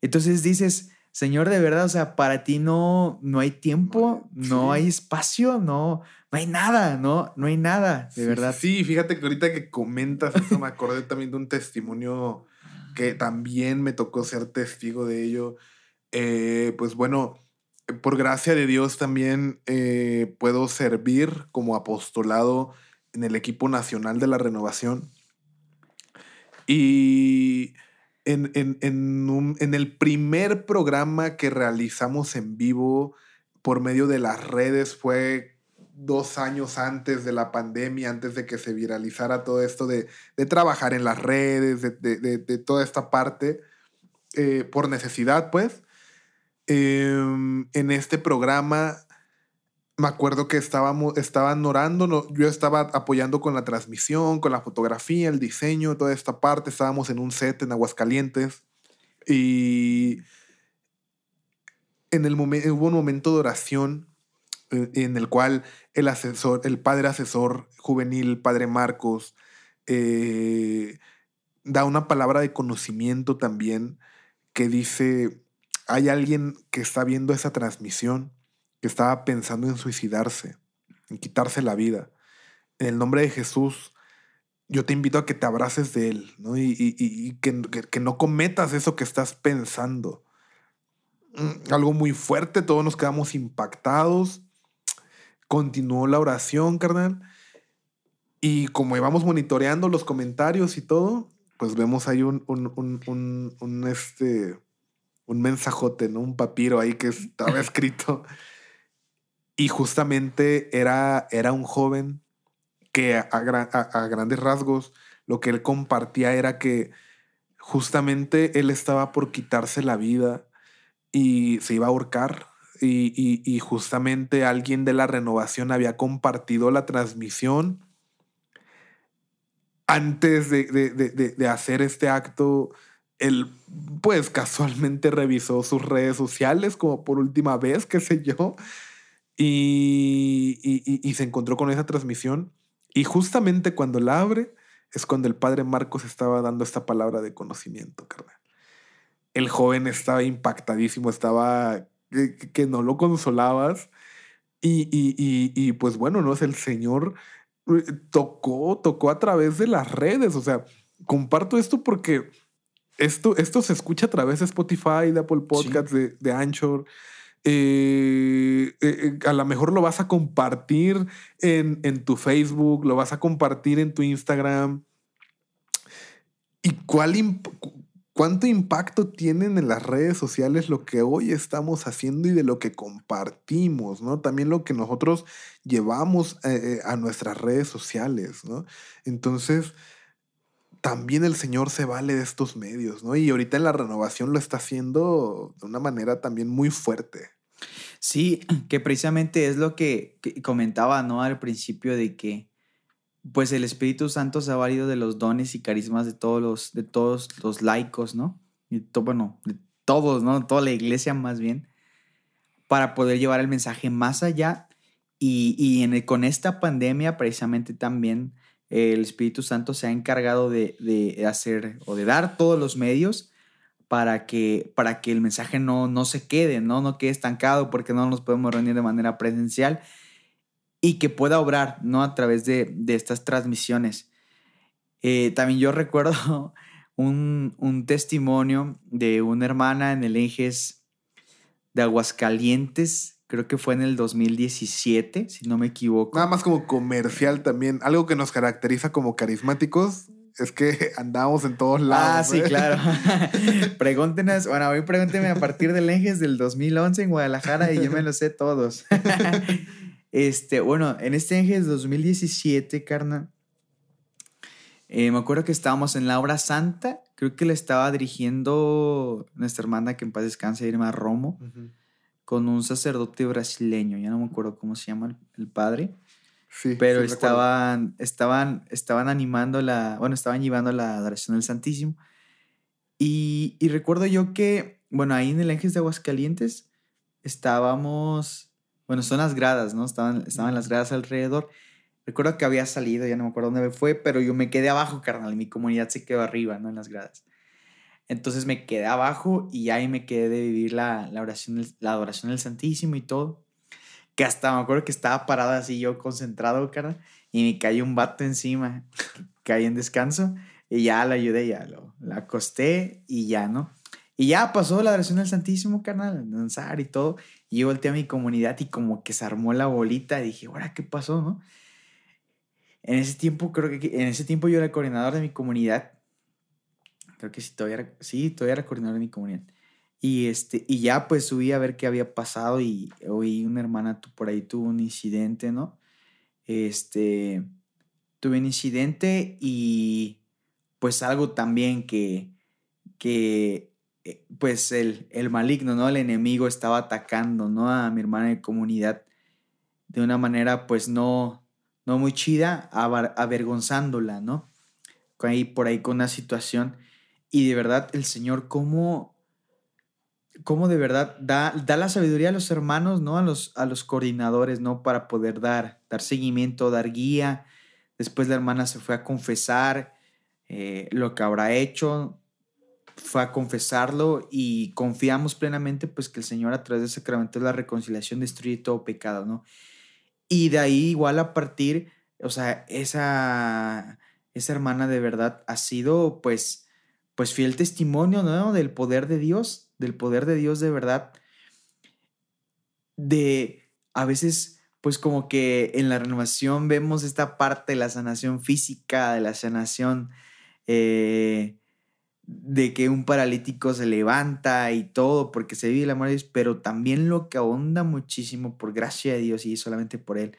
Entonces 0.00 0.44
dices, 0.44 0.92
Señor, 1.10 1.48
de 1.48 1.58
verdad, 1.58 1.86
o 1.86 1.88
sea, 1.88 2.14
para 2.14 2.44
ti 2.44 2.60
no, 2.60 3.18
no 3.20 3.40
hay 3.40 3.50
tiempo, 3.50 4.30
no 4.32 4.70
hay 4.70 4.86
espacio, 4.86 5.58
no, 5.58 6.02
no 6.30 6.38
hay 6.38 6.46
nada, 6.46 6.96
no, 6.96 7.32
no 7.36 7.48
hay 7.48 7.56
nada, 7.56 8.10
de 8.14 8.26
verdad. 8.28 8.54
Sí, 8.56 8.84
fíjate 8.84 9.18
que 9.18 9.24
ahorita 9.24 9.52
que 9.52 9.70
comentas 9.70 10.36
eso, 10.36 10.56
me 10.60 10.68
acordé 10.68 11.02
también 11.02 11.32
de 11.32 11.38
un 11.38 11.48
testimonio 11.48 12.46
que 12.94 13.14
también 13.14 13.82
me 13.82 13.92
tocó 13.92 14.22
ser 14.22 14.46
testigo 14.46 15.04
de 15.04 15.24
ello. 15.24 15.56
Eh, 16.12 16.76
pues 16.78 16.94
bueno, 16.94 17.41
por 18.00 18.16
gracia 18.16 18.54
de 18.54 18.66
Dios 18.66 18.98
también 18.98 19.60
eh, 19.66 20.34
puedo 20.38 20.68
servir 20.68 21.46
como 21.50 21.76
apostolado 21.76 22.72
en 23.12 23.24
el 23.24 23.36
equipo 23.36 23.68
nacional 23.68 24.18
de 24.18 24.26
la 24.26 24.38
renovación. 24.38 25.10
Y 26.66 27.74
en, 28.24 28.52
en, 28.54 28.78
en, 28.80 29.56
en, 29.58 29.74
el 29.74 29.96
primer 29.96 30.64
programa 30.64 31.36
que 31.36 31.50
realizamos 31.50 32.36
en 32.36 32.56
vivo 32.56 33.16
por 33.62 33.80
medio 33.80 34.06
de 34.06 34.20
las 34.20 34.46
redes 34.46 34.96
fue 34.96 35.58
dos 35.94 36.38
años 36.38 36.78
antes 36.78 37.24
de 37.24 37.32
la 37.32 37.52
pandemia, 37.52 38.10
antes 38.10 38.34
de 38.34 38.46
que 38.46 38.58
se 38.58 38.72
viralizara 38.72 39.44
todo 39.44 39.62
esto 39.62 39.86
de, 39.86 40.06
de 40.36 40.46
trabajar 40.46 40.94
en 40.94 41.04
las 41.04 41.18
redes, 41.18 41.82
de, 41.82 41.90
de, 41.90 42.38
de 42.38 42.58
toda 42.58 42.82
esta 42.84 43.10
parte, 43.10 43.60
eh, 44.34 44.64
por 44.64 44.88
necesidad, 44.88 45.50
pues. 45.50 45.82
Em, 46.66 47.68
en 47.72 47.90
este 47.90 48.18
programa 48.18 48.96
me 49.98 50.08
acuerdo 50.08 50.48
que 50.48 50.56
estábamos, 50.56 51.16
estaban 51.16 51.64
orando, 51.64 52.26
yo 52.32 52.48
estaba 52.48 52.80
apoyando 52.80 53.40
con 53.40 53.54
la 53.54 53.64
transmisión, 53.64 54.40
con 54.40 54.50
la 54.52 54.62
fotografía, 54.62 55.28
el 55.28 55.38
diseño, 55.38 55.96
toda 55.96 56.12
esta 56.12 56.40
parte. 56.40 56.70
Estábamos 56.70 57.10
en 57.10 57.18
un 57.18 57.30
set 57.30 57.62
en 57.62 57.72
Aguascalientes 57.72 58.64
y 59.26 60.22
en 62.10 62.24
el 62.24 62.34
hubo 62.34 62.86
un 62.86 62.92
momento 62.92 63.32
de 63.32 63.40
oración 63.40 64.08
eh, 64.70 64.90
en 64.94 65.16
el 65.16 65.28
cual 65.28 65.62
el 65.94 66.08
asesor, 66.08 66.62
el 66.64 66.80
padre 66.80 67.08
asesor 67.08 67.68
juvenil, 67.78 68.40
padre 68.40 68.66
Marcos, 68.66 69.34
eh, 69.86 70.98
da 71.64 71.84
una 71.84 72.08
palabra 72.08 72.40
de 72.40 72.52
conocimiento 72.52 73.36
también 73.36 73.98
que 74.52 74.68
dice, 74.68 75.42
hay 75.92 76.08
alguien 76.08 76.56
que 76.70 76.80
está 76.80 77.04
viendo 77.04 77.34
esa 77.34 77.52
transmisión 77.52 78.32
que 78.80 78.88
estaba 78.88 79.26
pensando 79.26 79.66
en 79.68 79.76
suicidarse, 79.76 80.56
en 81.10 81.18
quitarse 81.18 81.60
la 81.60 81.74
vida. 81.74 82.10
En 82.78 82.86
el 82.86 82.98
nombre 82.98 83.20
de 83.20 83.28
Jesús, 83.28 83.92
yo 84.68 84.86
te 84.86 84.94
invito 84.94 85.18
a 85.18 85.26
que 85.26 85.34
te 85.34 85.44
abraces 85.44 85.92
de 85.92 86.08
Él, 86.08 86.34
¿no? 86.38 86.56
Y, 86.56 87.38
que, 87.42 88.00
no 88.00 88.16
cometas 88.16 88.72
eso 88.72 88.96
que 88.96 89.04
estás 89.04 89.34
pensando. 89.34 90.24
Mm, 91.34 91.72
algo 91.72 91.92
muy 91.92 92.12
fuerte, 92.12 92.62
todos 92.62 92.82
nos 92.82 92.96
quedamos 92.96 93.34
impactados. 93.34 94.40
Continuó 95.46 96.06
la 96.06 96.18
oración, 96.18 96.78
carnal. 96.78 97.20
Y 98.40 98.68
como 98.68 98.96
íbamos 98.96 99.26
monitoreando 99.26 99.90
los 99.90 100.04
comentarios 100.04 100.78
y 100.78 100.80
todo, 100.80 101.28
pues 101.58 101.74
vemos 101.74 102.08
ahí 102.08 102.22
un, 102.22 102.42
un, 102.46 103.86
este, 103.86 104.58
un 105.32 105.42
mensajote, 105.42 106.08
¿no? 106.08 106.20
Un 106.20 106.36
papiro 106.36 106.78
ahí 106.80 106.94
que 106.94 107.08
estaba 107.08 107.60
escrito. 107.60 108.24
Y 109.56 109.68
justamente 109.68 110.76
era, 110.78 111.26
era 111.30 111.52
un 111.52 111.64
joven 111.64 112.22
que 112.92 113.16
a, 113.16 113.40
grandes 114.08 114.38
rasgos 114.38 114.92
lo 115.26 115.40
que 115.40 115.50
él 115.50 115.62
compartía 115.62 116.34
era 116.34 116.58
que 116.58 116.90
justamente 117.58 118.58
él 118.58 118.70
estaba 118.70 119.12
por 119.12 119.32
quitarse 119.32 119.82
la 119.82 119.96
vida 119.96 120.46
y 121.10 121.60
se 121.60 121.74
iba 121.74 121.86
a 121.86 121.90
ahorcar. 121.90 122.46
Y, 122.80 123.60
justamente 123.60 124.44
alguien 124.44 124.84
de 124.84 124.92
la 124.92 125.06
renovación 125.06 125.70
había 125.70 125.96
compartido 125.96 126.72
la 126.72 126.84
transmisión 126.84 127.86
antes 129.86 130.50
de, 130.50 130.64
de, 130.64 131.48
hacer 131.48 131.80
este 131.80 132.08
acto, 132.08 132.70
él 133.22 133.50
pues 134.00 134.30
casualmente 134.30 135.10
revisó 135.10 135.62
sus 135.62 135.80
redes 135.80 136.16
sociales 136.16 136.76
como 136.76 137.04
por 137.04 137.18
última 137.18 137.56
vez, 137.56 137.86
qué 137.86 138.00
sé 138.00 138.22
yo, 138.22 138.56
y, 139.36 140.58
y, 140.62 141.14
se 141.14 141.22
encontró 141.22 141.56
con 141.56 141.70
esa 141.70 141.86
transmisión. 141.86 142.52
Y 142.94 143.04
justamente 143.04 143.74
cuando 143.74 143.98
la 143.98 144.20
abre 144.20 144.54
es 144.92 145.06
cuando 145.06 145.28
el 145.28 145.34
padre 145.34 145.64
Marcos 145.64 146.04
estaba 146.04 146.42
dando 146.42 146.64
esta 146.64 146.84
palabra 146.84 147.22
de 147.22 147.32
conocimiento, 147.32 148.06
carnal. 148.06 148.36
El 149.34 149.48
joven 149.48 149.86
estaba 149.86 150.22
impactadísimo, 150.22 151.08
estaba 151.08 151.86
que, 152.52 152.66
no 152.66 152.82
lo 152.82 152.98
consolabas. 152.98 153.88
Y, 154.60 154.82
y, 154.92 155.14
y, 155.16 155.52
y, 155.56 155.72
pues 155.72 155.96
bueno, 155.96 156.20
¿no? 156.22 156.34
Es 156.34 156.42
el 156.42 156.54
Señor 156.54 157.14
eh, 157.66 157.92
tocó, 158.10 158.80
tocó 158.82 159.10
a 159.10 159.18
través 159.18 159.58
de 159.58 159.66
las 159.66 159.90
redes. 159.90 160.36
O 160.36 160.42
sea, 160.42 160.66
comparto 161.06 161.56
esto 161.56 161.82
porque 161.82 162.30
esto, 163.04 163.36
esto 163.36 163.62
se 163.62 163.72
escucha 163.72 164.06
a 164.06 164.10
través 164.10 164.38
de 164.38 164.44
Spotify, 164.44 165.10
de 165.12 165.20
Apple 165.20 165.42
Podcasts, 165.48 165.92
de, 165.92 166.16
de, 166.20 166.32
Anchor. 166.32 166.84
Eh, 167.44 168.74
eh, 168.80 169.18
a 169.26 169.32
lo 169.32 169.44
mejor 169.44 169.72
lo 169.72 169.82
vas 169.82 170.00
a 170.00 170.08
compartir 170.08 171.06
en, 171.40 171.80
en 171.82 172.04
tu 172.04 172.16
Facebook, 172.16 172.84
lo 172.84 172.96
vas 172.96 173.12
a 173.12 173.20
compartir 173.20 173.78
en 173.78 173.92
tu 173.92 174.02
Instagram. 174.02 174.84
¿Y 176.62 176.70
cuál, 176.86 177.40
¿Cuánto 178.14 178.46
impacto 178.46 179.08
tienen 179.08 179.56
en 179.56 179.68
las 179.68 179.82
redes 179.82 180.18
sociales 180.18 180.68
lo 180.68 180.84
que 180.84 181.00
hoy 181.00 181.32
estamos 181.32 181.86
haciendo 181.86 182.28
y 182.28 182.32
de 182.32 182.44
lo 182.44 182.58
que 182.58 182.72
compartimos, 182.72 184.02
¿no? 184.02 184.20
También 184.20 184.50
lo 184.50 184.64
que 184.64 184.74
nosotros 184.74 185.24
llevamos 185.64 186.38
eh, 186.44 186.60
eh, 186.62 186.80
a 186.84 186.96
nuestras 186.96 187.38
redes 187.40 187.68
sociales, 187.68 188.44
¿no? 188.44 188.66
Entonces, 189.06 189.72
también 190.82 191.24
el 191.24 191.36
Señor 191.36 191.70
se 191.70 191.84
vale 191.84 192.14
de 192.14 192.24
estos 192.24 192.56
medios, 192.56 193.04
¿no? 193.04 193.14
Y 193.14 193.30
ahorita 193.30 193.56
en 193.56 193.62
la 193.62 193.72
renovación 193.72 194.32
lo 194.32 194.38
está 194.38 194.56
haciendo 194.56 195.54
de 195.60 195.66
una 195.66 195.78
manera 195.78 196.20
también 196.20 196.48
muy 196.48 196.70
fuerte. 196.70 197.30
Sí, 198.00 198.40
que 198.68 198.80
precisamente 198.80 199.46
es 199.46 199.56
lo 199.56 199.76
que, 199.76 200.20
comentaba, 200.42 201.04
¿no? 201.04 201.22
Al 201.22 201.38
principio 201.38 201.96
de 201.96 202.16
que 202.16 202.50
pues 203.32 203.52
el 203.52 203.62
Espíritu 203.62 204.08
Santo 204.08 204.40
se 204.40 204.50
ha 204.50 204.56
valido 204.56 204.88
de 204.88 204.96
los 204.96 205.20
dones 205.20 205.54
y 205.54 205.62
carismas 205.62 206.04
de 206.04 206.14
todos 206.14 206.42
los, 206.42 206.72
de 206.72 206.82
todos 206.82 207.28
los 207.44 207.62
laicos, 207.62 208.16
¿no? 208.16 208.42
Y 208.68 208.80
bueno, 208.92 209.40
de 209.44 209.56
todos, 209.84 210.24
¿no? 210.24 210.44
Toda 210.46 210.62
la 210.62 210.72
iglesia 210.72 211.14
más 211.14 211.38
bien, 211.38 211.68
para 212.66 212.96
poder 212.96 213.20
llevar 213.20 213.38
el 213.38 213.46
mensaje 213.46 213.88
más 213.88 214.24
allá. 214.24 214.68
Y, 215.20 215.54
y 215.56 216.02
con 216.02 216.24
esta 216.24 216.58
pandemia 216.58 217.16
precisamente 217.16 217.72
también 217.72 218.34
el 218.72 219.02
Espíritu 219.02 219.42
Santo 219.42 219.74
se 219.74 219.86
ha 219.86 219.90
encargado 219.90 220.48
de, 220.48 220.76
de, 220.80 221.26
hacer 221.26 221.78
o 221.84 221.94
de 221.94 222.06
dar 222.06 222.36
todos 222.36 222.58
los 222.58 222.76
medios 222.76 223.30
para 223.86 224.24
que, 224.24 224.72
para 224.74 225.02
que 225.02 225.12
el 225.12 225.20
mensaje 225.20 225.58
no, 225.58 225.88
no 225.88 226.06
se 226.06 226.26
quede, 226.26 226.62
¿no? 226.62 226.80
No 226.80 226.96
quede 226.96 227.10
estancado 227.10 227.68
porque 227.68 227.92
no 227.92 228.08
nos 228.08 228.22
podemos 228.22 228.54
reunir 228.54 228.74
de 228.74 228.80
manera 228.80 229.18
presencial 229.18 229.80
y 230.80 230.94
que 230.94 231.10
pueda 231.10 231.38
obrar, 231.38 231.78
¿no? 231.82 232.02
A 232.02 232.14
través 232.14 232.46
de, 232.46 232.74
estas 232.88 233.24
transmisiones. 233.24 234.10
Eh, 235.02 235.32
también 235.36 235.60
yo 235.60 235.72
recuerdo 235.72 236.54
un, 236.96 237.84
testimonio 237.86 238.80
de 238.86 239.22
una 239.22 239.44
hermana 239.44 239.92
en 239.92 240.04
el 240.04 240.16
Ejes 240.16 240.84
de 241.74 241.82
Aguascalientes, 241.82 243.11
creo 243.32 243.48
que 243.48 243.56
fue 243.56 243.72
en 243.72 243.80
el 243.80 243.96
2017, 243.96 245.30
si 245.30 245.48
no 245.48 245.56
me 245.56 245.68
equivoco. 245.68 246.18
Nada 246.18 246.28
más 246.28 246.42
como 246.42 246.66
comercial 246.66 247.42
también, 247.42 247.78
algo 247.80 248.04
que 248.04 248.14
nos 248.14 248.30
caracteriza 248.30 248.92
como 248.92 249.16
carismáticos 249.16 250.10
es 250.36 250.52
que 250.52 250.90
andamos 250.98 251.42
en 251.46 251.56
todos 251.56 251.80
lados. 251.80 252.10
Ah, 252.14 252.24
sí, 252.24 252.42
claro. 252.42 252.78
Pregúntenos, 253.78 254.46
bueno, 254.46 254.68
hoy 254.68 254.82
pregúntenme 254.82 255.28
a 255.28 255.36
partir 255.36 255.72
del 255.72 255.88
Ejes 255.88 256.20
del 256.20 256.36
2011 256.36 257.04
en 257.04 257.08
Guadalajara 257.08 257.72
y 257.72 257.82
yo 257.82 257.90
me 257.90 258.02
lo 258.02 258.12
sé 258.12 258.28
todos. 258.28 258.84
Este, 260.14 260.60
bueno, 260.60 260.98
en 261.00 261.14
este 261.14 261.40
Ejes 261.40 261.64
2017, 261.64 262.84
carnal, 262.84 263.30
eh, 264.88 265.10
me 265.10 265.16
acuerdo 265.16 265.42
que 265.42 265.52
estábamos 265.52 265.96
en 265.96 266.06
la 266.06 266.20
obra 266.20 266.36
santa, 266.36 267.00
creo 267.14 267.34
que 267.34 267.46
le 267.46 267.54
estaba 267.54 267.90
dirigiendo 267.90 269.24
nuestra 269.34 269.62
hermana 269.62 269.96
que 269.96 270.04
en 270.04 270.12
paz 270.12 270.24
descanse, 270.24 270.68
Irma 270.68 270.92
Romo, 270.92 271.38
con 272.24 272.48
un 272.48 272.62
sacerdote 272.62 273.26
brasileño, 273.26 273.98
ya 273.98 274.10
no 274.10 274.18
me 274.18 274.26
acuerdo 274.26 274.58
cómo 274.58 274.76
se 274.76 274.86
llama 274.86 275.18
el, 275.36 275.48
padre. 275.48 275.94
Sí, 276.48 276.76
pero 276.78 277.02
estaban, 277.02 277.94
estaban, 277.98 278.64
estaban 278.70 279.08
animando 279.08 279.62
la, 279.62 279.96
bueno, 279.98 280.14
estaban 280.14 280.42
llevando 280.42 280.70
la 280.72 280.96
adoración 280.96 281.36
del 281.36 281.42
Santísimo. 281.42 281.96
Y, 282.98 283.56
y 283.58 283.68
recuerdo 283.68 284.06
yo 284.06 284.34
que, 284.34 284.82
bueno, 284.90 285.14
ahí 285.14 285.30
en 285.30 285.40
el 285.40 285.50
Ángeles 285.50 285.74
de 285.74 285.80
Aguascalientes 285.80 286.70
estábamos 287.22 288.52
bueno, 288.92 289.02
son 289.02 289.16
las 289.16 289.34
gradas, 289.34 289.72
¿no? 289.72 289.86
Estaban, 289.86 290.24
estaban 290.26 290.54
las 290.54 290.68
gradas 290.68 290.92
alrededor. 290.92 291.48
Recuerdo 292.04 292.36
que 292.36 292.44
había 292.44 292.66
salido, 292.66 293.06
ya 293.06 293.16
no 293.16 293.24
me 293.24 293.30
acuerdo 293.30 293.50
dónde 293.50 293.70
fue, 293.70 293.94
pero 293.94 294.20
yo 294.20 294.34
me 294.34 294.50
quedé 294.50 294.68
abajo, 294.68 295.00
carnal. 295.00 295.34
Mi 295.34 295.48
comunidad 295.48 295.88
se 295.88 296.04
quedó 296.04 296.20
arriba, 296.20 296.58
¿no? 296.58 296.68
En 296.68 296.74
las 296.74 296.88
gradas. 296.88 297.24
Entonces 298.12 298.44
me 298.44 298.66
quedé 298.66 298.84
abajo 298.84 299.48
y 299.50 299.70
ahí 299.70 299.88
me 299.88 300.04
quedé 300.04 300.28
de 300.28 300.42
vivir 300.42 300.74
la, 300.74 301.08
la, 301.10 301.22
oración, 301.22 301.64
la 301.80 301.92
adoración 301.92 302.30
del 302.30 302.38
Santísimo 302.38 302.94
y 302.96 303.00
todo. 303.00 303.42
Que 304.14 304.24
hasta 304.24 304.54
me 304.54 304.60
acuerdo 304.60 304.84
que 304.84 304.92
estaba 304.92 305.24
parado 305.24 305.52
así 305.52 305.78
yo 305.78 305.96
concentrado, 305.96 306.70
carnal, 306.70 307.00
y 307.32 307.42
me 307.50 307.58
cayó 307.58 307.84
un 307.84 307.94
vato 307.94 308.22
encima. 308.22 308.84
Caí 309.44 309.64
en 309.64 309.74
descanso 309.74 310.34
y 310.68 310.84
ya 310.84 311.04
lo 311.06 311.14
ayudé, 311.14 311.46
ya 311.46 311.64
lo 311.64 311.94
la 312.00 312.16
acosté 312.16 313.02
y 313.06 313.28
ya, 313.28 313.48
¿no? 313.48 313.72
Y 314.18 314.26
ya 314.28 314.52
pasó 314.52 314.82
la 314.82 314.90
adoración 314.90 315.16
del 315.16 315.26
Santísimo, 315.26 315.82
carnal, 315.82 316.30
danzar 316.30 316.80
y 316.80 316.84
todo. 316.84 317.16
Y 317.48 317.60
yo 317.60 317.68
volteé 317.68 317.90
a 317.90 317.94
mi 317.94 318.04
comunidad 318.04 318.60
y 318.60 318.66
como 318.66 319.02
que 319.02 319.14
se 319.14 319.24
armó 319.24 319.54
la 319.54 319.66
bolita 319.66 320.20
y 320.20 320.24
dije, 320.24 320.48
ahora, 320.48 320.74
¿qué 320.74 320.82
pasó, 320.82 321.22
no? 321.22 321.40
En 322.82 322.98
ese 322.98 323.14
tiempo, 323.14 323.52
creo 323.52 323.70
que 323.80 324.02
en 324.02 324.08
ese 324.08 324.24
tiempo 324.24 324.48
yo 324.48 324.58
era 324.58 324.70
coordinador 324.70 325.14
de 325.14 325.22
mi 325.22 325.30
comunidad. 325.30 325.92
Creo 327.22 327.30
que 327.30 327.40
sí, 327.40 327.52
todavía 327.54 327.94
sí, 328.00 328.30
todavía 328.30 328.54
era 328.54 328.66
coordinador 328.66 328.94
de 328.94 328.98
mi 328.98 329.08
comunidad. 329.08 329.42
Y, 330.00 330.26
este, 330.26 330.64
y 330.66 330.80
ya 330.80 331.06
pues 331.06 331.24
subí 331.24 331.52
a 331.52 331.58
ver 331.58 331.76
qué 331.76 331.86
había 331.86 332.16
pasado 332.16 332.60
y 332.60 332.92
oí 333.08 333.44
una 333.44 333.60
hermana 333.60 334.00
por 334.16 334.28
ahí 334.28 334.42
tuvo 334.42 334.66
un 334.66 334.80
incidente, 334.80 335.52
¿no? 335.52 335.78
Este, 336.46 337.44
tuve 338.18 338.38
un 338.38 338.46
incidente 338.46 339.38
y 339.40 340.18
pues 340.80 341.04
algo 341.04 341.30
también 341.30 341.86
que, 341.86 342.32
que 342.98 343.72
eh, 344.02 344.26
pues 344.40 344.72
el, 344.72 345.06
el, 345.12 345.30
maligno, 345.30 345.76
¿no? 345.76 345.88
El 345.88 345.98
enemigo 345.98 346.48
estaba 346.48 346.76
atacando, 346.76 347.48
¿no? 347.48 347.70
A 347.70 347.88
mi 347.90 348.00
hermana 348.00 348.30
de 348.30 348.40
comunidad 348.40 349.04
de 349.86 350.02
una 350.02 350.18
manera, 350.18 350.66
pues 350.66 350.88
no, 350.88 351.46
no 351.86 352.00
muy 352.00 352.10
chida, 352.10 352.68
avergonzándola, 352.72 354.20
¿no? 354.20 354.50
Ahí, 355.20 355.44
por 355.44 355.68
ahí 355.68 355.82
con 355.82 355.98
una 355.98 356.08
situación. 356.08 356.81
Y 357.32 357.48
de 357.48 357.54
verdad, 357.54 357.88
el 357.94 358.04
Señor, 358.04 358.46
¿cómo, 358.46 359.16
cómo 360.44 360.68
de 360.68 360.76
verdad 360.76 361.16
da, 361.18 361.52
da 361.66 361.78
la 361.78 361.88
sabiduría 361.88 362.28
a 362.28 362.32
los 362.32 362.50
hermanos, 362.50 363.00
¿no? 363.00 363.16
A 363.16 363.22
los, 363.22 363.52
a 363.56 363.64
los 363.64 363.84
coordinadores, 363.84 364.60
¿no? 364.60 364.82
Para 364.82 365.08
poder 365.08 365.40
dar, 365.40 365.80
dar 365.88 366.02
seguimiento, 366.02 366.70
dar 366.70 366.92
guía. 366.92 367.46
Después 367.96 368.28
la 368.28 368.34
hermana 368.34 368.66
se 368.66 368.80
fue 368.80 368.94
a 368.94 369.02
confesar 369.02 369.94
eh, 370.46 370.88
lo 370.92 371.14
que 371.14 371.22
habrá 371.22 371.54
hecho, 371.54 372.20
fue 372.96 373.22
a 373.22 373.32
confesarlo 373.32 374.28
y 374.30 374.74
confiamos 374.74 375.34
plenamente 375.34 375.86
pues 375.86 376.10
que 376.10 376.20
el 376.20 376.24
Señor 376.24 376.52
a 376.52 376.62
través 376.62 376.82
del 376.82 376.90
sacramento 376.90 377.38
de 377.38 377.46
la 377.46 377.52
reconciliación 377.52 378.20
destruye 378.20 378.58
todo 378.58 378.84
pecado, 378.84 379.24
¿no? 379.24 379.42
Y 380.28 380.50
de 380.50 380.58
ahí 380.58 380.90
igual 380.90 381.18
a 381.18 381.32
partir, 381.32 381.90
o 382.20 382.28
sea, 382.28 382.66
esa, 382.68 383.98
esa 384.34 384.52
hermana 384.52 384.86
de 384.86 385.00
verdad 385.00 385.42
ha 385.46 385.56
sido 385.56 386.20
pues, 386.20 386.61
pues 387.14 387.34
fiel 387.34 387.56
testimonio, 387.56 388.22
¿no? 388.22 388.52
Del 388.52 388.70
poder 388.70 389.06
de 389.06 389.18
Dios, 389.18 389.72
del 389.78 389.94
poder 389.94 390.26
de 390.26 390.36
Dios 390.36 390.60
de 390.60 390.70
verdad. 390.70 391.12
De 392.96 393.70
a 393.94 394.04
veces, 394.04 394.60
pues 394.80 394.98
como 394.98 395.28
que 395.28 395.72
en 395.74 395.88
la 395.88 395.98
renovación 395.98 396.68
vemos 396.68 397.04
esta 397.04 397.36
parte 397.36 397.72
de 397.72 397.76
la 397.76 397.90
sanación 397.90 398.42
física, 398.42 399.14
de 399.14 399.20
la 399.20 399.34
sanación 399.34 400.10
eh, 400.66 401.58
de 402.22 402.72
que 402.72 402.88
un 402.88 403.04
paralítico 403.04 403.74
se 403.74 403.86
levanta 403.86 404.70
y 404.72 404.84
todo 404.84 405.32
porque 405.32 405.56
se 405.56 405.68
vive 405.68 405.84
el 405.84 405.90
amor 405.90 406.06
de 406.06 406.14
Dios, 406.14 406.24
pero 406.24 406.62
también 406.62 407.08
lo 407.08 407.28
que 407.28 407.38
ahonda 407.38 407.82
muchísimo 407.82 408.56
por 408.56 408.72
gracia 408.72 409.12
de 409.12 409.20
Dios 409.20 409.44
y 409.44 409.56
solamente 409.56 409.98
por 409.98 410.18
Él, 410.18 410.36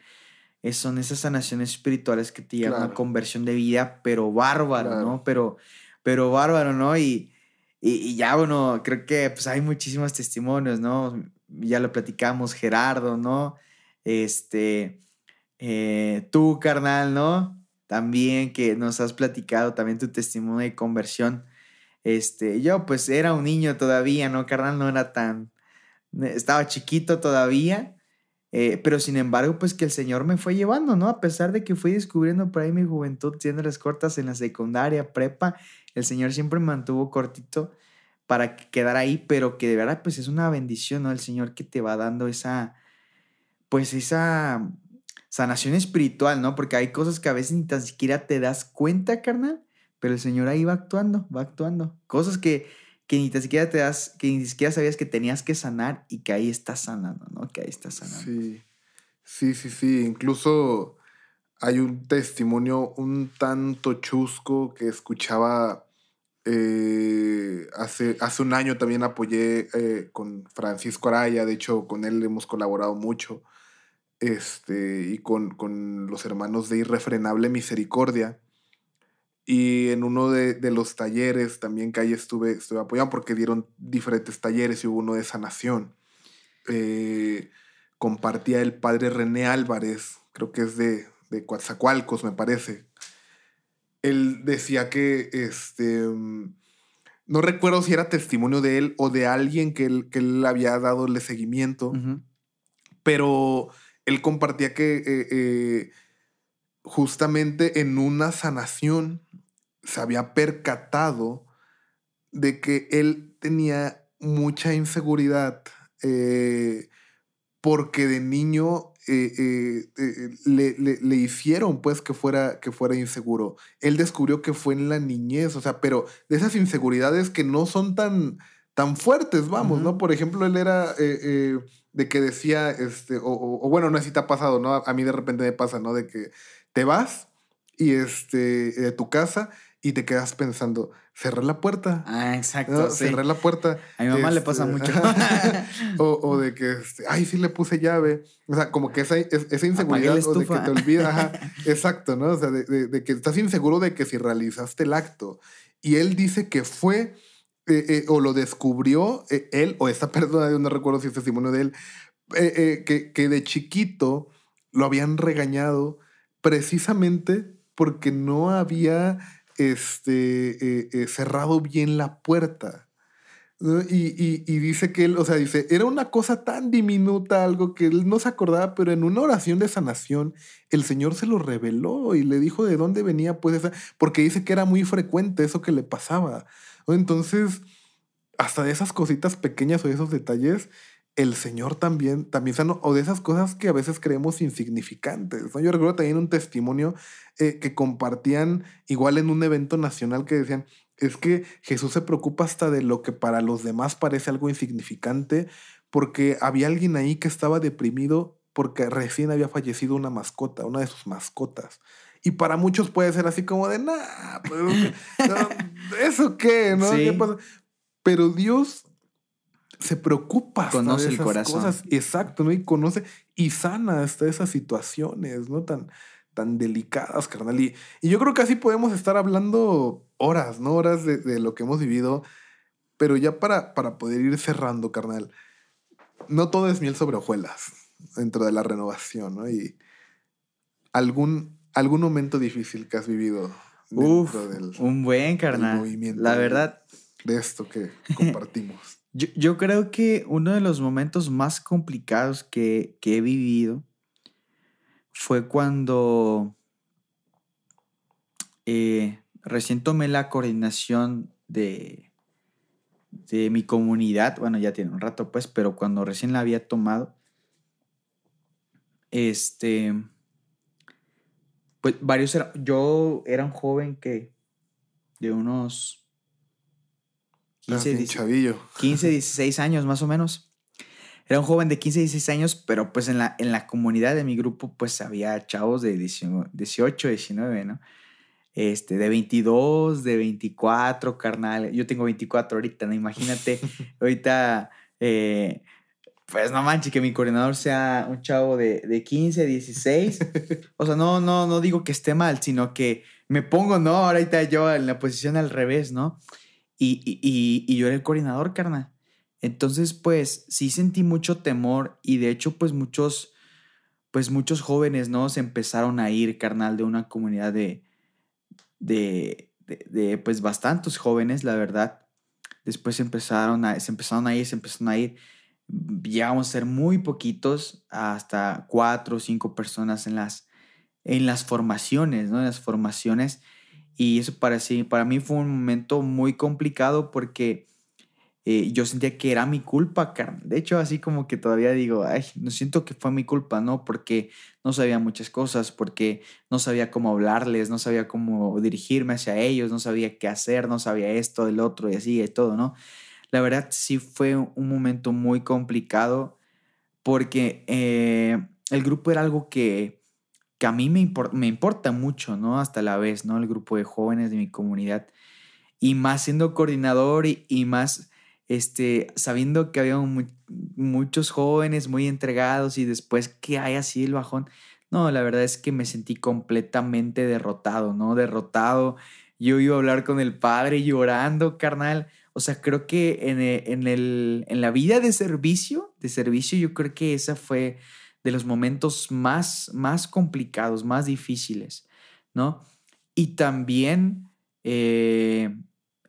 son 0.72 0.96
esas 0.96 1.20
sanaciones 1.20 1.70
espirituales 1.70 2.32
que 2.32 2.40
te 2.40 2.56
llevan 2.56 2.82
a 2.82 2.86
una 2.86 2.94
conversión 2.94 3.44
de 3.44 3.54
vida, 3.54 4.00
pero 4.02 4.32
bárbaro, 4.32 4.98
¿no? 5.02 5.22
Pero, 5.22 5.58
pero 6.04 6.30
bárbaro, 6.30 6.72
¿no? 6.72 6.96
Y, 6.96 7.32
y, 7.80 8.14
ya, 8.14 8.36
bueno, 8.36 8.82
creo 8.84 9.06
que 9.06 9.30
pues 9.30 9.48
hay 9.48 9.60
muchísimos 9.60 10.12
testimonios, 10.12 10.78
¿no? 10.78 11.20
Ya 11.48 11.80
lo 11.80 11.90
platicamos, 11.90 12.54
Gerardo, 12.54 13.16
¿no? 13.16 13.56
Este, 14.04 15.02
eh, 15.58 16.28
tú, 16.30 16.60
carnal, 16.60 17.12
¿no? 17.12 17.60
También 17.88 18.52
que 18.52 18.76
nos 18.76 19.00
has 19.00 19.12
platicado 19.12 19.74
también 19.74 19.98
tu 19.98 20.08
testimonio 20.08 20.60
de 20.60 20.76
conversión 20.76 21.44
este, 22.04 22.60
yo 22.60 22.84
pues 22.86 23.08
era 23.08 23.32
un 23.32 23.44
niño 23.44 23.76
todavía, 23.78 24.28
¿no? 24.28 24.46
Carnal 24.46 24.78
no 24.78 24.88
era 24.88 25.12
tan, 25.12 25.50
estaba 26.20 26.66
chiquito 26.66 27.18
todavía, 27.18 27.93
eh, 28.56 28.78
pero 28.78 29.00
sin 29.00 29.16
embargo 29.16 29.58
pues 29.58 29.74
que 29.74 29.84
el 29.84 29.90
Señor 29.90 30.22
me 30.22 30.36
fue 30.36 30.54
llevando, 30.54 30.94
¿no? 30.94 31.08
A 31.08 31.20
pesar 31.20 31.50
de 31.50 31.64
que 31.64 31.74
fui 31.74 31.90
descubriendo 31.90 32.52
por 32.52 32.62
ahí 32.62 32.70
mi 32.70 32.84
juventud, 32.84 33.34
las 33.42 33.80
cortas 33.80 34.16
en 34.16 34.26
la 34.26 34.36
secundaria, 34.36 35.12
prepa, 35.12 35.56
el 35.96 36.04
Señor 36.04 36.32
siempre 36.32 36.60
me 36.60 36.66
mantuvo 36.66 37.10
cortito 37.10 37.72
para 38.28 38.54
quedar 38.56 38.96
ahí, 38.96 39.18
pero 39.26 39.58
que 39.58 39.66
de 39.66 39.74
verdad 39.74 40.02
pues 40.04 40.18
es 40.18 40.28
una 40.28 40.48
bendición, 40.50 41.02
¿no? 41.02 41.10
El 41.10 41.18
Señor 41.18 41.54
que 41.54 41.64
te 41.64 41.80
va 41.80 41.96
dando 41.96 42.28
esa, 42.28 42.76
pues 43.68 43.92
esa 43.92 44.70
sanación 45.28 45.74
espiritual, 45.74 46.40
¿no? 46.40 46.54
Porque 46.54 46.76
hay 46.76 46.92
cosas 46.92 47.18
que 47.18 47.28
a 47.28 47.32
veces 47.32 47.56
ni 47.56 47.64
tan 47.64 47.82
siquiera 47.82 48.28
te 48.28 48.38
das 48.38 48.64
cuenta, 48.64 49.20
carnal, 49.20 49.64
pero 49.98 50.14
el 50.14 50.20
Señor 50.20 50.46
ahí 50.46 50.64
va 50.64 50.74
actuando, 50.74 51.26
va 51.34 51.40
actuando. 51.40 51.98
Cosas 52.06 52.38
que, 52.38 52.68
que 53.06 53.16
ni 53.16 53.30
siquiera 53.30 53.68
te 53.68 53.78
das, 53.78 54.14
que 54.18 54.28
ni 54.28 54.44
siquiera 54.46 54.72
sabías 54.72 54.96
que 54.96 55.06
tenías 55.06 55.42
que 55.42 55.54
sanar 55.54 56.06
y 56.08 56.20
que 56.20 56.32
ahí 56.32 56.48
estás 56.48 56.80
sanando, 56.80 57.26
¿no? 57.30 57.48
Que 57.48 57.62
ahí 57.62 57.68
estás 57.68 57.94
sanando. 57.94 58.24
Sí, 58.24 58.62
sí, 59.22 59.54
sí, 59.54 59.70
sí. 59.70 60.04
Incluso 60.06 60.96
hay 61.60 61.78
un 61.78 62.06
testimonio 62.08 62.94
un 62.96 63.30
tanto 63.38 63.94
chusco 63.94 64.74
que 64.74 64.88
escuchaba 64.88 65.86
eh, 66.46 67.68
hace, 67.74 68.18
hace 68.20 68.42
un 68.42 68.52
año 68.52 68.76
también 68.76 69.02
apoyé 69.02 69.68
eh, 69.72 70.10
con 70.12 70.44
Francisco 70.52 71.08
Araya, 71.08 71.46
de 71.46 71.54
hecho 71.54 71.86
con 71.86 72.04
él 72.04 72.22
hemos 72.22 72.46
colaborado 72.46 72.94
mucho, 72.94 73.42
este, 74.20 75.08
y 75.08 75.18
con, 75.18 75.50
con 75.54 76.06
los 76.06 76.26
hermanos 76.26 76.68
de 76.68 76.78
Irrefrenable 76.78 77.48
Misericordia. 77.48 78.38
Y 79.46 79.90
en 79.90 80.04
uno 80.04 80.30
de, 80.30 80.58
los 80.70 80.96
talleres 80.96 81.60
también 81.60 81.92
que 81.92 82.00
ahí 82.00 82.12
estuve, 82.12 82.52
estuve 82.52 82.80
apoyando 82.80 83.10
porque 83.10 83.34
dieron 83.34 83.66
diferentes 83.76 84.40
talleres 84.40 84.82
y 84.82 84.86
hubo 84.86 84.98
uno 84.98 85.14
de 85.14 85.24
sanación. 85.24 85.94
Eh, 86.68 87.50
compartía 87.98 88.62
el 88.62 88.74
padre 88.74 89.10
René 89.10 89.46
Álvarez, 89.46 90.18
creo 90.32 90.50
que 90.50 90.62
es 90.62 90.76
de, 90.76 91.06
de 91.30 91.44
Coatzacoalcos, 91.44 92.24
me 92.24 92.32
parece. 92.32 92.86
Él 94.02 94.44
decía 94.44 94.88
que, 94.88 95.28
este, 95.32 96.00
mm, 96.06 96.54
no 97.26 97.40
recuerdo 97.40 97.82
si 97.82 97.92
era 97.92 98.08
testimonio 98.08 98.60
de 98.60 98.78
él 98.78 98.94
o 98.98 99.10
de 99.10 99.26
alguien 99.26 99.72
que 99.72 99.86
él, 99.86 100.08
que 100.10 100.18
él 100.18 100.44
había 100.44 100.78
dado 100.78 101.06
el 101.06 101.20
seguimiento, 101.20 101.92
pero 103.02 103.68
él 104.04 104.20
compartía 104.20 104.74
que 104.74 104.96
eh, 104.96 105.28
eh, 105.30 105.90
justamente 106.84 107.80
en 107.80 107.98
una 107.98 108.30
sanación 108.30 109.26
se 109.82 110.00
había 110.00 110.34
percatado 110.34 111.46
de 112.30 112.60
que 112.60 112.88
él 112.90 113.36
tenía 113.40 114.06
mucha 114.20 114.74
inseguridad 114.74 115.62
eh, 116.02 116.88
porque 117.60 118.06
de 118.06 118.20
niño 118.20 118.92
eh, 119.08 119.86
eh, 119.96 120.30
le, 120.44 121.16
hicieron 121.16 121.80
pues 121.80 122.02
que 122.02 122.12
fuera, 122.12 122.60
que 122.60 122.72
fuera 122.72 122.94
inseguro. 122.94 123.56
Él 123.80 123.96
descubrió 123.96 124.42
que 124.42 124.52
fue 124.52 124.74
en 124.74 124.88
la 124.88 124.98
niñez, 124.98 125.56
o 125.56 125.60
sea, 125.60 125.80
pero 125.80 126.06
de 126.28 126.36
esas 126.36 126.54
inseguridades 126.56 127.30
que 127.30 127.44
no 127.44 127.64
son 127.64 127.94
tan, 127.94 128.38
tan 128.74 128.96
fuertes, 128.96 129.48
vamos, 129.48 129.80
¿no? 129.80 129.96
Por 129.96 130.12
ejemplo, 130.12 130.44
él 130.44 130.56
era 130.56 130.94
de 130.94 132.08
que 132.08 132.20
decía, 132.20 132.70
este, 132.70 133.16
o, 133.16 133.22
o, 133.24 133.68
bueno, 133.70 133.88
no 133.88 133.98
sé 133.98 134.04
si 134.04 134.10
te 134.10 134.18
ha 134.18 134.26
pasado, 134.26 134.58
¿no? 134.58 134.74
A 134.74 134.94
mí 134.94 135.04
de 135.04 135.12
repente 135.12 135.44
me 135.44 135.52
pasa, 135.52 135.78
¿no? 135.78 135.94
De 135.94 136.06
que 136.06 136.32
te 136.74 136.84
vas 136.84 137.28
y 137.78 137.92
este, 137.92 138.72
de 138.72 138.92
tu 138.92 139.08
casa 139.08 139.50
y 139.80 139.92
te 139.92 140.04
quedas 140.04 140.34
pensando, 140.34 140.90
cerré 141.14 141.42
la 141.42 141.60
puerta. 141.60 142.04
Ah, 142.06 142.36
exacto. 142.36 142.90
Cerré 142.90 143.22
la 143.22 143.34
puerta. 143.34 143.78
A 143.98 144.04
mi 144.04 144.08
mamá 144.08 144.30
le 144.30 144.40
pasa 144.40 144.64
este, 144.64 144.72
mucho. 144.72 144.92
o, 145.98 146.38
de 146.38 146.54
que, 146.54 146.72
este, 146.72 147.04
ay, 147.08 147.24
sí 147.24 147.36
le 147.36 147.48
puse 147.48 147.78
llave. 147.78 148.24
O 148.46 148.54
sea, 148.54 148.70
como 148.70 148.92
que 148.92 149.02
esa, 149.02 149.16
esa 149.18 149.66
inseguridad 149.66 150.18
o 150.26 150.34
de 150.34 150.46
que 150.46 150.58
te 150.58 150.70
olvidas. 150.70 151.32
exacto, 151.66 152.16
¿no? 152.16 152.32
O 152.32 152.38
sea, 152.38 152.50
de, 152.50 153.04
que 153.04 153.12
estás 153.12 153.36
inseguro 153.36 153.78
de 153.78 153.94
que 153.94 154.04
si 154.04 154.18
realizaste 154.18 154.84
el 154.84 154.94
acto. 154.94 155.38
Y 155.80 155.96
él 155.96 156.16
dice 156.16 156.48
que 156.48 156.64
fue, 156.64 157.14
eh, 157.66 157.84
eh, 157.88 158.04
o 158.08 158.20
lo 158.20 158.32
descubrió 158.32 159.26
eh, 159.30 159.50
él, 159.52 159.76
o 159.78 159.88
esta 159.88 160.10
persona, 160.10 160.50
no 160.58 160.68
recuerdo 160.70 161.00
si 161.00 161.08
es 161.08 161.12
testimonio 161.12 161.52
de 161.52 161.60
él, 161.60 161.72
que, 162.30 163.12
que 163.14 163.28
de 163.28 163.44
chiquito 163.44 164.28
lo 164.72 164.86
habían 164.86 165.18
regañado 165.18 165.98
precisamente 166.44 167.56
porque 167.74 168.12
no 168.12 168.50
había 168.50 169.18
este, 169.56 170.50
eh, 170.50 170.88
eh, 170.92 171.06
cerrado 171.08 171.62
bien 171.62 171.96
la 171.96 172.20
puerta. 172.20 172.90
Y, 173.88 174.58
dice 174.58 174.92
que 174.92 175.06
él, 175.06 175.16
o 175.16 175.24
sea, 175.24 175.36
dice, 175.36 175.66
era 175.70 175.86
una 175.86 176.10
cosa 176.10 176.44
tan 176.44 176.70
diminuta, 176.70 177.44
algo 177.44 177.74
que 177.74 177.86
él 177.86 178.06
no 178.06 178.18
se 178.18 178.28
acordaba, 178.28 178.74
pero 178.74 178.92
en 178.92 179.04
una 179.04 179.22
oración 179.22 179.58
de 179.58 179.68
sanación, 179.68 180.34
el 180.68 180.84
Señor 180.84 181.14
se 181.14 181.24
lo 181.24 181.38
reveló 181.38 182.14
y 182.14 182.24
le 182.24 182.38
dijo 182.40 182.66
de 182.66 182.76
dónde 182.76 183.02
venía, 183.02 183.40
pues, 183.40 183.56
esa, 183.56 183.72
porque 183.96 184.20
dice 184.20 184.44
que 184.44 184.52
era 184.52 184.66
muy 184.66 184.84
frecuente 184.84 185.44
eso 185.44 185.62
que 185.62 185.72
le 185.72 185.82
pasaba. 185.82 186.44
Entonces, 186.86 187.62
hasta 188.36 188.64
de 188.64 188.70
esas 188.70 188.92
cositas 188.92 189.36
pequeñas 189.36 189.82
o 189.82 189.88
esos 189.88 190.10
detalles, 190.10 190.68
el 191.16 191.34
Señor 191.34 191.76
también, 191.76 192.28
también 192.28 192.56
o 192.82 192.94
de 192.94 193.00
esas 193.00 193.20
cosas 193.20 193.54
que 193.54 193.68
a 193.68 193.72
veces 193.72 194.00
creemos 194.00 194.40
insignificantes. 194.40 195.54
¿no? 195.54 195.60
Yo 195.60 195.70
recuerdo 195.70 195.96
también 195.96 196.16
un 196.16 196.28
testimonio 196.28 196.94
eh, 197.38 197.58
que 197.60 197.74
compartían 197.74 198.64
igual 198.88 199.18
en 199.18 199.30
un 199.30 199.42
evento 199.42 199.76
nacional 199.76 200.24
que 200.24 200.36
decían, 200.36 200.66
es 200.96 201.16
que 201.16 201.44
Jesús 201.62 201.92
se 201.92 202.00
preocupa 202.00 202.44
hasta 202.44 202.70
de 202.70 202.82
lo 202.82 203.02
que 203.02 203.12
para 203.12 203.40
los 203.40 203.62
demás 203.62 203.94
parece 203.94 204.30
algo 204.30 204.48
insignificante, 204.48 205.48
porque 205.90 206.36
había 206.40 206.66
alguien 206.66 206.96
ahí 206.96 207.16
que 207.16 207.28
estaba 207.28 207.60
deprimido 207.60 208.40
porque 208.52 208.88
recién 208.88 209.30
había 209.30 209.48
fallecido 209.48 209.94
una 209.96 210.10
mascota, 210.10 210.64
una 210.64 210.80
de 210.80 210.86
sus 210.86 211.06
mascotas. 211.06 211.80
Y 212.22 212.32
para 212.32 212.56
muchos 212.56 212.90
puede 212.90 213.12
ser 213.12 213.26
así 213.26 213.44
como 213.44 213.68
de, 213.68 213.78
nah, 213.78 214.40
pues, 214.48 214.92
¿eso 216.00 216.36
qué? 216.38 216.74
¿no? 216.76 216.90
¿Qué 216.90 217.12
pasa? 217.12 217.36
Pero 218.02 218.30
Dios 218.30 218.84
se 219.84 219.96
preocupa. 219.96 220.70
Conoce 220.70 221.08
el 221.08 221.18
corazón. 221.18 221.62
Cosas. 221.62 221.82
Exacto, 221.90 222.42
¿no? 222.42 222.52
Y 222.52 222.64
conoce 222.64 223.04
y 223.34 223.50
sana 223.50 224.02
hasta 224.02 224.26
esas 224.26 224.48
situaciones, 224.48 225.50
¿no? 225.50 225.62
Tan, 225.62 225.90
tan 226.32 226.56
delicadas, 226.56 227.28
carnal. 227.28 227.60
Y, 227.60 227.74
yo 228.02 228.18
creo 228.18 228.32
que 228.32 228.42
así 228.42 228.56
podemos 228.56 228.92
estar 228.92 229.16
hablando 229.16 230.06
horas, 230.16 230.58
¿no? 230.58 230.74
Horas 230.74 231.04
de, 231.04 231.38
lo 231.38 231.54
que 231.54 231.64
hemos 231.64 231.80
vivido. 231.80 232.22
Pero 232.96 233.16
ya 233.16 233.38
para, 233.38 233.74
para 233.74 233.98
poder 233.98 234.20
ir 234.20 234.38
cerrando, 234.38 234.90
carnal, 234.90 235.30
no 236.28 236.48
todo 236.48 236.70
es 236.70 236.80
miel 236.80 236.96
sobre 236.96 237.16
hojuelas 237.16 237.72
dentro 238.16 238.44
de 238.44 238.52
la 238.52 238.62
renovación, 238.62 239.34
¿no? 239.34 239.50
Y 239.50 239.76
algún, 240.92 241.58
algún 241.74 242.00
momento 242.00 242.38
difícil 242.38 242.88
que 242.88 242.96
has 242.96 243.06
vivido 243.06 243.54
dentro 243.90 244.48
del 244.48 244.72
un 244.78 245.02
buen 245.02 245.36
carnal. 245.36 245.78
Movimiento 245.78 246.22
la 246.22 246.36
verdad. 246.36 246.82
de 247.24 247.36
esto 247.36 247.68
que 247.68 247.90
compartimos. 248.16 248.98
Yo, 249.16 249.56
creo 249.56 249.92
que 249.92 250.24
uno 250.26 250.52
de 250.52 250.60
los 250.60 250.80
momentos 250.80 251.30
más 251.30 251.60
complicados 251.60 252.42
que, 252.42 252.98
he 253.00 253.20
vivido 253.20 253.84
fue 255.12 255.46
cuando 255.46 256.56
eh, 258.66 259.20
recién 259.42 259.84
tomé 259.84 260.08
la 260.08 260.28
coordinación 260.28 261.32
de, 261.46 262.10
de 263.12 263.50
mi 263.50 263.62
comunidad. 263.62 264.36
Bueno, 264.38 264.58
ya 264.58 264.72
tiene 264.72 264.90
un 264.90 265.00
rato, 265.00 265.30
pues, 265.30 265.46
pero 265.46 265.76
cuando 265.76 266.04
recién 266.04 266.32
la 266.32 266.40
había 266.40 266.66
tomado, 266.66 267.14
este, 269.12 269.94
pues 271.80 271.94
varios, 272.00 272.36
yo 272.56 273.22
era 273.26 273.44
un 273.44 273.52
joven 273.52 273.94
que 273.94 274.34
de 275.20 275.30
unos 275.30 276.03
15, 277.66 277.96
15, 278.78 279.08
16 279.08 279.58
años 279.58 279.86
más 279.86 280.02
o 280.02 280.06
menos. 280.06 280.50
Era 281.26 281.40
un 281.40 281.46
joven 281.46 281.68
de 281.68 281.78
15, 281.78 282.00
16 282.00 282.28
años, 282.28 282.54
pero 282.54 282.92
pues 282.92 283.08
en 283.08 283.18
la, 283.18 283.34
en 283.38 283.50
la 283.50 283.66
comunidad 283.66 284.14
de 284.14 284.24
mi 284.24 284.36
grupo 284.36 284.74
pues 284.76 285.00
había 285.00 285.46
chavos 285.46 285.80
de 285.80 285.96
18, 285.96 287.08
19, 287.08 287.64
¿no? 287.64 287.80
Este, 288.52 288.98
de 288.98 289.08
22, 289.08 290.04
de 290.04 290.16
24, 290.16 291.16
carnal. 291.16 291.72
Yo 291.72 291.86
tengo 291.86 292.04
24 292.04 292.58
ahorita, 292.58 292.86
¿no? 292.86 292.92
Imagínate, 292.92 293.58
ahorita, 294.00 294.70
eh, 295.00 295.62
pues 296.26 296.52
no 296.52 296.62
manches, 296.62 296.92
que 296.92 297.00
mi 297.00 297.12
coordinador 297.12 297.56
sea 297.56 298.06
un 298.08 298.20
chavo 298.20 298.56
de, 298.56 298.80
de 298.80 299.02
15, 299.02 299.46
16. 299.46 300.18
O 300.76 300.86
sea, 300.86 300.94
no, 300.94 301.20
no, 301.20 301.46
no 301.46 301.60
digo 301.60 301.84
que 301.84 301.92
esté 301.92 302.14
mal, 302.14 302.42
sino 302.42 302.74
que 302.74 303.04
me 303.28 303.42
pongo, 303.42 303.78
¿no? 303.78 303.96
Ahorita 303.96 304.42
yo 304.42 304.72
en 304.72 304.86
la 304.86 304.98
posición 304.98 305.36
al 305.36 305.48
revés, 305.48 305.92
¿no? 305.92 306.20
Y, 306.78 307.00
y, 307.04 307.64
y, 307.68 307.76
yo 307.76 307.86
era 307.86 307.94
el 307.96 308.02
coordinador, 308.02 308.52
carnal. 308.52 308.92
Entonces, 309.40 309.92
pues 309.92 310.46
sí 310.48 310.70
sentí 310.70 311.02
mucho 311.02 311.38
temor 311.38 312.00
y 312.02 312.16
de 312.16 312.30
hecho, 312.30 312.58
pues 312.58 312.72
muchos, 312.72 313.32
pues 314.10 314.30
muchos 314.30 314.60
jóvenes, 314.60 315.08
¿no? 315.08 315.28
Se 315.28 315.40
empezaron 315.40 316.00
a 316.00 316.10
ir, 316.10 316.38
carnal, 316.38 316.76
de 316.76 316.84
una 316.84 317.08
comunidad 317.08 317.52
de, 317.52 317.84
de, 318.78 319.52
de, 319.66 320.18
pues 320.18 320.40
bastantes 320.40 320.96
jóvenes, 320.96 321.44
la 321.44 321.56
verdad. 321.56 322.06
Después 322.64 322.98
empezaron 323.00 323.64
a, 323.64 323.78
se 323.80 323.92
empezaron 323.92 324.26
a 324.26 324.34
ir, 324.34 324.46
se 324.46 324.56
empezaron 324.56 324.88
a 324.88 324.96
ir. 324.96 325.16
Llegamos 325.68 326.48
a 326.48 326.52
ser 326.52 326.64
muy 326.64 326.98
poquitos, 326.98 327.84
hasta 327.90 328.66
cuatro 328.68 329.16
o 329.16 329.20
cinco 329.20 329.54
personas 329.54 330.06
en 330.06 330.14
las, 330.14 330.48
en 331.04 331.26
las 331.26 331.44
formaciones, 331.44 332.30
¿no? 332.30 332.38
En 332.38 332.46
las 332.46 332.60
formaciones. 332.60 333.42
Y 333.96 334.18
eso 334.18 334.38
para, 334.38 334.60
sí, 334.60 334.84
para 334.84 335.04
mí 335.04 335.20
fue 335.20 335.36
un 335.38 335.48
momento 335.48 336.02
muy 336.02 336.34
complicado 336.34 337.10
porque 337.10 337.66
eh, 338.46 338.72
yo 338.72 338.84
sentía 338.84 339.16
que 339.16 339.32
era 339.32 339.46
mi 339.46 339.60
culpa, 339.60 340.12
De 340.42 340.58
hecho, 340.58 340.78
así 340.78 340.98
como 340.98 341.26
que 341.26 341.38
todavía 341.38 341.72
digo, 341.72 342.04
ay, 342.04 342.24
no 342.34 342.50
siento 342.50 342.84
que 342.84 342.92
fue 342.92 343.10
mi 343.10 343.24
culpa, 343.24 343.62
¿no? 343.62 343.86
Porque 343.86 344.30
no 344.62 344.74
sabía 344.74 344.98
muchas 344.98 345.30
cosas, 345.30 345.72
porque 345.72 346.22
no 346.50 346.58
sabía 346.58 346.90
cómo 346.90 347.10
hablarles, 347.10 347.70
no 347.70 347.78
sabía 347.78 348.06
cómo 348.06 348.60
dirigirme 348.60 349.14
hacia 349.14 349.38
ellos, 349.38 349.70
no 349.70 349.78
sabía 349.78 350.18
qué 350.18 350.28
hacer, 350.28 350.68
no 350.68 350.78
sabía 350.78 351.10
esto, 351.10 351.48
el 351.48 351.58
otro 351.58 351.90
y 351.90 351.94
así 351.94 352.20
y 352.22 352.28
todo, 352.28 352.56
¿no? 352.56 352.74
La 353.30 353.40
verdad 353.40 353.68
sí 353.70 353.98
fue 353.98 354.36
un 354.36 354.68
momento 354.68 355.12
muy 355.12 355.40
complicado 355.40 356.38
porque 357.02 357.64
eh, 357.66 358.46
el 358.70 358.82
grupo 358.82 359.10
era 359.10 359.22
algo 359.22 359.48
que 359.48 360.03
a 360.64 360.72
mí 360.72 360.90
me, 360.90 361.00
importa 361.00 361.92
mucho, 361.92 362.36
¿no? 362.36 362.60
Hasta 362.60 362.82
la 362.82 362.96
vez, 362.96 363.24
¿no? 363.24 363.38
El 363.38 363.46
grupo 363.46 363.76
de 363.76 363.84
jóvenes 363.84 364.30
de 364.30 364.36
mi 364.36 364.50
comunidad. 364.50 365.06
Y 365.80 365.94
más 365.94 366.22
siendo 366.22 366.54
coordinador 366.54 367.26
y, 367.26 367.64
más 367.64 368.10
este, 368.48 369.08
sabiendo 369.16 369.72
que 369.72 369.80
había 369.80 369.98
muchos 370.76 371.30
jóvenes 371.30 371.88
muy 371.88 372.06
entregados 372.06 372.78
y 372.78 372.84
después 372.84 373.28
que 373.28 373.58
hay 373.58 373.74
así 373.74 374.04
el 374.04 374.14
bajón. 374.14 374.48
No, 374.90 375.10
la 375.10 375.22
verdad 375.22 375.42
es 375.42 375.58
que 375.58 375.72
me 375.72 375.86
sentí 375.86 376.14
completamente 376.14 377.26
derrotado, 377.26 377.94
¿no? 377.94 378.14
Derrotado. 378.14 378.96
Yo 379.38 379.58
iba 379.60 379.74
a 379.74 379.78
hablar 379.78 380.04
con 380.04 380.20
el 380.20 380.38
padre 380.38 380.84
llorando, 380.84 381.58
carnal. 381.58 382.08
O 382.32 382.40
sea, 382.40 382.60
creo 382.60 382.86
que 382.86 383.18
en, 383.22 383.40
e, 383.40 383.64
en, 383.66 383.86
el, 383.86 384.44
en 384.48 384.60
la 384.60 384.70
vida 384.70 385.00
de 385.00 385.12
servicio, 385.12 385.94
de 386.00 386.08
servicio, 386.08 386.58
yo 386.58 386.74
creo 386.74 386.94
que 386.94 387.14
esa 387.14 387.34
fue 387.36 387.78
de 388.24 388.32
los 388.32 388.44
momentos 388.44 389.10
más, 389.12 389.70
más 389.72 390.08
complicados, 390.08 390.84
más 390.84 391.06
difíciles, 391.06 391.86
¿no? 392.32 392.64
Y 393.14 393.36
también 393.36 394.28
eh, 394.64 395.54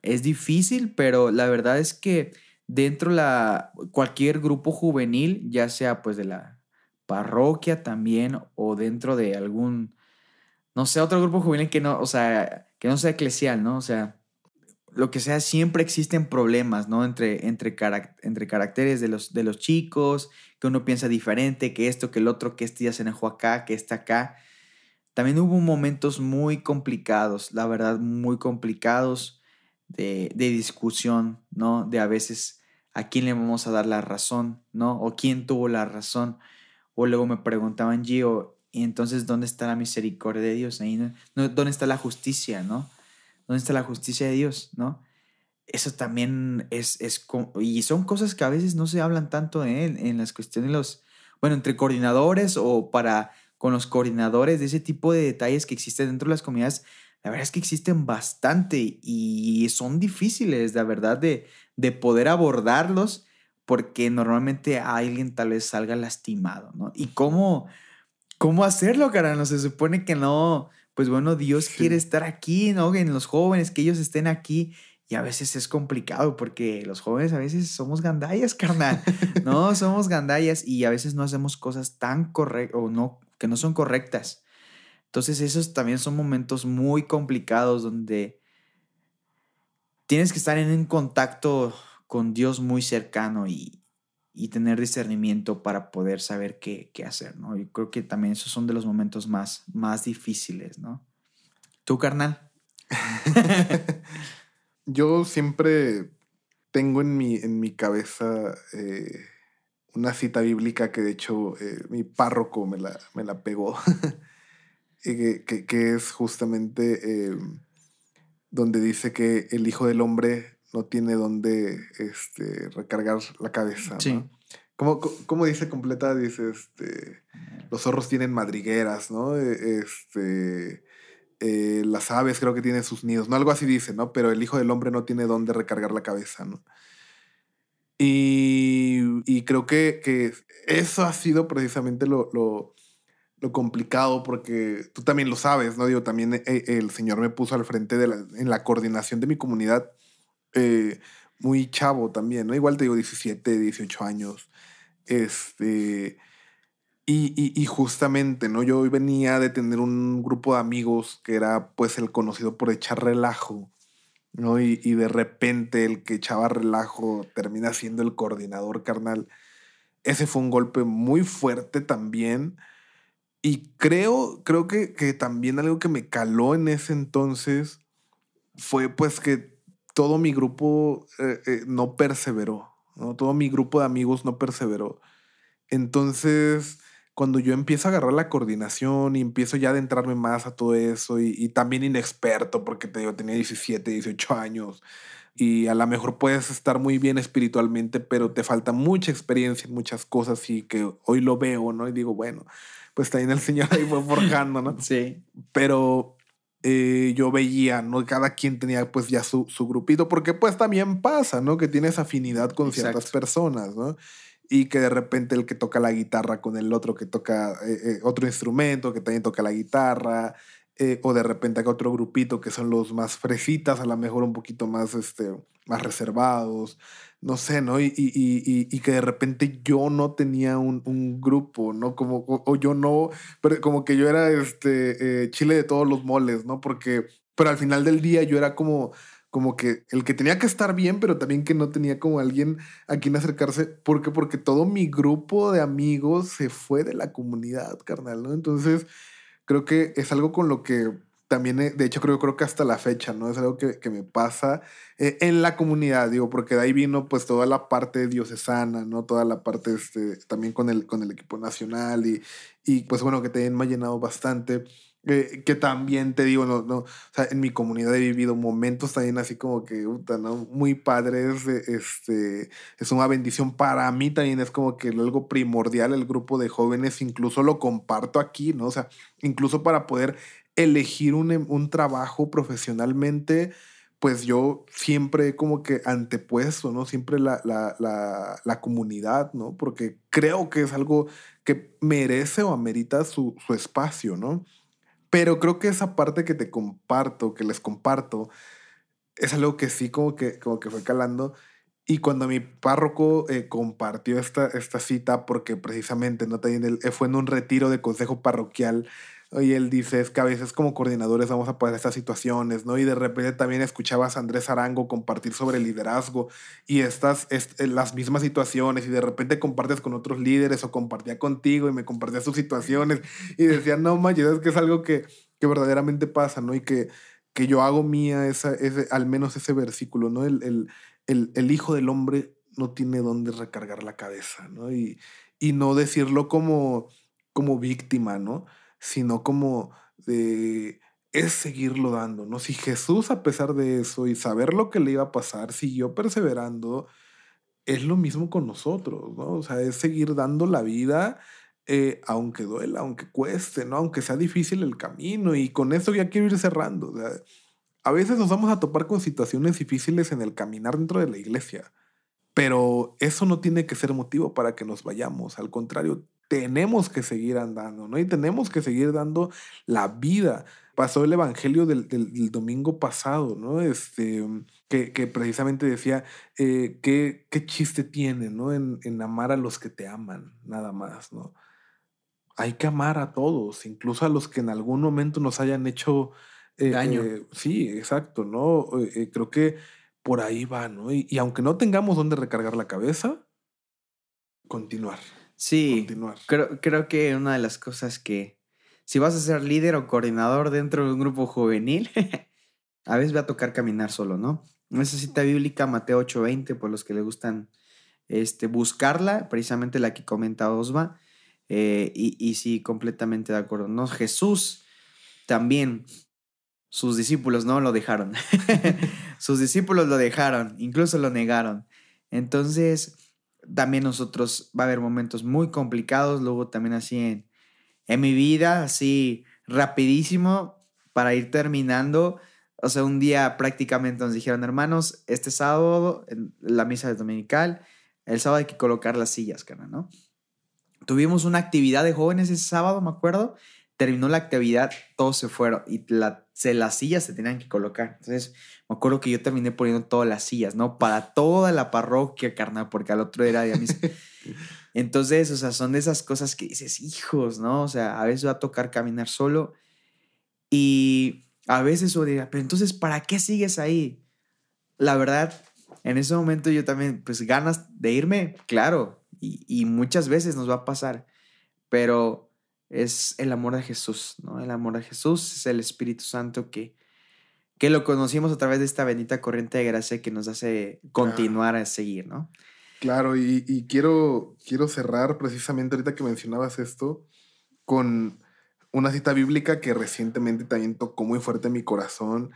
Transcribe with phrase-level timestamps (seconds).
[0.02, 2.32] es difícil, pero la verdad es que
[2.66, 6.58] dentro de la cualquier grupo juvenil, ya sea pues de la
[7.06, 9.96] parroquia también o dentro de algún
[10.76, 13.78] no sé, otro grupo juvenil que no, o sea, que no sea eclesial, ¿no?
[13.78, 14.20] O sea,
[14.92, 17.02] lo que sea, siempre existen problemas, ¿no?
[17.02, 17.74] Entre, entre,
[18.22, 20.28] entre caracteres de los, de los chicos,
[20.58, 23.64] que uno piensa diferente, que esto, que el otro, que este ya se enojó acá,
[23.64, 24.36] que este acá.
[25.14, 29.40] También hubo momentos muy complicados, la verdad, muy complicados
[29.88, 31.84] de, de discusión, ¿no?
[31.84, 32.60] De a veces
[32.92, 35.00] a quién le vamos a dar la razón, ¿no?
[35.00, 36.38] O quién tuvo la razón.
[36.94, 40.80] O luego me preguntaban, Gio, ¿y entonces dónde está la misericordia de Dios?
[40.80, 41.12] Ahí, ¿no?
[41.34, 42.88] ¿Dónde está la justicia, no?
[43.46, 44.70] ¿Dónde está la justicia de Dios?
[44.76, 45.02] ¿No?
[45.66, 47.26] Eso también es, es
[47.60, 50.76] y son cosas que a veces no se hablan tanto en, en las cuestiones de
[50.76, 51.02] los,
[51.40, 56.08] bueno, entre coordinadores o para con los coordinadores de ese tipo de detalles que existen
[56.08, 56.84] dentro de las comunidades,
[57.24, 61.46] la verdad es que existen bastante y son difíciles, la verdad, de,
[61.76, 63.26] de poder abordarlos
[63.66, 66.92] porque normalmente alguien tal vez salga lastimado, ¿no?
[66.94, 67.66] ¿Y cómo,
[68.38, 69.34] cómo hacerlo, cara?
[69.34, 72.94] No se supone que no, pues bueno, Dios quiere estar aquí, ¿no?
[72.94, 74.72] En los jóvenes, que ellos estén aquí.
[75.08, 79.02] Y a veces es complicado porque los jóvenes a veces somos gandallas, carnal.
[79.44, 83.56] No, somos gandallas y a veces no hacemos cosas tan correctas o no, que no
[83.56, 84.42] son correctas.
[85.06, 88.40] Entonces esos también son momentos muy complicados donde
[90.06, 91.74] tienes que estar en un contacto
[92.06, 93.82] con Dios muy cercano y,
[94.32, 97.56] y tener discernimiento para poder saber qué, qué, hacer, ¿no?
[97.56, 101.04] Yo creo que también esos son de los momentos más, más difíciles, ¿no?
[101.84, 102.50] ¿Tú, carnal?
[104.86, 106.10] Yo siempre
[106.70, 109.26] tengo en mi, en mi cabeza eh,
[109.94, 113.76] una cita bíblica que de hecho eh, mi párroco me la, me la pegó,
[115.02, 117.36] que, que, que, es justamente eh,
[118.50, 123.98] donde dice que el Hijo del Hombre no tiene dónde este, recargar la cabeza.
[124.00, 124.12] Sí.
[124.12, 124.30] ¿no?
[124.76, 126.14] ¿Cómo, dice completa?
[126.14, 127.22] Dice, este,
[127.70, 129.36] los zorros tienen madrigueras, ¿no?
[129.36, 130.84] E, este,
[131.40, 133.36] eh, las aves creo que tienen sus nidos, ¿no?
[133.36, 134.12] Algo así dice, ¿no?
[134.12, 136.62] Pero el hijo del hombre no tiene dónde recargar la cabeza, ¿no?
[137.98, 140.32] Y, creo que, que,
[140.66, 142.74] eso ha sido precisamente lo, lo,
[143.52, 145.86] complicado, porque tú también lo sabes, ¿no?
[145.86, 148.06] Digo, también eh, el Señor me puso al frente de
[148.38, 149.92] en la coordinación de mi comunidad
[150.52, 151.00] eh,
[151.38, 152.54] muy chavo también, ¿no?
[152.54, 154.50] Igual te digo 17, 18 años.
[155.06, 156.18] Este,
[157.08, 158.64] y, justamente, ¿no?
[158.64, 163.04] Yo venía de tener un grupo de amigos que era pues el conocido por echar
[163.04, 163.70] relajo,
[164.32, 164.60] ¿no?
[164.60, 169.28] Y, y de repente el que echaba relajo termina siendo el coordinador carnal.
[170.02, 172.56] Ese fue un golpe muy fuerte también.
[173.40, 177.80] Y creo, creo que, que también algo que me caló en ese entonces
[178.56, 179.56] fue pues que
[179.94, 183.14] todo mi grupo eh, eh, no perseveró, ¿no?
[183.14, 185.00] Todo mi grupo de amigos no perseveró.
[185.68, 186.80] Entonces,
[187.16, 190.74] cuando yo empiezo a agarrar la coordinación y empiezo ya a adentrarme más a todo
[190.74, 194.82] eso y, también inexperto, porque te digo, tenía 17, 18 años
[195.34, 199.72] y a lo mejor puedes estar muy bien espiritualmente, pero te falta mucha experiencia en
[199.72, 201.88] muchas cosas y que hoy lo veo, ¿no?
[201.88, 202.44] Y digo, bueno,
[202.92, 204.76] pues también el Señor ahí fue forjando, ¿no?
[204.82, 205.24] Sí.
[205.52, 206.18] Pero
[206.62, 208.04] eh, yo veía, ¿no?
[208.04, 211.56] Cada quien tenía pues ya su, su, grupito, porque pues también pasa, ¿no?
[211.56, 213.96] Que tienes afinidad con ciertas personas, ¿no?
[214.48, 217.78] Y que de repente el que toca la guitarra con el otro que toca eh,
[217.84, 220.34] eh, otro instrumento, que también toca la guitarra,
[220.78, 224.34] eh, o de repente otro grupito que son los más fresitas, a lo mejor un
[224.34, 225.34] poquito más, este,
[225.66, 226.78] más reservados,
[227.20, 227.80] no sé, ¿no?
[227.80, 231.96] Y, y, y, y que de repente yo no tenía un, un grupo, ¿no?
[231.96, 236.04] Como, o, yo no, pero como que yo era este, eh, chile de todos los
[236.04, 236.60] moles, ¿no?
[236.60, 238.92] Porque, pero al final del día yo era como,
[239.36, 242.56] como que el que tenía que estar bien, pero también que no tenía como alguien
[242.86, 243.66] a quien acercarse.
[243.66, 244.10] ¿Por qué?
[244.10, 248.32] Porque todo mi grupo de amigos se fue de la comunidad, carnal, ¿no?
[248.32, 248.86] Entonces
[249.44, 250.90] creo que es algo con lo que
[251.28, 253.28] también, de hecho, creo, creo que hasta la fecha, ¿no?
[253.28, 254.62] Es algo que, que me pasa
[254.96, 259.04] eh, en la comunidad, digo, porque de ahí vino pues toda la parte diocesana, ¿no?
[259.04, 262.22] Toda la parte, este, también con el, con el equipo nacional y,
[262.64, 264.64] y pues bueno, que también me ha llenado bastante.
[265.06, 269.18] Que también te digo, no, no, o sea, en mi comunidad he vivido momentos también
[269.18, 269.86] así como que,
[270.18, 270.48] ¿no?
[270.50, 276.06] Muy padres, este, es una bendición para mí también, es como que algo primordial el
[276.06, 278.66] grupo de jóvenes, incluso lo comparto aquí, ¿no?
[278.66, 278.88] O sea,
[279.22, 280.16] incluso para poder
[280.56, 283.52] elegir un, em, un trabajo profesionalmente,
[284.00, 286.84] pues yo siempre como que antepuesto, ¿no?
[286.84, 289.56] Siempre la, la, la, la, comunidad, ¿no?
[289.56, 291.06] Porque creo que es algo
[291.44, 294.44] que merece o amerita su, su espacio, ¿no?
[295.10, 298.28] Pero creo que esa parte que te comparto, que les comparto,
[299.16, 301.34] es algo que sí como que, como que fue calando.
[301.86, 306.40] Y cuando mi párroco eh, compartió esta, esta cita, porque precisamente ¿no?
[306.90, 308.88] fue en un retiro de consejo parroquial,
[309.42, 312.78] y él dice, es que a veces como coordinadores vamos a pasar estas situaciones, ¿no?
[312.78, 316.28] Y de repente también escuchabas a Andrés Arango compartir sobre liderazgo
[316.66, 321.18] y estas, eh, las mismas situaciones y de repente compartes con otros líderes o compartía
[321.18, 323.00] contigo y me compartía sus situaciones
[323.36, 325.06] y decía, no manches, es que es algo que,
[325.38, 326.54] que verdaderamente pasa, ¿no?
[326.54, 326.88] Y que,
[327.32, 330.24] que yo hago mía esa, ese, al menos ese versículo, ¿no?
[330.24, 330.68] El, el,
[331.06, 334.72] el, el Hijo del Hombre no tiene dónde recargar la cabeza, ¿no?
[334.72, 334.98] Y,
[335.38, 336.88] y no decirlo como,
[337.32, 338.46] como víctima, ¿no?
[338.86, 340.80] Sino como de
[341.12, 342.38] es seguirlo dando, ¿no?
[342.38, 345.94] Si Jesús, a pesar de eso y saber lo que le iba a pasar, siguió
[345.94, 346.86] perseverando,
[347.64, 349.32] es lo mismo con nosotros, ¿no?
[349.32, 351.18] O sea, es seguir dando la vida,
[351.66, 353.76] eh, aunque duela, aunque cueste, ¿no?
[353.76, 355.34] Aunque sea difícil el camino.
[355.34, 356.94] Y con eso ya quiero ir cerrando.
[357.82, 361.18] a veces nos vamos a topar con situaciones difíciles en el caminar dentro de la
[361.18, 361.72] iglesia,
[362.34, 365.38] pero eso no tiene que ser motivo para que nos vayamos.
[365.38, 367.98] Al contrario, tenemos que seguir andando, ¿no?
[367.98, 369.30] Y tenemos que seguir dando
[369.66, 370.44] la vida.
[370.74, 373.60] Pasó el evangelio del, del, domingo pasado, ¿no?
[373.60, 374.26] Este,
[374.68, 376.04] que, que precisamente decía,
[376.38, 378.52] eh, ¿qué, ¿qué, chiste tiene, ¿no?
[378.52, 381.34] En, en, amar a los que te aman, nada más, ¿no?
[382.36, 386.10] Hay que amar a todos, incluso a los que en algún momento nos hayan hecho
[386.58, 387.02] eh, daño.
[387.02, 388.68] Eh, sí, exacto, ¿no?
[388.78, 389.56] Eh, creo que
[390.02, 390.92] por ahí va, ¿no?
[390.92, 393.26] Y, y aunque no tengamos dónde recargar la cabeza,
[394.48, 394.98] continuar.
[395.36, 395.86] Sí,
[396.26, 398.38] creo, creo que una de las cosas que,
[398.84, 401.90] si vas a ser líder o coordinador dentro de un grupo juvenil,
[402.86, 404.44] a veces va a tocar caminar solo, ¿no?
[404.70, 407.50] Esa cita bíblica, Mateo 8:20, por los que le gustan
[408.08, 410.98] este, buscarla, precisamente la que comenta Osva,
[411.48, 413.86] eh, y, y sí, completamente de acuerdo, ¿no?
[413.86, 414.64] Jesús
[415.26, 415.84] también,
[416.68, 418.12] sus discípulos no lo dejaron,
[419.18, 421.66] sus discípulos lo dejaron, incluso lo negaron.
[422.10, 422.96] Entonces,
[423.54, 427.28] también nosotros va a haber momentos muy complicados, luego también así en,
[427.86, 432.18] en mi vida, así rapidísimo para ir terminando.
[432.56, 437.60] O sea, un día prácticamente nos dijeron, hermanos, este sábado, en la misa dominical,
[438.06, 439.88] el sábado hay que colocar las sillas, cara, ¿no?
[440.86, 443.36] Tuvimos una actividad de jóvenes ese sábado, me acuerdo.
[443.76, 447.98] Terminó la actividad, todos se fueron y la, se, las sillas se tenían que colocar.
[448.00, 448.34] Entonces,
[448.68, 450.78] me acuerdo que yo terminé poniendo todas las sillas, ¿no?
[450.78, 453.76] Para toda la parroquia, carnal, porque al otro era de misa.
[454.74, 457.62] Entonces, o sea, son de esas cosas que dices, hijos, ¿no?
[457.62, 459.54] O sea, a veces va a tocar caminar solo
[460.50, 464.04] y a veces uno dirá, pero entonces, ¿para qué sigues ahí?
[464.78, 465.32] La verdad,
[465.82, 470.48] en ese momento yo también, pues ganas de irme, claro, y, y muchas veces nos
[470.48, 471.06] va a pasar,
[471.68, 472.25] pero
[472.68, 474.40] es el amor de Jesús, ¿no?
[474.40, 476.74] El amor de Jesús es el Espíritu Santo que,
[477.58, 481.56] que lo conocimos a través de esta bendita corriente de gracia que nos hace continuar
[481.56, 482.30] a seguir, ¿no?
[482.80, 487.06] Claro, y, quiero, quiero cerrar precisamente ahorita que mencionabas esto
[487.64, 488.20] con
[488.70, 492.32] una cita bíblica que recientemente también tocó muy fuerte mi corazón.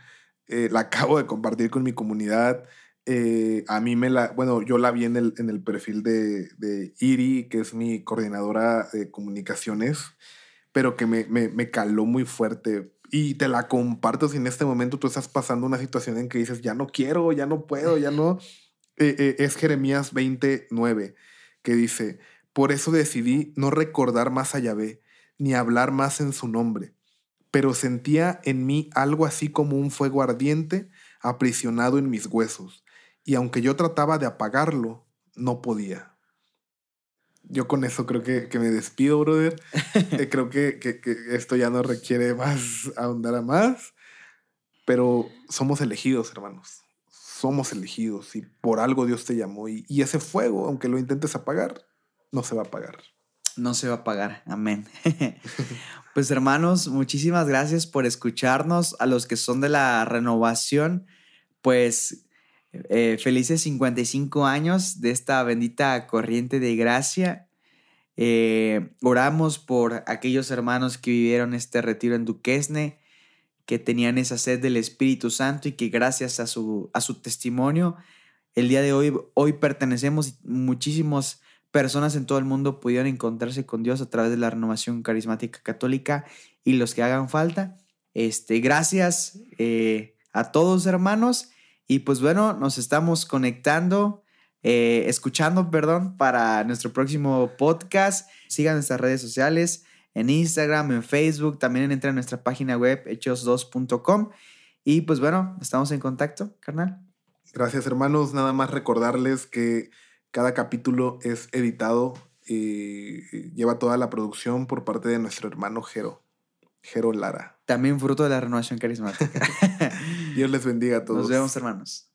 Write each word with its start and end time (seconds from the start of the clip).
Eh, 0.47 0.69
la 0.71 0.81
acabo 0.81 1.17
de 1.17 1.27
compartir 1.27 1.69
con 1.69 1.83
mi 1.83 1.93
comunidad. 1.93 2.63
Eh, 3.05 3.63
a 3.67 3.81
mí 3.81 3.95
me 3.95 4.09
la, 4.09 4.31
bueno, 4.33 4.61
yo 4.61 4.77
la 4.77 4.91
vi 4.91 5.05
en 5.05 5.17
el, 5.17 5.33
en 5.37 5.49
el 5.49 5.63
perfil 5.63 6.03
de, 6.03 6.49
de, 6.57 6.93
Iri, 6.99 7.49
que 7.49 7.59
es 7.61 7.73
mi 7.73 8.03
coordinadora 8.03 8.89
de 8.93 9.09
comunicaciones, 9.09 9.99
pero 10.71 10.95
que 10.95 11.07
me, 11.07 11.25
me, 11.25 11.49
me, 11.49 11.71
caló 11.71 12.05
muy 12.05 12.25
fuerte. 12.25 12.93
Y 13.09 13.35
te 13.35 13.47
la 13.47 13.67
comparto 13.67 14.29
si 14.29 14.37
en 14.37 14.47
este 14.47 14.65
momento 14.65 14.99
tú 14.99 15.07
estás 15.07 15.27
pasando 15.27 15.65
una 15.65 15.79
situación 15.79 16.17
en 16.17 16.29
que 16.29 16.37
dices, 16.37 16.61
ya 16.61 16.75
no 16.75 16.87
quiero, 16.87 17.31
ya 17.31 17.45
no 17.45 17.65
puedo, 17.65 17.97
ya 17.97 18.11
no. 18.11 18.39
Eh, 18.97 19.15
eh, 19.17 19.35
es 19.39 19.55
Jeremías 19.55 20.13
29, 20.13 21.15
que 21.63 21.73
dice, 21.73 22.19
por 22.53 22.71
eso 22.71 22.91
decidí 22.91 23.51
no 23.55 23.71
recordar 23.71 24.29
más 24.29 24.53
a 24.53 24.59
Yahvé, 24.59 25.01
ni 25.39 25.55
hablar 25.55 25.91
más 25.91 26.21
en 26.21 26.33
su 26.33 26.47
nombre, 26.47 26.93
pero 27.49 27.73
sentía 27.73 28.41
en 28.43 28.65
mí 28.67 28.91
algo 28.93 29.25
así 29.25 29.49
como 29.49 29.77
un 29.77 29.89
fuego 29.89 30.21
ardiente 30.21 30.89
aprisionado 31.21 31.97
en 31.97 32.11
mis 32.11 32.27
huesos 32.27 32.83
y 33.23 33.35
aunque 33.35 33.61
yo 33.61 33.75
trataba 33.75 34.17
de 34.17 34.25
apagarlo, 34.25 35.05
no 35.35 35.61
podía. 35.61 36.15
Yo 37.43 37.67
con 37.67 37.83
eso 37.83 38.05
creo 38.05 38.23
que, 38.23 38.47
me 38.59 38.69
despido, 38.69 39.19
brother. 39.19 39.61
Eh, 39.93 40.29
creo 40.29 40.49
que, 40.49 40.79
esto 41.31 41.55
ya 41.55 41.69
no 41.69 41.83
requiere 41.83 42.33
más 42.33 42.91
ahondar 42.97 43.35
a 43.35 43.41
más, 43.41 43.93
pero 44.85 45.27
somos 45.49 45.81
elegidos, 45.81 46.31
hermanos. 46.31 46.81
Somos 47.09 47.71
elegidos 47.71 48.35
y 48.35 48.43
por 48.61 48.79
algo 48.79 49.05
Dios 49.05 49.25
te 49.25 49.35
llamó. 49.35 49.67
Y, 49.67 49.85
y 49.87 50.01
ese 50.01 50.19
fuego, 50.19 50.67
aunque 50.67 50.87
lo 50.87 50.99
intentes 50.99 51.35
apagar, 51.35 51.85
no 52.31 52.43
se 52.43 52.55
va 52.55 52.61
a 52.61 52.65
apagar. 52.65 52.97
No 53.57 53.73
se 53.73 53.87
va 53.87 53.95
a 53.95 53.97
apagar. 53.97 54.43
Amén. 54.45 54.87
pues 56.13 56.31
hermanos, 56.31 56.87
muchísimas 56.87 57.47
gracias 57.47 57.87
por 57.87 58.05
escucharnos. 58.05 58.95
A 58.99 59.07
los 59.07 59.25
que 59.25 59.35
son 59.35 59.59
de 59.59 59.69
la 59.69 60.05
renovación, 60.05 61.07
pues 61.61 62.25
eh, 62.73 63.17
felices 63.21 63.61
55 63.61 64.45
años 64.45 65.01
de 65.01 65.11
esta 65.11 65.43
bendita 65.43 66.07
corriente 66.07 66.59
de 66.59 66.75
gracia. 66.75 67.47
Eh, 68.17 68.91
oramos 69.01 69.59
por 69.59 70.03
aquellos 70.07 70.51
hermanos 70.51 70.97
que 70.97 71.11
vivieron 71.11 71.53
este 71.53 71.81
retiro 71.81 72.15
en 72.15 72.25
Duquesne, 72.25 72.99
que 73.65 73.79
tenían 73.79 74.17
esa 74.17 74.37
sed 74.37 74.61
del 74.61 74.77
Espíritu 74.77 75.29
Santo 75.29 75.67
y 75.67 75.73
que 75.73 75.89
gracias 75.89 76.39
a 76.39 76.47
su, 76.47 76.89
a 76.93 77.01
su 77.01 77.21
testimonio, 77.21 77.97
el 78.53 78.69
día 78.69 78.81
de 78.81 78.93
hoy, 78.93 79.13
hoy 79.33 79.53
pertenecemos 79.53 80.29
y 80.29 80.35
muchísimas 80.43 81.41
personas 81.71 82.15
en 82.15 82.25
todo 82.25 82.37
el 82.37 82.45
mundo 82.45 82.79
pudieron 82.79 83.07
encontrarse 83.07 83.65
con 83.65 83.81
Dios 83.83 84.01
a 84.01 84.09
través 84.09 84.31
de 84.31 84.37
la 84.37 84.49
renovación 84.49 85.03
carismática 85.03 85.61
católica 85.63 86.25
y 86.63 86.73
los 86.73 86.93
que 86.93 87.03
hagan 87.03 87.29
falta. 87.29 87.77
Este, 88.13 88.59
gracias 88.59 89.39
eh, 89.57 90.15
a 90.33 90.51
todos 90.51 90.85
hermanos 90.85 91.50
y 91.91 91.99
pues 91.99 92.21
bueno, 92.21 92.53
nos 92.53 92.77
estamos 92.77 93.25
conectando, 93.25 94.23
eh, 94.63 95.03
escuchando, 95.07 95.69
perdón, 95.69 96.15
para 96.15 96.63
nuestro 96.63 96.93
próximo 96.93 97.51
podcast. 97.57 98.29
Sigan 98.47 98.75
nuestras 98.75 99.01
redes 99.01 99.19
sociales 99.19 99.83
en 100.13 100.29
Instagram, 100.29 100.93
en 100.93 101.03
Facebook, 101.03 101.59
también 101.59 101.91
entra 101.91 102.11
a 102.11 102.13
nuestra 102.13 102.43
página 102.45 102.77
web 102.77 103.03
hechos2.com. 103.07 104.29
Y 104.85 105.01
pues 105.01 105.19
bueno, 105.19 105.57
estamos 105.59 105.91
en 105.91 105.99
contacto, 105.99 106.55
carnal. 106.61 106.97
Gracias 107.53 107.85
hermanos, 107.85 108.33
nada 108.33 108.53
más 108.53 108.69
recordarles 108.69 109.45
que 109.45 109.89
cada 110.31 110.53
capítulo 110.53 111.19
es 111.23 111.49
editado 111.51 112.13
y 112.47 113.51
lleva 113.53 113.79
toda 113.79 113.97
la 113.97 114.09
producción 114.09 114.65
por 114.65 114.85
parte 114.85 115.09
de 115.09 115.19
nuestro 115.19 115.49
hermano 115.49 115.81
Jero. 115.81 116.23
Jero 116.83 117.11
Lara. 117.11 117.60
También 117.71 118.01
fruto 118.01 118.23
de 118.23 118.29
la 118.29 118.41
renovación 118.41 118.79
carismática. 118.79 119.47
Dios 120.35 120.49
les 120.49 120.65
bendiga 120.65 120.97
a 120.97 121.05
todos. 121.05 121.21
Nos 121.21 121.29
vemos, 121.29 121.55
hermanos. 121.55 122.10